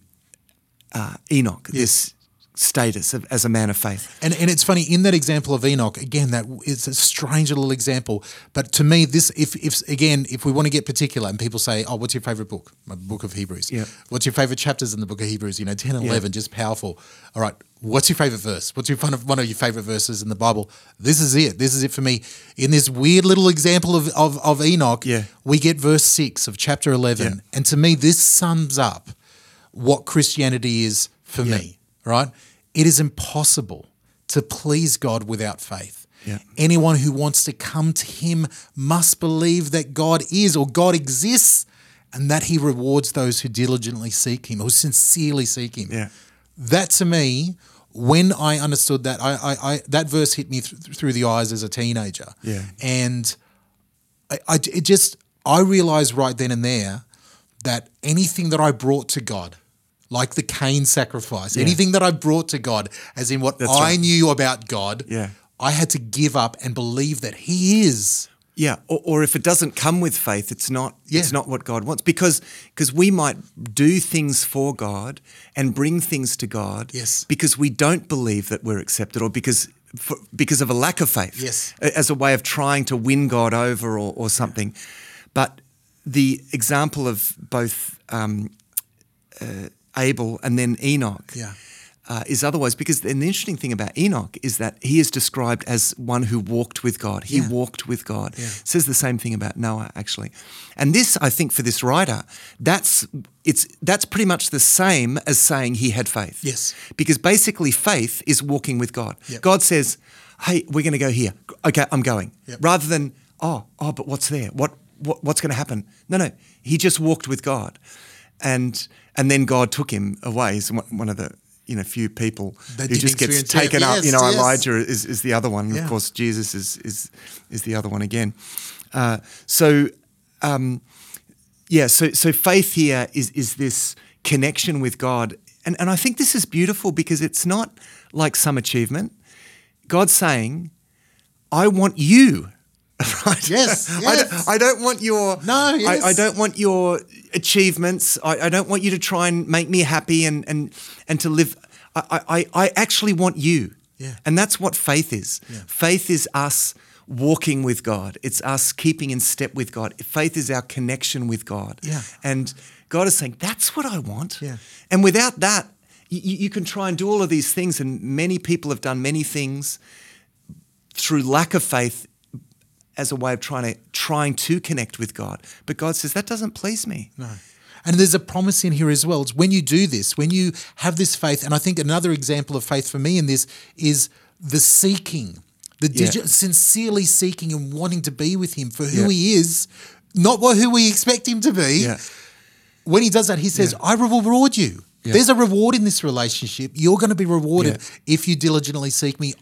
uh, 0.94 1.16
Enoch 1.32 1.68
this 1.70 2.14
status 2.60 3.14
of, 3.14 3.26
as 3.32 3.46
a 3.46 3.50
man 3.50 3.70
of 3.70 3.78
faith. 3.78 4.18
And 4.22 4.34
and 4.36 4.50
it's 4.50 4.64
funny 4.64 4.82
in 4.84 5.04
that 5.04 5.14
example 5.14 5.54
of 5.54 5.64
Enoch 5.64 5.98
again 5.98 6.32
that 6.32 6.46
it's 6.66 6.88
a 6.88 6.94
strange 6.94 7.50
little 7.50 7.72
example. 7.72 8.24
But 8.54 8.72
to 8.74 8.84
me 8.84 9.06
this 9.06 9.30
if 9.38 9.56
if 9.56 9.82
again 9.88 10.26
if 10.30 10.44
we 10.46 10.52
want 10.52 10.66
to 10.66 10.70
get 10.70 10.86
particular 10.86 11.30
and 11.30 11.40
people 11.40 11.60
say 11.60 11.86
oh 11.88 11.96
what's 11.96 12.14
your 12.14 12.22
favorite 12.22 12.50
book? 12.50 12.72
My 12.86 12.96
book 12.96 13.24
of 13.24 13.34
Hebrews. 13.34 13.72
Yeah. 13.72 13.86
what's 14.10 14.26
your 14.26 14.34
favorite 14.34 14.60
chapters 14.60 14.94
in 14.94 15.00
the 15.00 15.06
book 15.06 15.22
of 15.22 15.28
Hebrews? 15.28 15.60
You 15.60 15.66
know 15.66 15.74
10 15.74 15.96
and 15.96 16.06
11 16.06 16.32
just 16.34 16.52
powerful. 16.52 17.00
All 17.36 17.42
right 17.42 17.56
what's 17.82 18.10
your 18.10 18.18
favorite 18.18 18.42
verse? 18.42 18.76
What's 18.76 18.90
your 18.90 18.98
one 18.98 19.14
of 19.14 19.28
one 19.30 19.40
of 19.40 19.46
your 19.46 19.56
favorite 19.56 19.84
verses 19.84 20.22
in 20.22 20.28
the 20.28 20.36
Bible? 20.36 20.70
This 21.00 21.22
is 21.22 21.36
it. 21.36 21.58
This 21.60 21.74
is 21.74 21.84
it 21.84 21.92
for 21.92 22.02
me. 22.02 22.24
In 22.58 22.72
this 22.72 22.90
weird 22.90 23.24
little 23.24 23.48
example 23.48 23.96
of 23.96 24.10
of, 24.18 24.38
of 24.44 24.62
Enoch 24.62 25.06
Yeah. 25.06 25.24
we 25.46 25.60
get 25.60 25.78
verse 25.78 26.04
6 26.04 26.48
of 26.50 26.58
chapter 26.58 26.92
11 26.92 27.26
Yeah. 27.26 27.34
and 27.54 27.66
to 27.68 27.78
me 27.78 27.96
this 27.96 28.20
sums 28.20 28.78
up 28.78 29.10
what 29.72 30.06
Christianity 30.06 30.84
is 30.84 31.10
for 31.24 31.46
me, 31.46 31.78
right? 32.04 32.28
It 32.80 32.88
is 32.88 33.00
impossible 33.00 33.88
to 34.28 34.42
please 34.42 34.96
God 34.96 35.28
without 35.28 35.60
faith. 35.60 36.08
Yeah. 36.26 36.40
Anyone 36.58 36.98
who 36.98 37.12
wants 37.12 37.44
to 37.44 37.52
come 37.52 37.92
to 37.92 38.06
Him 38.06 38.48
must 38.74 39.20
believe 39.20 39.72
that 39.72 39.94
God 39.94 40.24
is 40.32 40.56
or 40.56 40.66
God 40.66 40.96
exists 40.96 41.66
and 42.14 42.32
that 42.32 42.44
He 42.44 42.58
rewards 42.58 43.12
those 43.12 43.42
who 43.42 43.50
diligently 43.50 44.10
seek 44.10 44.46
Him 44.46 44.62
or 44.62 44.70
sincerely 44.70 45.46
seek 45.46 45.76
Him. 45.78 45.90
Yeah. 45.92 46.10
That 46.58 46.90
to 46.92 47.06
me, 47.06 47.56
when 47.92 48.32
I 48.32 48.60
understood 48.60 49.04
that, 49.04 49.22
I, 49.22 49.34
I, 49.34 49.74
I 49.74 49.82
that 49.90 50.08
verse 50.08 50.36
hit 50.36 50.50
me 50.50 50.62
th- 50.62 50.96
through 50.96 51.14
the 51.14 51.26
eyes 51.26 51.52
as 51.52 51.64
a 51.64 51.70
teenager. 51.70 52.34
Yeah. 52.44 52.64
And 52.82 53.36
I, 54.30 54.40
I 54.48 54.56
it 54.56 54.86
just 54.86 55.18
I 55.46 55.62
realized 55.62 56.14
right 56.14 56.38
then 56.38 56.52
and 56.52 56.64
there 56.64 57.04
that 57.66 57.90
anything 58.04 58.52
that 58.52 58.62
I 58.62 58.72
brought 58.72 59.10
to 59.10 59.22
God, 59.22 59.58
like 60.10 60.36
the 60.36 60.44
Cain 60.44 60.86
sacrifice, 60.86 61.56
anything 61.58 61.92
that 61.92 62.02
I 62.04 62.12
brought 62.12 62.48
to 62.50 62.60
God, 62.60 62.90
as 63.16 63.30
in 63.32 63.42
what 63.42 63.60
That's 63.60 63.72
I 63.72 63.92
right. 63.92 64.00
knew 64.00 64.30
about 64.30 64.68
God, 64.68 65.04
Yeah. 65.08 65.30
I 65.60 65.72
had 65.72 65.90
to 65.92 66.00
give 66.00 66.36
up 66.36 66.56
and 66.64 66.74
believe 66.74 67.22
that 67.22 67.36
He 67.36 67.82
is. 67.82 68.28
Yeah, 68.56 68.78
or, 68.88 69.00
or 69.06 69.24
if 69.24 69.36
it 69.36 69.44
doesn't 69.44 69.76
come 69.76 70.02
with 70.02 70.18
faith, 70.18 70.52
it's 70.52 70.70
not 70.70 70.96
Yeah. 71.08 71.20
it's 71.22 71.32
not 71.32 71.48
what 71.48 71.64
God 71.64 71.84
wants 71.86 72.02
because 72.02 72.42
because 72.76 72.92
we 72.92 73.10
might 73.12 73.38
do 73.74 74.00
things 74.02 74.44
for 74.44 74.74
God 74.76 75.22
and 75.56 75.74
bring 75.74 76.02
things 76.02 76.36
to 76.38 76.48
God 76.48 76.92
Yes. 76.94 77.24
because 77.26 77.58
we 77.58 77.70
don't 77.70 78.08
believe 78.10 78.50
that 78.50 78.64
we're 78.64 78.80
accepted 78.80 79.22
or 79.22 79.30
because 79.30 79.70
for, 79.96 80.18
because 80.36 80.60
of 80.62 80.70
a 80.70 80.74
lack 80.74 81.02
of 81.02 81.10
faith 81.10 81.42
Yes. 81.42 81.74
as 81.82 82.10
a 82.10 82.14
way 82.16 82.34
of 82.34 82.42
trying 82.44 82.86
to 82.86 82.98
win 82.98 83.28
God 83.28 83.54
over 83.54 83.98
or, 83.98 84.14
or 84.16 84.30
something. 84.30 84.76
But 85.34 85.62
the 86.06 86.42
example 86.52 87.08
of 87.08 87.36
both 87.50 87.98
um, 88.10 88.50
uh, 89.42 89.70
Abel 89.98 90.40
and 90.44 90.58
then 90.58 90.78
Enoch 90.84 91.32
Yeah. 91.36 91.54
uh, 92.08 92.24
is 92.28 92.44
otherwise 92.44 92.76
because 92.76 93.02
the 93.02 93.10
interesting 93.10 93.56
thing 93.58 93.72
about 93.72 93.96
Enoch 93.98 94.38
is 94.42 94.58
that 94.58 94.78
he 94.82 95.00
is 95.00 95.12
described 95.12 95.64
as 95.68 95.94
one 95.98 96.24
who 96.24 96.40
walked 96.40 96.84
with 96.84 96.98
God. 97.00 97.26
He 97.26 97.38
Yeah. 97.38 97.48
walked 97.50 97.88
with 97.88 98.04
God. 98.06 98.34
Yeah. 98.38 98.48
Says 98.64 98.86
the 98.86 98.94
same 98.94 99.18
thing 99.20 99.34
about 99.34 99.58
Noah 99.58 99.90
actually. 99.96 100.32
And 100.76 100.94
this 100.96 101.18
I 101.22 101.30
think 101.30 101.52
for 101.52 101.62
this 101.64 101.84
writer 101.84 102.24
that's 102.60 103.06
it's 103.46 103.68
that's 103.82 104.06
pretty 104.06 104.26
much 104.26 104.50
the 104.50 104.60
same 104.60 105.20
as 105.28 105.38
saying 105.38 105.76
he 105.76 105.92
had 105.92 106.08
faith. 106.10 106.40
Yes. 106.44 106.74
Because 106.98 107.18
basically 107.20 107.72
faith 107.72 108.22
is 108.26 108.42
walking 108.42 108.80
with 108.80 108.92
God. 108.94 109.16
Yep. 109.28 109.42
God 109.42 109.62
says, 109.62 109.98
"Hey, 110.42 110.64
we're 110.68 110.84
going 110.84 111.00
to 111.00 111.06
go 111.08 111.12
here." 111.12 111.34
Okay, 111.66 111.86
I'm 111.92 112.02
going. 112.04 112.32
Yep. 112.48 112.60
Rather 112.62 112.88
than, 112.88 113.14
"Oh, 113.40 113.66
oh, 113.80 113.92
but 113.92 114.08
what's 114.08 114.30
there? 114.30 114.50
What 114.54 114.72
what 114.98 115.24
what's 115.24 115.42
going 115.42 115.52
to 115.52 115.56
happen?" 115.58 115.84
No, 116.08 116.18
no. 116.18 116.32
He 116.62 116.78
just 116.78 117.00
walked 117.00 117.28
with 117.28 117.42
God. 117.44 117.78
And 118.42 118.88
and 119.20 119.30
then 119.30 119.44
God 119.44 119.74
took 119.74 119.92
him 119.92 120.18
away. 120.24 120.54
He's 120.54 120.72
one 120.72 121.10
of 121.10 121.18
the 121.18 121.30
you 121.66 121.76
know 121.76 121.84
few 121.84 122.10
people 122.10 122.56
That 122.78 122.90
who 122.90 122.96
just 122.96 123.18
gets 123.18 123.44
taken 123.44 123.84
up. 123.84 124.04
You 124.06 124.14
know, 124.14 124.22
yes. 124.22 124.36
Elijah 124.36 124.76
is, 124.78 125.06
is 125.06 125.22
the 125.22 125.34
other 125.34 125.50
one. 125.50 125.66
And 125.66 125.76
Yeah. 125.76 125.84
Of 125.84 125.90
course, 125.90 126.10
Jesus 126.10 126.56
is 126.56 126.78
is 126.78 127.12
is 127.50 127.64
the 127.64 127.76
other 127.76 127.90
one 127.90 128.02
again. 128.02 128.34
Uh, 128.94 129.18
so, 129.46 129.90
um, 130.42 130.82
yeah. 131.68 131.88
So 131.88 132.12
so 132.12 132.32
faith 132.32 132.74
here 132.74 133.08
is 133.14 133.30
is 133.32 133.56
this 133.56 133.96
connection 134.24 134.80
with 134.80 134.98
God, 134.98 135.36
and 135.66 135.76
and 135.80 135.90
I 135.90 135.98
think 135.98 136.18
this 136.18 136.34
is 136.34 136.46
beautiful 136.46 136.94
because 136.94 137.22
it's 137.22 137.46
not 137.46 137.78
like 138.14 138.38
some 138.38 138.58
achievement. 138.58 139.12
God's 139.88 140.14
saying, 140.14 140.72
"I 141.52 141.68
want 141.68 141.98
you." 141.98 142.54
Right? 143.26 143.50
Yes, 143.50 143.90
I, 144.06 144.16
don't, 144.16 144.50
I 144.50 144.58
don't 144.58 144.82
want 144.82 145.02
your 145.02 145.38
No, 145.44 145.74
yes. 145.74 146.04
I, 146.04 146.10
I 146.10 146.14
don't 146.14 146.38
want 146.38 146.58
your 146.58 147.00
achievements. 147.34 148.18
I, 148.24 148.40
I 148.40 148.50
don't 148.50 148.68
want 148.68 148.84
you 148.84 148.92
to 148.92 149.00
try 149.00 149.28
and 149.28 149.48
make 149.48 149.70
me 149.70 149.80
happy 149.80 150.26
and 150.26 150.48
and 150.48 150.74
and 151.08 151.20
to 151.22 151.30
live. 151.30 151.56
I 151.96 152.22
I, 152.28 152.46
I 152.54 152.72
actually 152.76 153.14
want 153.14 153.38
you. 153.38 153.76
Yeah. 153.98 154.16
And 154.26 154.38
that's 154.38 154.60
what 154.60 154.76
faith 154.76 155.14
is. 155.14 155.42
Yeah. 155.50 155.60
Faith 155.68 156.10
is 156.10 156.28
us 156.34 156.74
walking 157.08 157.64
with 157.64 157.84
God. 157.84 158.18
It's 158.24 158.42
us 158.42 158.72
keeping 158.72 159.10
in 159.10 159.20
step 159.20 159.54
with 159.54 159.72
God. 159.72 159.94
Faith 160.04 160.38
is 160.38 160.50
our 160.50 160.62
connection 160.62 161.28
with 161.28 161.44
God. 161.44 161.80
Yeah. 161.84 162.02
And 162.24 162.54
God 162.88 163.08
is 163.08 163.18
saying, 163.18 163.38
that's 163.40 163.76
what 163.76 163.86
I 163.86 164.00
want. 164.00 164.42
Yeah. 164.42 164.58
And 164.90 165.04
without 165.04 165.40
that, 165.40 165.68
you, 166.10 166.36
you 166.38 166.50
can 166.50 166.64
try 166.64 166.88
and 166.88 166.98
do 166.98 167.10
all 167.10 167.22
of 167.22 167.30
these 167.30 167.54
things, 167.54 167.80
and 167.80 168.02
many 168.02 168.40
people 168.40 168.72
have 168.72 168.82
done 168.82 169.02
many 169.02 169.24
things 169.24 169.80
through 170.94 171.24
lack 171.24 171.54
of 171.54 171.64
faith 171.64 172.08
as 173.00 173.12
a 173.12 173.16
way 173.16 173.34
of 173.34 173.40
trying 173.40 173.64
to 173.74 173.80
trying 173.94 174.34
to 174.36 174.60
connect 174.60 175.00
with 175.00 175.14
God. 175.14 175.42
But 175.66 175.78
God 175.78 175.96
says 175.96 176.14
that 176.14 176.26
doesn't 176.26 176.52
please 176.52 176.86
me. 176.86 177.12
No. 177.18 177.32
And 177.86 177.96
there's 177.96 178.14
a 178.14 178.20
promise 178.20 178.66
in 178.66 178.74
here 178.74 178.90
as 178.90 179.06
well. 179.06 179.22
It's 179.22 179.34
when 179.34 179.52
you 179.52 179.62
do 179.62 179.88
this, 179.88 180.18
when 180.18 180.32
you 180.32 180.52
have 180.78 180.98
this 180.98 181.16
faith, 181.16 181.46
and 181.46 181.54
I 181.54 181.60
think 181.60 181.80
another 181.80 182.12
example 182.12 182.58
of 182.58 182.64
faith 182.64 182.90
for 182.90 183.00
me 183.00 183.18
in 183.18 183.26
this 183.26 183.48
is 183.78 184.10
the 184.40 184.60
seeking, 184.60 185.42
the 185.80 185.90
Yeah. 185.92 186.26
sincerely 186.26 187.06
seeking 187.06 187.54
and 187.54 187.72
wanting 187.72 188.02
to 188.02 188.12
be 188.12 188.36
with 188.36 188.56
Him 188.56 188.70
for 188.70 188.86
who 188.86 189.04
Yeah. 189.04 189.10
He 189.10 189.34
is, 189.34 189.68
not 190.14 190.42
what 190.42 190.58
who 190.58 190.70
we 190.70 190.90
expect 190.90 191.26
Him 191.28 191.40
to 191.42 191.54
be. 191.54 191.84
Yeah. 191.84 191.98
When 192.84 193.02
He 193.02 193.10
does 193.10 193.28
that, 193.28 193.40
He 193.40 193.50
says, 193.50 193.74
"I 193.82 193.96
will 193.96 194.10
reward 194.22 194.58
you." 194.58 194.84
Yeah. 195.04 195.14
There's 195.14 195.30
a 195.30 195.36
reward 195.36 195.76
in 195.76 195.86
this 195.86 196.04
relationship. 196.04 196.72
You're 196.74 196.98
going 196.98 197.10
to 197.10 197.16
be 197.16 197.26
rewarded 197.26 197.78
Yeah. 197.78 198.14
if 198.16 198.28
you 198.28 198.36
diligently 198.36 198.90
seek 198.90 199.18
me 199.18 199.34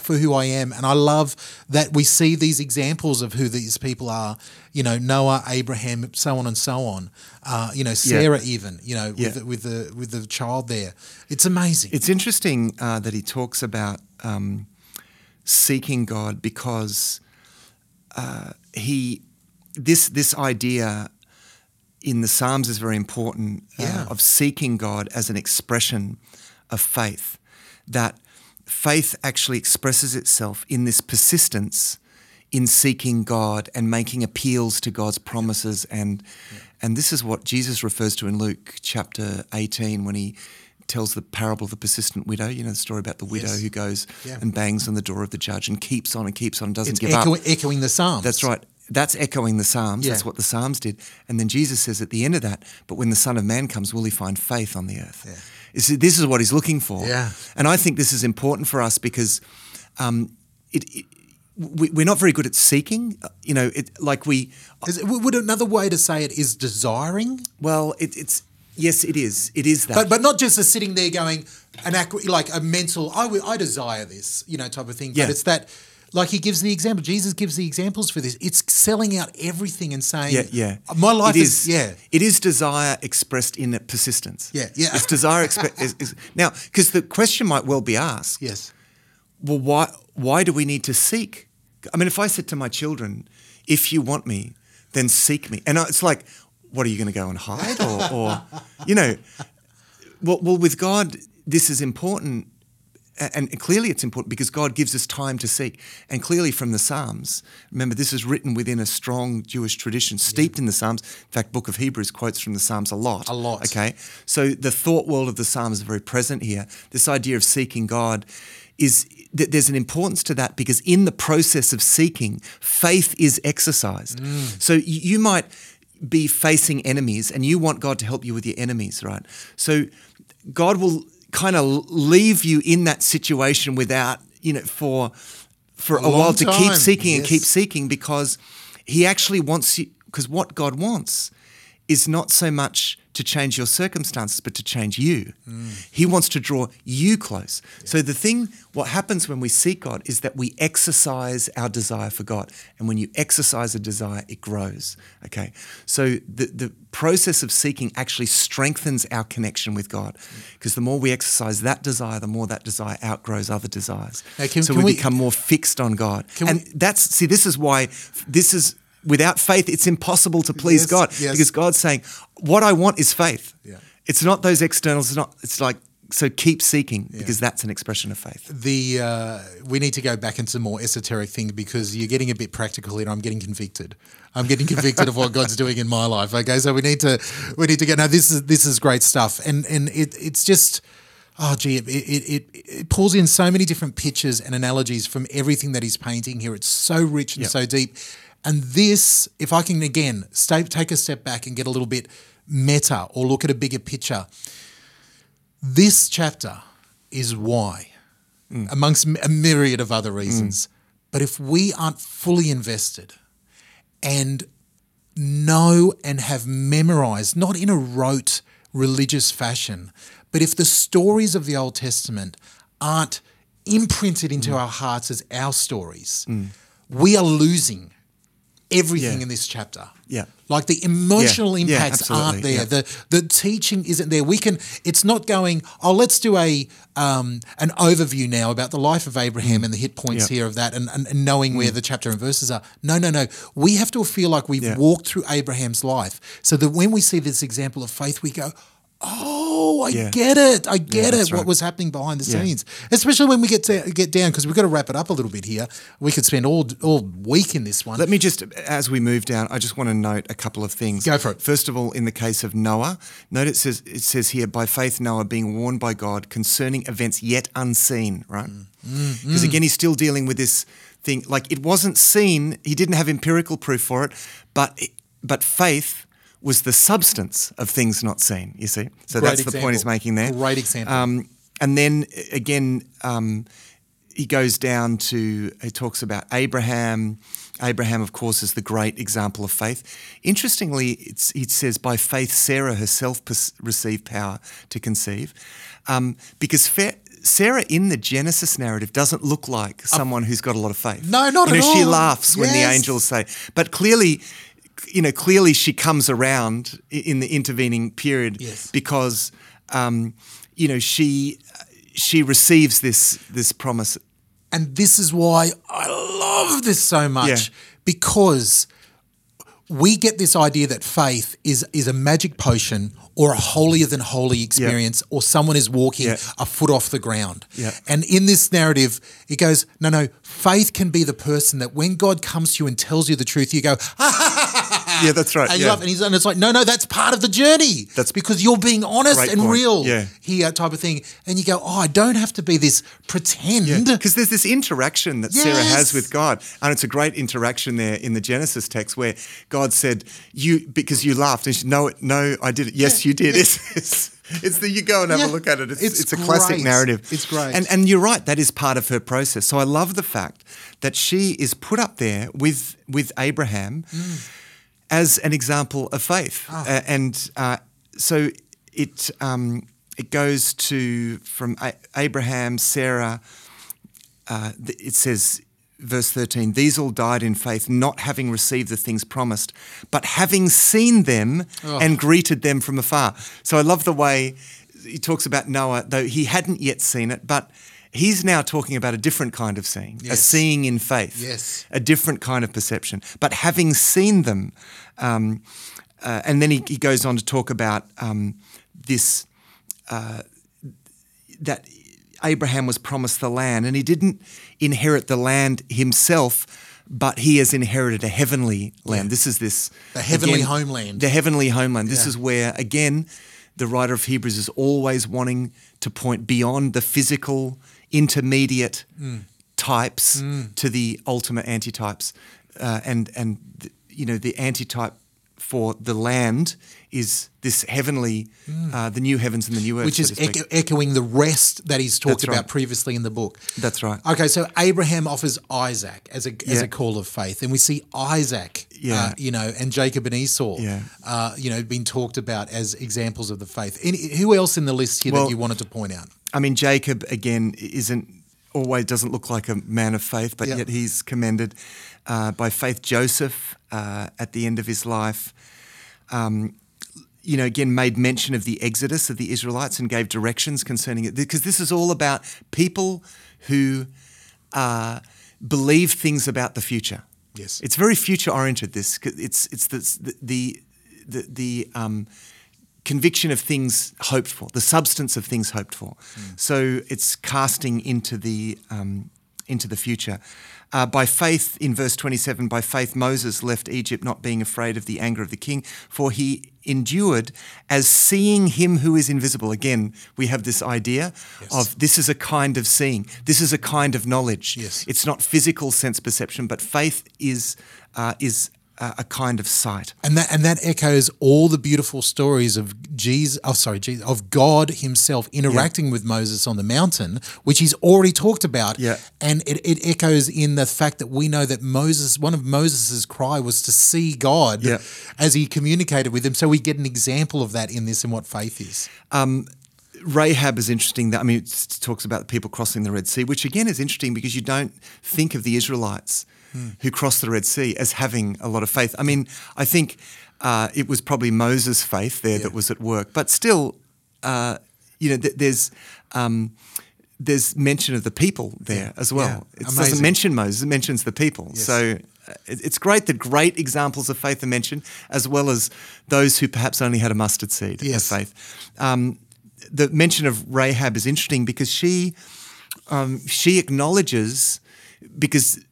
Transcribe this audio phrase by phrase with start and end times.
[0.00, 0.72] for who I am.
[0.72, 1.34] And I love
[1.70, 4.36] that we see these examples of who these people are.
[4.74, 7.10] You know, Noah, Abraham, so on and so on.
[7.42, 8.78] Uh, you know, Sarah, even.
[8.82, 9.28] You know, Yeah.
[9.28, 10.92] with, the, with the with the child there.
[11.30, 11.92] It's amazing.
[11.94, 14.66] It's interesting uh, that he talks about um,
[15.44, 17.20] seeking God because
[18.16, 19.22] uh, he
[19.74, 21.08] this this idea
[22.02, 26.18] in the Psalms is very important uh, of seeking God as an expression
[26.70, 27.38] of faith.
[27.88, 28.18] That
[28.64, 31.98] faith actually expresses itself in this persistence
[32.52, 36.22] in seeking God and making appeals to God's promises and
[36.82, 40.36] and this is what Jesus refers to in Luke chapter 18 when he
[40.86, 43.60] tells the parable of the persistent widow, you know the story about the widow Yes.
[43.62, 44.38] who goes Yeah.
[44.40, 46.74] and bangs on the door of the judge and keeps on and keeps on and
[46.74, 47.40] doesn't it's give echo- up.
[47.46, 48.22] echoing the Psalms.
[48.22, 48.62] That's right.
[48.88, 50.06] That's echoing the Psalms.
[50.06, 50.12] Yeah.
[50.12, 51.00] That's what the Psalms did.
[51.28, 53.66] And then Jesus says at the end of that, but when the Son of Man
[53.68, 55.24] comes, will he find faith on the earth?
[55.26, 55.96] Yeah.
[55.96, 57.06] This is what he's looking for.
[57.06, 57.30] Yeah.
[57.56, 59.40] And I think this is important for us because
[59.98, 60.30] um,
[60.72, 61.04] it, it,
[61.58, 63.18] we, we're not very good at seeking.
[63.42, 64.52] You know, it, like we,
[64.86, 67.40] it- would another way to say it is desiring?
[67.60, 68.42] well, it, it's,
[68.76, 69.50] yes, it is.
[69.54, 69.94] It is that.
[69.94, 71.44] But but not just a sitting there going
[71.84, 71.94] an
[72.26, 75.12] like a mental I I desire this you know type of thing.
[75.14, 75.24] Yeah.
[75.24, 75.68] But it's that
[76.16, 77.02] like he gives the example.
[77.02, 78.38] Jesus gives the examples for this.
[78.40, 80.76] It's selling out everything and saying, yeah, yeah.
[80.96, 84.50] my life is, yeah." It is desire expressed in persistence.
[84.54, 84.88] Yeah, yeah.
[84.94, 88.40] It's desire expe- is, is, now because the question might well be asked.
[88.40, 88.72] Yes.
[89.42, 91.48] well, why why do we need to seek?
[91.92, 93.28] I mean, if I said to my children,
[93.68, 94.54] "If you want me,
[94.92, 96.24] then seek me," and it's like,
[96.72, 98.42] what are you going to go and hide, or, or
[98.86, 99.16] you know,
[100.22, 102.46] well, well, with God, this is important,
[103.18, 106.78] and clearly it's important because God gives us time to seek, and clearly from the
[106.78, 107.42] Psalms.
[107.72, 111.02] Remember, this is written within a strong Jewish tradition, steeped in the Psalms.
[111.02, 113.28] In fact, Book of Hebrews quotes from the Psalms a lot.
[113.28, 113.62] A lot.
[113.64, 113.94] Okay,
[114.26, 116.66] so the thought world of the Psalms is very present here.
[116.90, 118.26] This idea of seeking God
[118.78, 119.06] is
[119.36, 124.20] th- there's an importance to that because in the process of seeking, faith is exercised.
[124.20, 124.62] Mm.
[124.62, 125.46] So you might
[126.06, 129.24] be facing enemies and you want God to help you with your enemies, right?
[129.56, 129.84] So
[130.52, 131.04] God will
[131.36, 135.10] kind of leave you in that situation without, you know, for
[135.74, 138.38] for a, long while to keep seeking and keep seeking because
[138.86, 141.30] he actually wants you because what God wants
[141.88, 145.32] is not so much to change your circumstances but to change you.
[145.90, 147.62] He wants to draw you close.
[147.84, 152.10] So the thing what happens when we seek God is that we exercise our desire
[152.10, 152.52] for God.
[152.78, 154.98] And when you exercise a desire it grows.
[155.24, 155.52] Okay?
[155.86, 160.54] So the the process of seeking actually strengthens our connection with God mm.
[160.54, 164.24] because the more we exercise that desire the more that desire outgrows other desires.
[164.38, 166.26] Now, can- so can we, we- become more fixed on God.
[166.40, 167.88] And we- that's see this is why
[168.28, 168.76] this is
[169.06, 171.32] without faith it's impossible to please Yes, God yes.
[171.32, 172.02] because God's saying
[172.40, 173.54] what I want is faith.
[173.64, 173.76] Yeah.
[174.06, 175.76] It's not those externals it's not it's like
[176.12, 178.46] so keep seeking because that's an expression of faith.
[178.46, 182.34] The uh, we need to go back into more esoteric thing because you're getting a
[182.36, 183.08] bit practical here.
[183.08, 183.96] I'm getting convicted.
[184.32, 186.32] I'm getting convicted of what God's doing in my life.
[186.32, 187.18] Okay, so we need to
[187.58, 188.06] we need to get now.
[188.06, 190.80] This is this is great stuff, and and it it's just
[191.40, 195.26] oh gee, it it, it it pulls in so many different pictures and analogies from
[195.32, 196.54] everything that he's painting here.
[196.54, 197.48] It's so rich and Yeah.
[197.48, 197.96] so deep,
[198.46, 201.86] and this, if I can again stay, take a step back and get a little
[201.86, 202.06] bit
[202.46, 204.26] meta or look at a bigger picture.
[205.60, 206.62] This chapter
[207.10, 207.90] is why,
[208.50, 208.70] mm.
[208.70, 210.68] amongst a myriad of other reasons.
[210.68, 210.70] Mm.
[211.10, 213.14] But if we aren't fully invested
[214.00, 214.44] and
[215.16, 218.42] know and have memorized, not in a rote
[218.72, 219.90] religious fashion,
[220.30, 222.36] but if the stories of the Old Testament
[222.80, 223.22] aren't
[223.64, 224.56] imprinted into mm.
[224.56, 226.24] our hearts as our stories,
[226.88, 227.90] we are losing
[228.70, 229.22] everything Yeah.
[229.22, 229.88] in this chapter.
[230.08, 230.24] Yeah.
[230.48, 232.52] Like the emotional Yeah, yeah, impacts aren't there.
[232.52, 232.64] yeah.
[232.64, 234.22] The the teaching isn't there.
[234.24, 238.78] We can it's not going, oh, let's do a um, an overview now about the
[238.78, 240.30] life of Abraham and the hit points Mm.
[240.30, 240.34] Yeah.
[240.34, 240.36] Mm.
[240.36, 242.62] here of that and, and, and knowing where the chapter and verses are.
[242.82, 243.26] No, no, no.
[243.54, 244.76] We have to feel like we've Yeah.
[244.76, 248.52] walked through Abraham's life so that when we see this example of faith, we go,
[249.02, 250.10] Oh, I Yeah.
[250.10, 250.66] get it.
[250.66, 251.34] I get that's it.
[251.34, 252.42] What was happening behind the Yeah.
[252.42, 255.10] scenes, especially when we get to get down because we've got to wrap it up
[255.10, 255.68] a little bit here.
[256.00, 257.98] We could spend all all week in this one.
[257.98, 260.72] Let me just, as we move down, I just want to note a couple of
[260.72, 261.04] things.
[261.04, 261.42] Go for it.
[261.42, 262.98] First of all, in the case of Noah,
[263.30, 267.22] note it says it says here, by faith Noah being warned by God concerning events
[267.22, 268.48] yet unseen, right?
[268.48, 269.22] Mm.
[269.26, 270.64] Because again, he's still dealing with this
[271.04, 271.22] thing.
[271.28, 274.12] Like it wasn't seen, he didn't have empirical proof for it,
[274.54, 274.80] but
[275.22, 276.05] but faith
[276.42, 278.54] was the substance of things not seen.
[278.58, 280.32] You see, so Great that's the point he's making there.
[280.32, 280.94] Great example.
[280.94, 281.28] Um,
[281.60, 283.46] and then again, um,
[284.14, 287.18] he goes down to he talks about Abraham.
[287.62, 289.82] Abraham, of course, is the great example of faith.
[290.22, 295.32] Interestingly, it's, it says by faith Sarah herself pers- received power to conceive,
[295.88, 300.58] um, because fa- Sarah in the Genesis narrative doesn't look like someone who's got a
[300.58, 301.10] lot of faith.
[301.10, 303.24] No, not you at know, She laughs when the angels say,
[303.54, 304.20] but clearly.
[304.92, 308.70] You know, clearly she comes around in the intervening period Yes.
[308.70, 309.32] because,
[309.70, 310.14] um,
[310.54, 311.38] you know, she
[311.94, 313.98] she receives this this promise.
[314.52, 317.54] And this is why I love this so much Yeah.
[317.84, 318.66] because
[319.68, 324.00] we get this idea that faith is is a magic potion or a holier than
[324.00, 326.18] holy experience or someone is walking Yeah.
[326.38, 327.46] a foot off the ground.
[327.56, 327.72] Yeah.
[327.88, 331.96] And in this narrative it goes no no faith can be the person that when
[331.96, 333.76] God comes to you and tells you the truth you go
[335.04, 335.50] Yeah, that's right.
[335.50, 335.72] and, you yeah.
[335.72, 337.88] laugh, and he's and it's like no no that's part of the journey.
[337.96, 339.50] That's because you're being honest and point.
[339.52, 340.06] real Yeah.
[340.20, 343.86] here type of thing and you go oh I don't have to be this pretend.
[343.86, 347.94] Because there's this interaction that Sarah has with God, and it's a great interaction there
[347.94, 349.14] in the Genesis text where
[349.48, 352.74] God said, "You because you laughed," and she, "No, no, I did it.
[352.74, 355.26] Yes, you did." It's, it's, it's the you go and have Yeah.
[355.26, 355.70] a look at it.
[355.70, 357.00] It's, It's it's, a classic narrative.
[357.12, 357.54] It's great.
[357.54, 358.24] and and you're right.
[358.26, 359.46] That is part of her process.
[359.46, 360.42] So I love the fact
[360.80, 364.28] that she is put up there with with Abraham Mm.
[364.90, 366.64] As an example of faith, Ah.
[366.66, 367.56] Uh, and uh,
[367.96, 368.30] so
[368.72, 369.62] it um,
[369.96, 373.20] it goes to from A- Abraham, Sarah.
[374.28, 375.40] Uh, th- it says,
[375.78, 379.52] verse 13, these all died in faith, not having received the things promised,
[379.92, 381.78] but having seen them Oh.
[381.78, 383.14] and greeted them from afar.
[383.44, 384.34] So I love the way
[384.84, 387.50] he talks about Noah, though he hadn't yet seen it, but
[387.96, 391.66] he's now talking about a different kind of seeing, a seeing in faith, Yes.
[391.70, 393.02] a different kind of perception.
[393.20, 394.52] But having seen them,
[394.98, 395.42] um,
[396.02, 398.34] uh, and then he, he goes on to talk about um,
[398.86, 399.26] this
[401.40, 401.66] that
[402.24, 404.20] Abraham was promised the land, and he didn't
[404.58, 409.10] inherit the land himself, but he has inherited a heavenly land.
[409.10, 411.00] This is this The heavenly homeland.
[411.00, 411.88] The heavenly homeland.
[411.88, 412.08] This Yeah.
[412.08, 413.06] is where again
[413.56, 417.58] the writer of Hebrews is always wanting to point beyond the physical,
[417.98, 419.22] intermediate Mm.
[419.56, 420.22] types
[420.56, 422.12] to the ultimate antitypes,
[422.60, 424.94] uh, and and th- you know the antitype
[425.38, 426.56] for the land
[426.90, 428.26] is this heavenly,
[428.72, 429.86] uh, the new heavens and the new earth, Mm.
[429.86, 430.30] which is to speak.
[430.36, 432.48] echo- echoing the rest that he's talked That's about right.
[432.48, 433.38] previously in the book.
[433.58, 434.00] That's right.
[434.06, 437.82] Okay, so Abraham offers Isaac as a as a call of faith, and we see
[437.94, 440.80] Isaac, uh, you know, and Jacob and Esau, Yeah.
[441.04, 443.78] uh, you know, being talked about as examples of the faith.
[443.82, 446.08] Any, who else in the list here Well- that you wanted to point out?
[446.36, 448.06] I mean, Jacob again isn't
[448.52, 450.56] always doesn't look like a man of faith, but Yeah.
[450.58, 451.54] yet he's commended
[452.06, 452.82] uh, by faith.
[452.82, 455.32] Joseph uh, at the end of his life,
[456.10, 456.54] um,
[457.22, 461.04] you know, again made mention of the exodus of the Israelites and gave directions concerning
[461.06, 462.20] it because this is all about
[462.50, 463.02] people
[463.48, 463.86] who
[464.52, 465.00] uh,
[465.46, 467.02] believe things about the future.
[467.34, 467.60] Yes.
[467.64, 468.72] it's very future oriented.
[468.72, 469.80] This it's it's the
[470.22, 470.62] the
[471.08, 472.06] the, the um,
[472.86, 475.96] conviction of things hoped for, the substance of things hoped for.
[476.36, 479.10] So it's casting into the um,
[479.48, 480.18] into the future.
[480.72, 484.86] Uh, by faith, in verse 27, by faith Moses left Egypt, not being afraid of
[484.86, 487.30] the anger of the king, for he endured
[487.70, 489.52] as seeing him who is invisible.
[489.52, 491.12] Again, we have this idea
[491.52, 494.56] of this is a kind of seeing, this is a kind of knowledge.
[494.56, 494.84] Yes.
[494.88, 497.56] It's not physical sense perception, but faith is
[497.94, 499.94] uh, is uh, a kind of sight.
[500.02, 503.38] And that and that echoes all the beautiful stories of Jesus.
[503.44, 508.12] Oh, sorry, Jesus, of God Himself interacting with Moses on the mountain, which He's already
[508.12, 508.78] talked about.
[508.78, 508.96] Yeah.
[509.20, 513.06] And it, it echoes in the fact that we know that Moses, one of Moses's
[513.06, 514.78] cry was to see God Yeah.
[515.18, 516.34] as He communicated with him.
[516.34, 518.88] So we get an example of that in this and what faith is.
[520.04, 521.10] Rahab is interesting.
[521.10, 523.80] That I mean, it talks about the people crossing the Red Sea, which again is
[523.80, 524.72] interesting because you don't
[525.02, 526.26] think of the Israelites
[526.80, 528.94] who crossed the Red Sea as having a lot of faith.
[528.98, 529.26] I mean,
[529.56, 529.96] I think
[530.40, 533.74] uh, it was probably Moses' faith there that was at work, but still,
[534.22, 534.58] uh,
[534.98, 535.70] you know, th- there's
[536.12, 536.52] um,
[537.18, 539.28] there's mention of the people there as well.
[539.28, 539.60] Yeah.
[539.60, 539.76] It Amazing.
[539.84, 541.46] doesn't mention Moses; it mentions the people.
[541.54, 541.64] Yes.
[541.64, 541.98] So
[542.28, 545.70] uh, it's great that great examples of faith are mentioned, as well as
[546.08, 548.10] those who perhaps only had a mustard seed Yes.
[548.10, 548.70] of faith.
[548.78, 549.18] Um,
[549.72, 552.14] the mention of Rahab is interesting because she
[552.90, 554.60] um, she acknowledges
[555.18, 555.64] because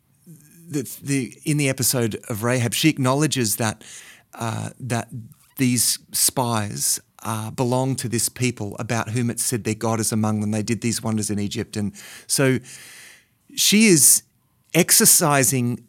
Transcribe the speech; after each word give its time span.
the, 0.67 0.83
the 1.03 1.39
in 1.45 1.57
the 1.57 1.69
episode 1.69 2.17
of 2.29 2.43
Rahab 2.43 2.75
she 2.75 2.89
acknowledges 2.89 3.57
that 3.57 3.85
uh, 4.35 4.71
that 4.81 5.09
these 5.57 5.99
spies 6.13 7.01
uh, 7.23 7.51
belong 7.51 7.97
to 7.97 8.09
this 8.09 8.29
people 8.29 8.77
about 8.79 9.11
whom 9.11 9.31
it 9.31 9.41
said 9.41 9.65
their 9.65 9.75
God 9.75 10.01
is 10.01 10.13
among 10.13 10.41
them. 10.41 10.51
They 10.51 10.63
did 10.63 10.81
these 10.81 11.03
wonders 11.03 11.31
in 11.31 11.39
Egypt, 11.39 11.77
and 11.77 11.93
so 12.27 12.59
she 13.55 13.87
is 13.87 14.23
exercising 14.75 15.87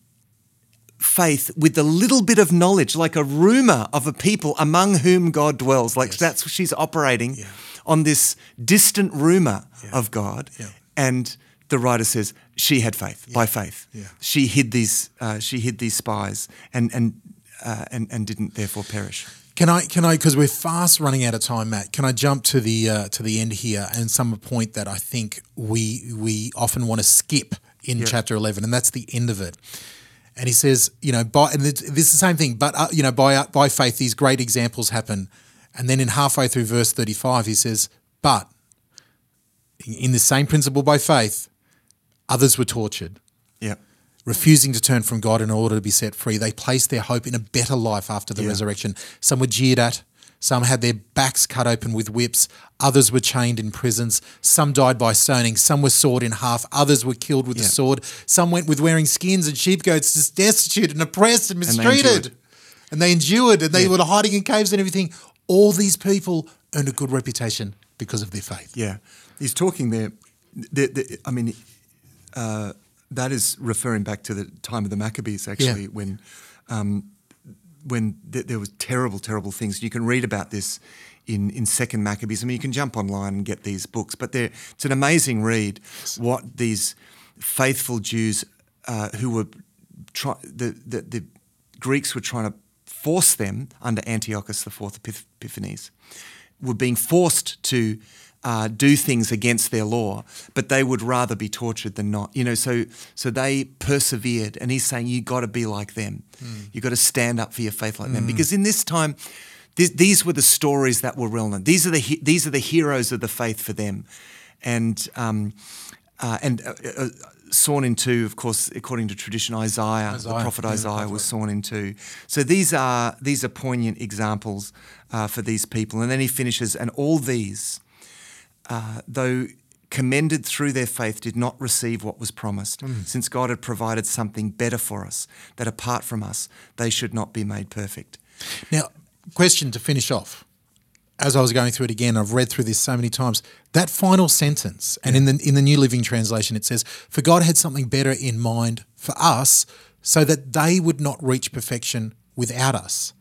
faith 1.00 1.52
with 1.58 1.78
a 1.78 1.84
little 1.84 2.22
bit 2.24 2.40
of 2.40 2.52
knowledge, 2.52 2.96
like 2.96 3.16
a 3.16 3.24
rumor 3.24 3.88
of 3.92 4.08
a 4.08 4.14
people 4.14 4.56
among 4.60 5.00
whom 5.00 5.32
God 5.32 5.58
dwells. 5.58 5.98
Like 5.98 6.16
that's 6.18 6.48
she's 6.50 6.74
operating 6.74 7.38
on 7.86 8.04
this 8.04 8.36
distant 8.64 9.14
rumor 9.14 9.68
of 9.92 10.10
God, 10.12 10.50
Yeah. 10.60 10.70
and 10.96 11.36
the 11.70 11.80
writer 11.80 12.04
says 12.04 12.34
she 12.56 12.82
had 12.82 12.96
faith 12.96 13.28
by 13.34 13.46
faith. 13.46 13.88
Yeah. 13.94 14.06
She 14.20 14.48
hid 14.48 14.72
these. 14.72 15.10
Uh, 15.20 15.40
she 15.40 15.60
hid 15.60 15.78
these 15.78 15.96
spies, 15.96 16.48
and 16.74 16.94
and. 16.94 17.22
Uh, 17.64 17.86
and, 17.90 18.12
and 18.12 18.28
didn't 18.28 18.54
therefore 18.56 18.84
perish. 18.84 19.26
Can 19.56 19.70
I? 19.70 19.86
Can 19.86 20.04
I? 20.04 20.18
Because 20.18 20.36
we're 20.36 20.46
fast 20.46 21.00
running 21.00 21.24
out 21.24 21.34
of 21.34 21.40
time, 21.40 21.70
Matt. 21.70 21.94
Can 21.94 22.04
I 22.04 22.12
jump 22.12 22.44
to 22.44 22.60
the 22.60 22.90
uh, 22.90 23.08
to 23.08 23.24
the 23.24 23.40
end 23.40 23.54
here 23.54 23.88
and 23.96 24.12
some 24.12 24.36
point 24.36 24.74
that 24.74 24.90
I 24.90 24.96
think 24.98 25.42
we 25.56 26.12
we 26.14 26.52
often 26.54 26.86
want 26.86 27.00
to 27.00 27.04
skip 27.04 27.56
in 27.86 28.04
chapter 28.04 28.36
eleven, 28.36 28.66
and 28.66 28.74
that's 28.74 28.90
the 28.90 29.08
end 29.14 29.30
of 29.30 29.40
it. 29.40 29.56
And 30.36 30.48
he 30.48 30.54
says, 30.54 30.92
you 31.02 31.14
know, 31.14 31.24
by 31.24 31.52
and 31.54 31.62
this 31.62 31.82
is 31.82 32.12
the 32.12 32.18
same 32.18 32.36
thing, 32.36 32.56
but 32.56 32.76
uh, 32.76 32.88
you 32.92 33.02
know, 33.02 33.14
by 33.14 33.38
uh, 33.38 33.48
by 33.48 33.70
faith, 33.70 33.98
these 33.98 34.14
great 34.14 34.42
examples 34.42 34.90
happen. 34.90 35.30
And 35.78 35.90
then 35.90 36.02
in 36.02 36.10
halfway 36.10 36.50
through 36.50 36.66
verse 36.66 36.92
thirty-five, 36.92 37.46
he 37.46 37.56
says, 37.56 37.88
but 38.22 38.52
in 39.88 40.12
the 40.12 40.20
same 40.20 40.46
principle 40.46 40.84
by 40.84 40.98
faith, 40.98 41.48
others 42.30 42.58
were 42.58 42.66
tortured 42.66 43.20
Yeah. 43.62 43.76
refusing 44.26 44.74
to 44.74 44.80
turn 44.82 45.04
from 45.04 45.20
God 45.20 45.42
in 45.42 45.52
order 45.52 45.76
to 45.76 45.82
be 45.82 45.92
set 45.92 46.16
free. 46.16 46.38
They 46.38 46.52
placed 46.52 46.90
their 46.90 47.02
hope 47.02 47.28
in 47.28 47.36
a 47.36 47.40
better 47.40 47.76
life 47.76 48.10
after 48.10 48.34
the 48.34 48.42
Yeah. 48.44 48.50
resurrection. 48.50 48.96
Some 49.22 49.40
were 49.40 49.48
jeered 49.48 49.78
at, 49.80 50.02
some 50.40 50.64
had 50.64 50.82
their 50.82 50.94
backs 50.94 51.46
cut 51.48 51.66
open 51.68 51.94
with 51.94 52.10
whips, 52.10 52.48
others 52.80 53.12
were 53.12 53.20
chained 53.20 53.60
in 53.60 53.72
prisons, 53.72 54.22
some 54.42 54.74
died 54.74 54.98
by 54.98 55.14
stoning, 55.14 55.56
some 55.58 55.82
were 55.82 55.90
sawed 55.90 56.24
in 56.24 56.32
half, 56.34 56.66
others 56.72 57.06
were 57.06 57.14
killed 57.16 57.48
with 57.48 57.58
the 57.58 57.64
Yeah. 57.64 57.70
sword, 57.70 58.04
some 58.26 58.52
went 58.52 58.68
with 58.68 58.80
wearing 58.80 59.06
skins 59.06 59.48
and 59.48 59.58
sheepcoats, 59.58 60.14
just 60.14 60.36
destitute 60.36 60.92
and 60.92 61.02
oppressed 61.02 61.52
and 61.52 61.62
they 61.62 61.68
mistreated. 61.68 62.06
endured. 62.06 62.32
And 62.92 63.02
they 63.02 63.12
endured 63.12 63.62
and 63.64 63.74
they 63.74 63.84
Yeah. 63.84 63.90
were 63.90 64.04
hiding 64.04 64.34
in 64.34 64.44
caves 64.44 64.72
and 64.72 64.80
everything. 64.80 65.12
All 65.48 65.72
these 65.72 65.96
people 65.98 66.48
earned 66.76 66.90
a 66.90 66.92
good 66.92 67.12
reputation 67.12 67.76
because 67.98 68.22
of 68.22 68.32
their 68.32 68.42
faith. 68.42 68.72
Yeah, 68.76 68.98
he's 69.40 69.54
talking 69.54 69.90
there. 69.92 70.12
The, 70.56 70.88
the, 70.88 71.18
I 71.26 71.32
mean, 71.32 71.54
uh, 72.36 72.74
that 73.12 73.32
is 73.32 73.58
referring 73.60 74.04
back 74.04 74.24
to 74.24 74.34
the 74.34 74.46
time 74.62 74.84
of 74.84 74.90
the 74.90 74.98
Maccabees, 74.98 75.48
actually, 75.48 75.84
Yeah. 75.84 75.88
when 75.94 76.20
um, 76.70 77.04
when 77.88 78.16
th- 78.32 78.48
there 78.48 78.60
was 78.60 78.70
terrible, 78.80 79.20
terrible 79.20 79.52
things. 79.52 79.82
You 79.84 79.90
can 79.90 80.06
read 80.06 80.24
about 80.24 80.50
this 80.50 80.80
in 81.28 81.50
in 81.52 81.66
Second 81.66 82.04
Maccabees. 82.04 82.44
I 82.44 82.48
mean, 82.48 82.56
you 82.56 82.62
can 82.62 82.72
jump 82.72 82.98
online 82.98 83.36
and 83.36 83.46
get 83.46 83.64
these 83.64 83.86
books, 83.86 84.16
but 84.16 84.32
they're, 84.32 84.52
it's 84.72 84.86
an 84.86 84.92
amazing 84.92 85.44
read. 85.44 85.80
What 86.18 86.58
these 86.58 86.96
faithful 87.40 88.00
Jews 88.00 88.46
uh, 88.88 89.10
who 89.20 89.30
were 89.30 89.48
try, 90.14 90.36
the, 90.44 90.76
the 90.88 91.02
the 91.02 91.24
Greeks 91.80 92.16
were 92.16 92.22
trying 92.22 92.52
to 92.52 92.58
force 92.86 93.36
them 93.36 93.68
under 93.82 94.02
Antiochus 94.08 94.64
the 94.64 94.72
Fourth 94.72 95.00
Epiphanes 95.40 95.92
were 96.62 96.74
being 96.74 96.96
forced 96.96 97.62
to 97.64 98.00
uh, 98.46 98.68
do 98.70 98.96
things 98.96 99.32
against 99.32 99.72
their 99.72 99.84
law, 99.86 100.24
but 100.54 100.70
they 100.70 100.84
would 100.84 101.02
rather 101.02 101.36
be 101.36 101.50
tortured 101.50 101.96
than 101.96 102.12
not. 102.12 102.30
You 102.34 102.44
know, 102.44 102.56
so 102.56 102.86
so 103.16 103.30
they 103.32 103.66
persevered, 103.80 104.58
and 104.62 104.72
he's 104.72 104.86
saying 104.86 105.08
you 105.08 105.22
got 105.22 105.42
to 105.42 105.48
be 105.48 105.66
like 105.66 105.94
them. 105.96 106.24
You 106.72 106.80
got 106.82 106.92
to 106.92 106.96
stand 106.96 107.40
up 107.40 107.54
for 107.54 107.62
your 107.64 107.72
faith 107.74 108.00
like 108.00 108.12
them, 108.14 108.28
because 108.28 108.54
in 108.56 108.64
this 108.64 108.84
time, 108.84 109.16
th- 109.76 109.98
these 109.98 110.24
were 110.26 110.34
the 110.34 110.42
stories 110.44 111.02
that 111.02 111.18
were 111.18 111.30
known. 111.30 111.64
These 111.64 111.88
are 111.88 111.92
the 111.92 112.00
he- 112.00 112.22
these 112.24 112.46
are 112.48 112.52
the 112.52 112.60
heroes 112.74 113.12
of 113.12 113.20
the 113.20 113.28
faith 113.28 113.60
for 113.62 113.74
them, 113.74 114.06
and 114.64 115.10
um, 115.16 115.54
uh, 116.20 116.38
and. 116.42 116.62
Uh, 116.62 116.74
uh, 116.98 117.10
Sawn 117.52 117.86
in 117.86 117.96
two, 117.96 118.26
of 118.26 118.36
course, 118.36 118.70
according 118.76 119.08
to 119.10 119.16
tradition, 119.16 119.56
Isaiah, 119.56 120.10
the 120.10 120.16
Isaiah, 120.16 120.42
prophet 120.42 120.66
yeah, 120.66 120.70
the 120.72 120.74
Isaiah 120.74 121.08
was 121.08 121.22
prophet. 121.22 121.24
sawn 121.24 121.50
in 121.50 121.62
two. 121.62 121.94
So 122.28 122.44
these 122.44 122.74
are 122.74 123.16
these 123.22 123.46
are 123.46 123.50
poignant 123.50 124.02
examples 124.02 124.74
uh, 125.14 125.28
for 125.28 125.42
these 125.44 125.66
people. 125.66 126.02
And 126.02 126.10
then 126.12 126.20
he 126.20 126.28
finishes, 126.28 126.76
and 126.76 126.90
all 126.96 127.18
these, 127.20 127.80
uh, 128.70 129.02
though 129.08 129.48
commended 129.92 130.46
through 130.46 130.74
their 130.74 130.88
faith, 130.88 131.22
did 131.22 131.36
not 131.36 131.56
receive 131.62 132.04
what 132.04 132.20
was 132.20 132.32
promised, 132.32 132.82
since 133.06 133.30
God 133.30 133.50
had 133.50 133.62
provided 133.62 134.06
something 134.06 134.50
better 134.50 134.78
for 134.78 135.06
us, 135.06 135.28
that 135.56 135.68
apart 135.68 136.04
from 136.04 136.22
us, 136.24 136.50
they 136.76 136.90
should 136.90 137.14
not 137.14 137.32
be 137.34 137.44
made 137.44 137.70
perfect. 137.70 138.18
Now, 138.72 138.90
question 139.36 139.72
to 139.72 139.80
finish 139.80 140.12
off. 140.12 140.44
As 141.18 141.36
I 141.38 141.42
was 141.42 141.54
going 141.54 141.72
through 141.72 141.86
it 141.86 141.92
again, 141.92 142.18
I've 142.18 142.34
read 142.34 142.50
through 142.50 142.66
this 142.66 142.80
so 142.80 142.98
many 142.98 143.10
times. 143.10 143.42
That 143.72 143.90
final 143.90 144.28
sentence, 144.28 144.98
and 145.02 145.16
in 145.16 145.24
the 145.26 145.40
in 145.48 145.56
the 145.56 145.62
New 145.62 145.78
Living 145.80 146.02
Translation, 146.04 146.58
it 146.58 146.66
says, 146.66 146.84
"For 147.10 147.22
God 147.22 147.42
had 147.44 147.56
something 147.56 147.86
better 147.88 148.12
in 148.12 148.38
mind 148.38 148.84
for 148.98 149.16
us, 149.18 149.66
so 150.02 150.26
that 150.26 150.52
they 150.52 150.82
would 150.82 151.00
not 151.00 151.18
reach 151.24 151.54
perfection 151.54 152.14
without 152.36 152.76
us." 152.76 153.14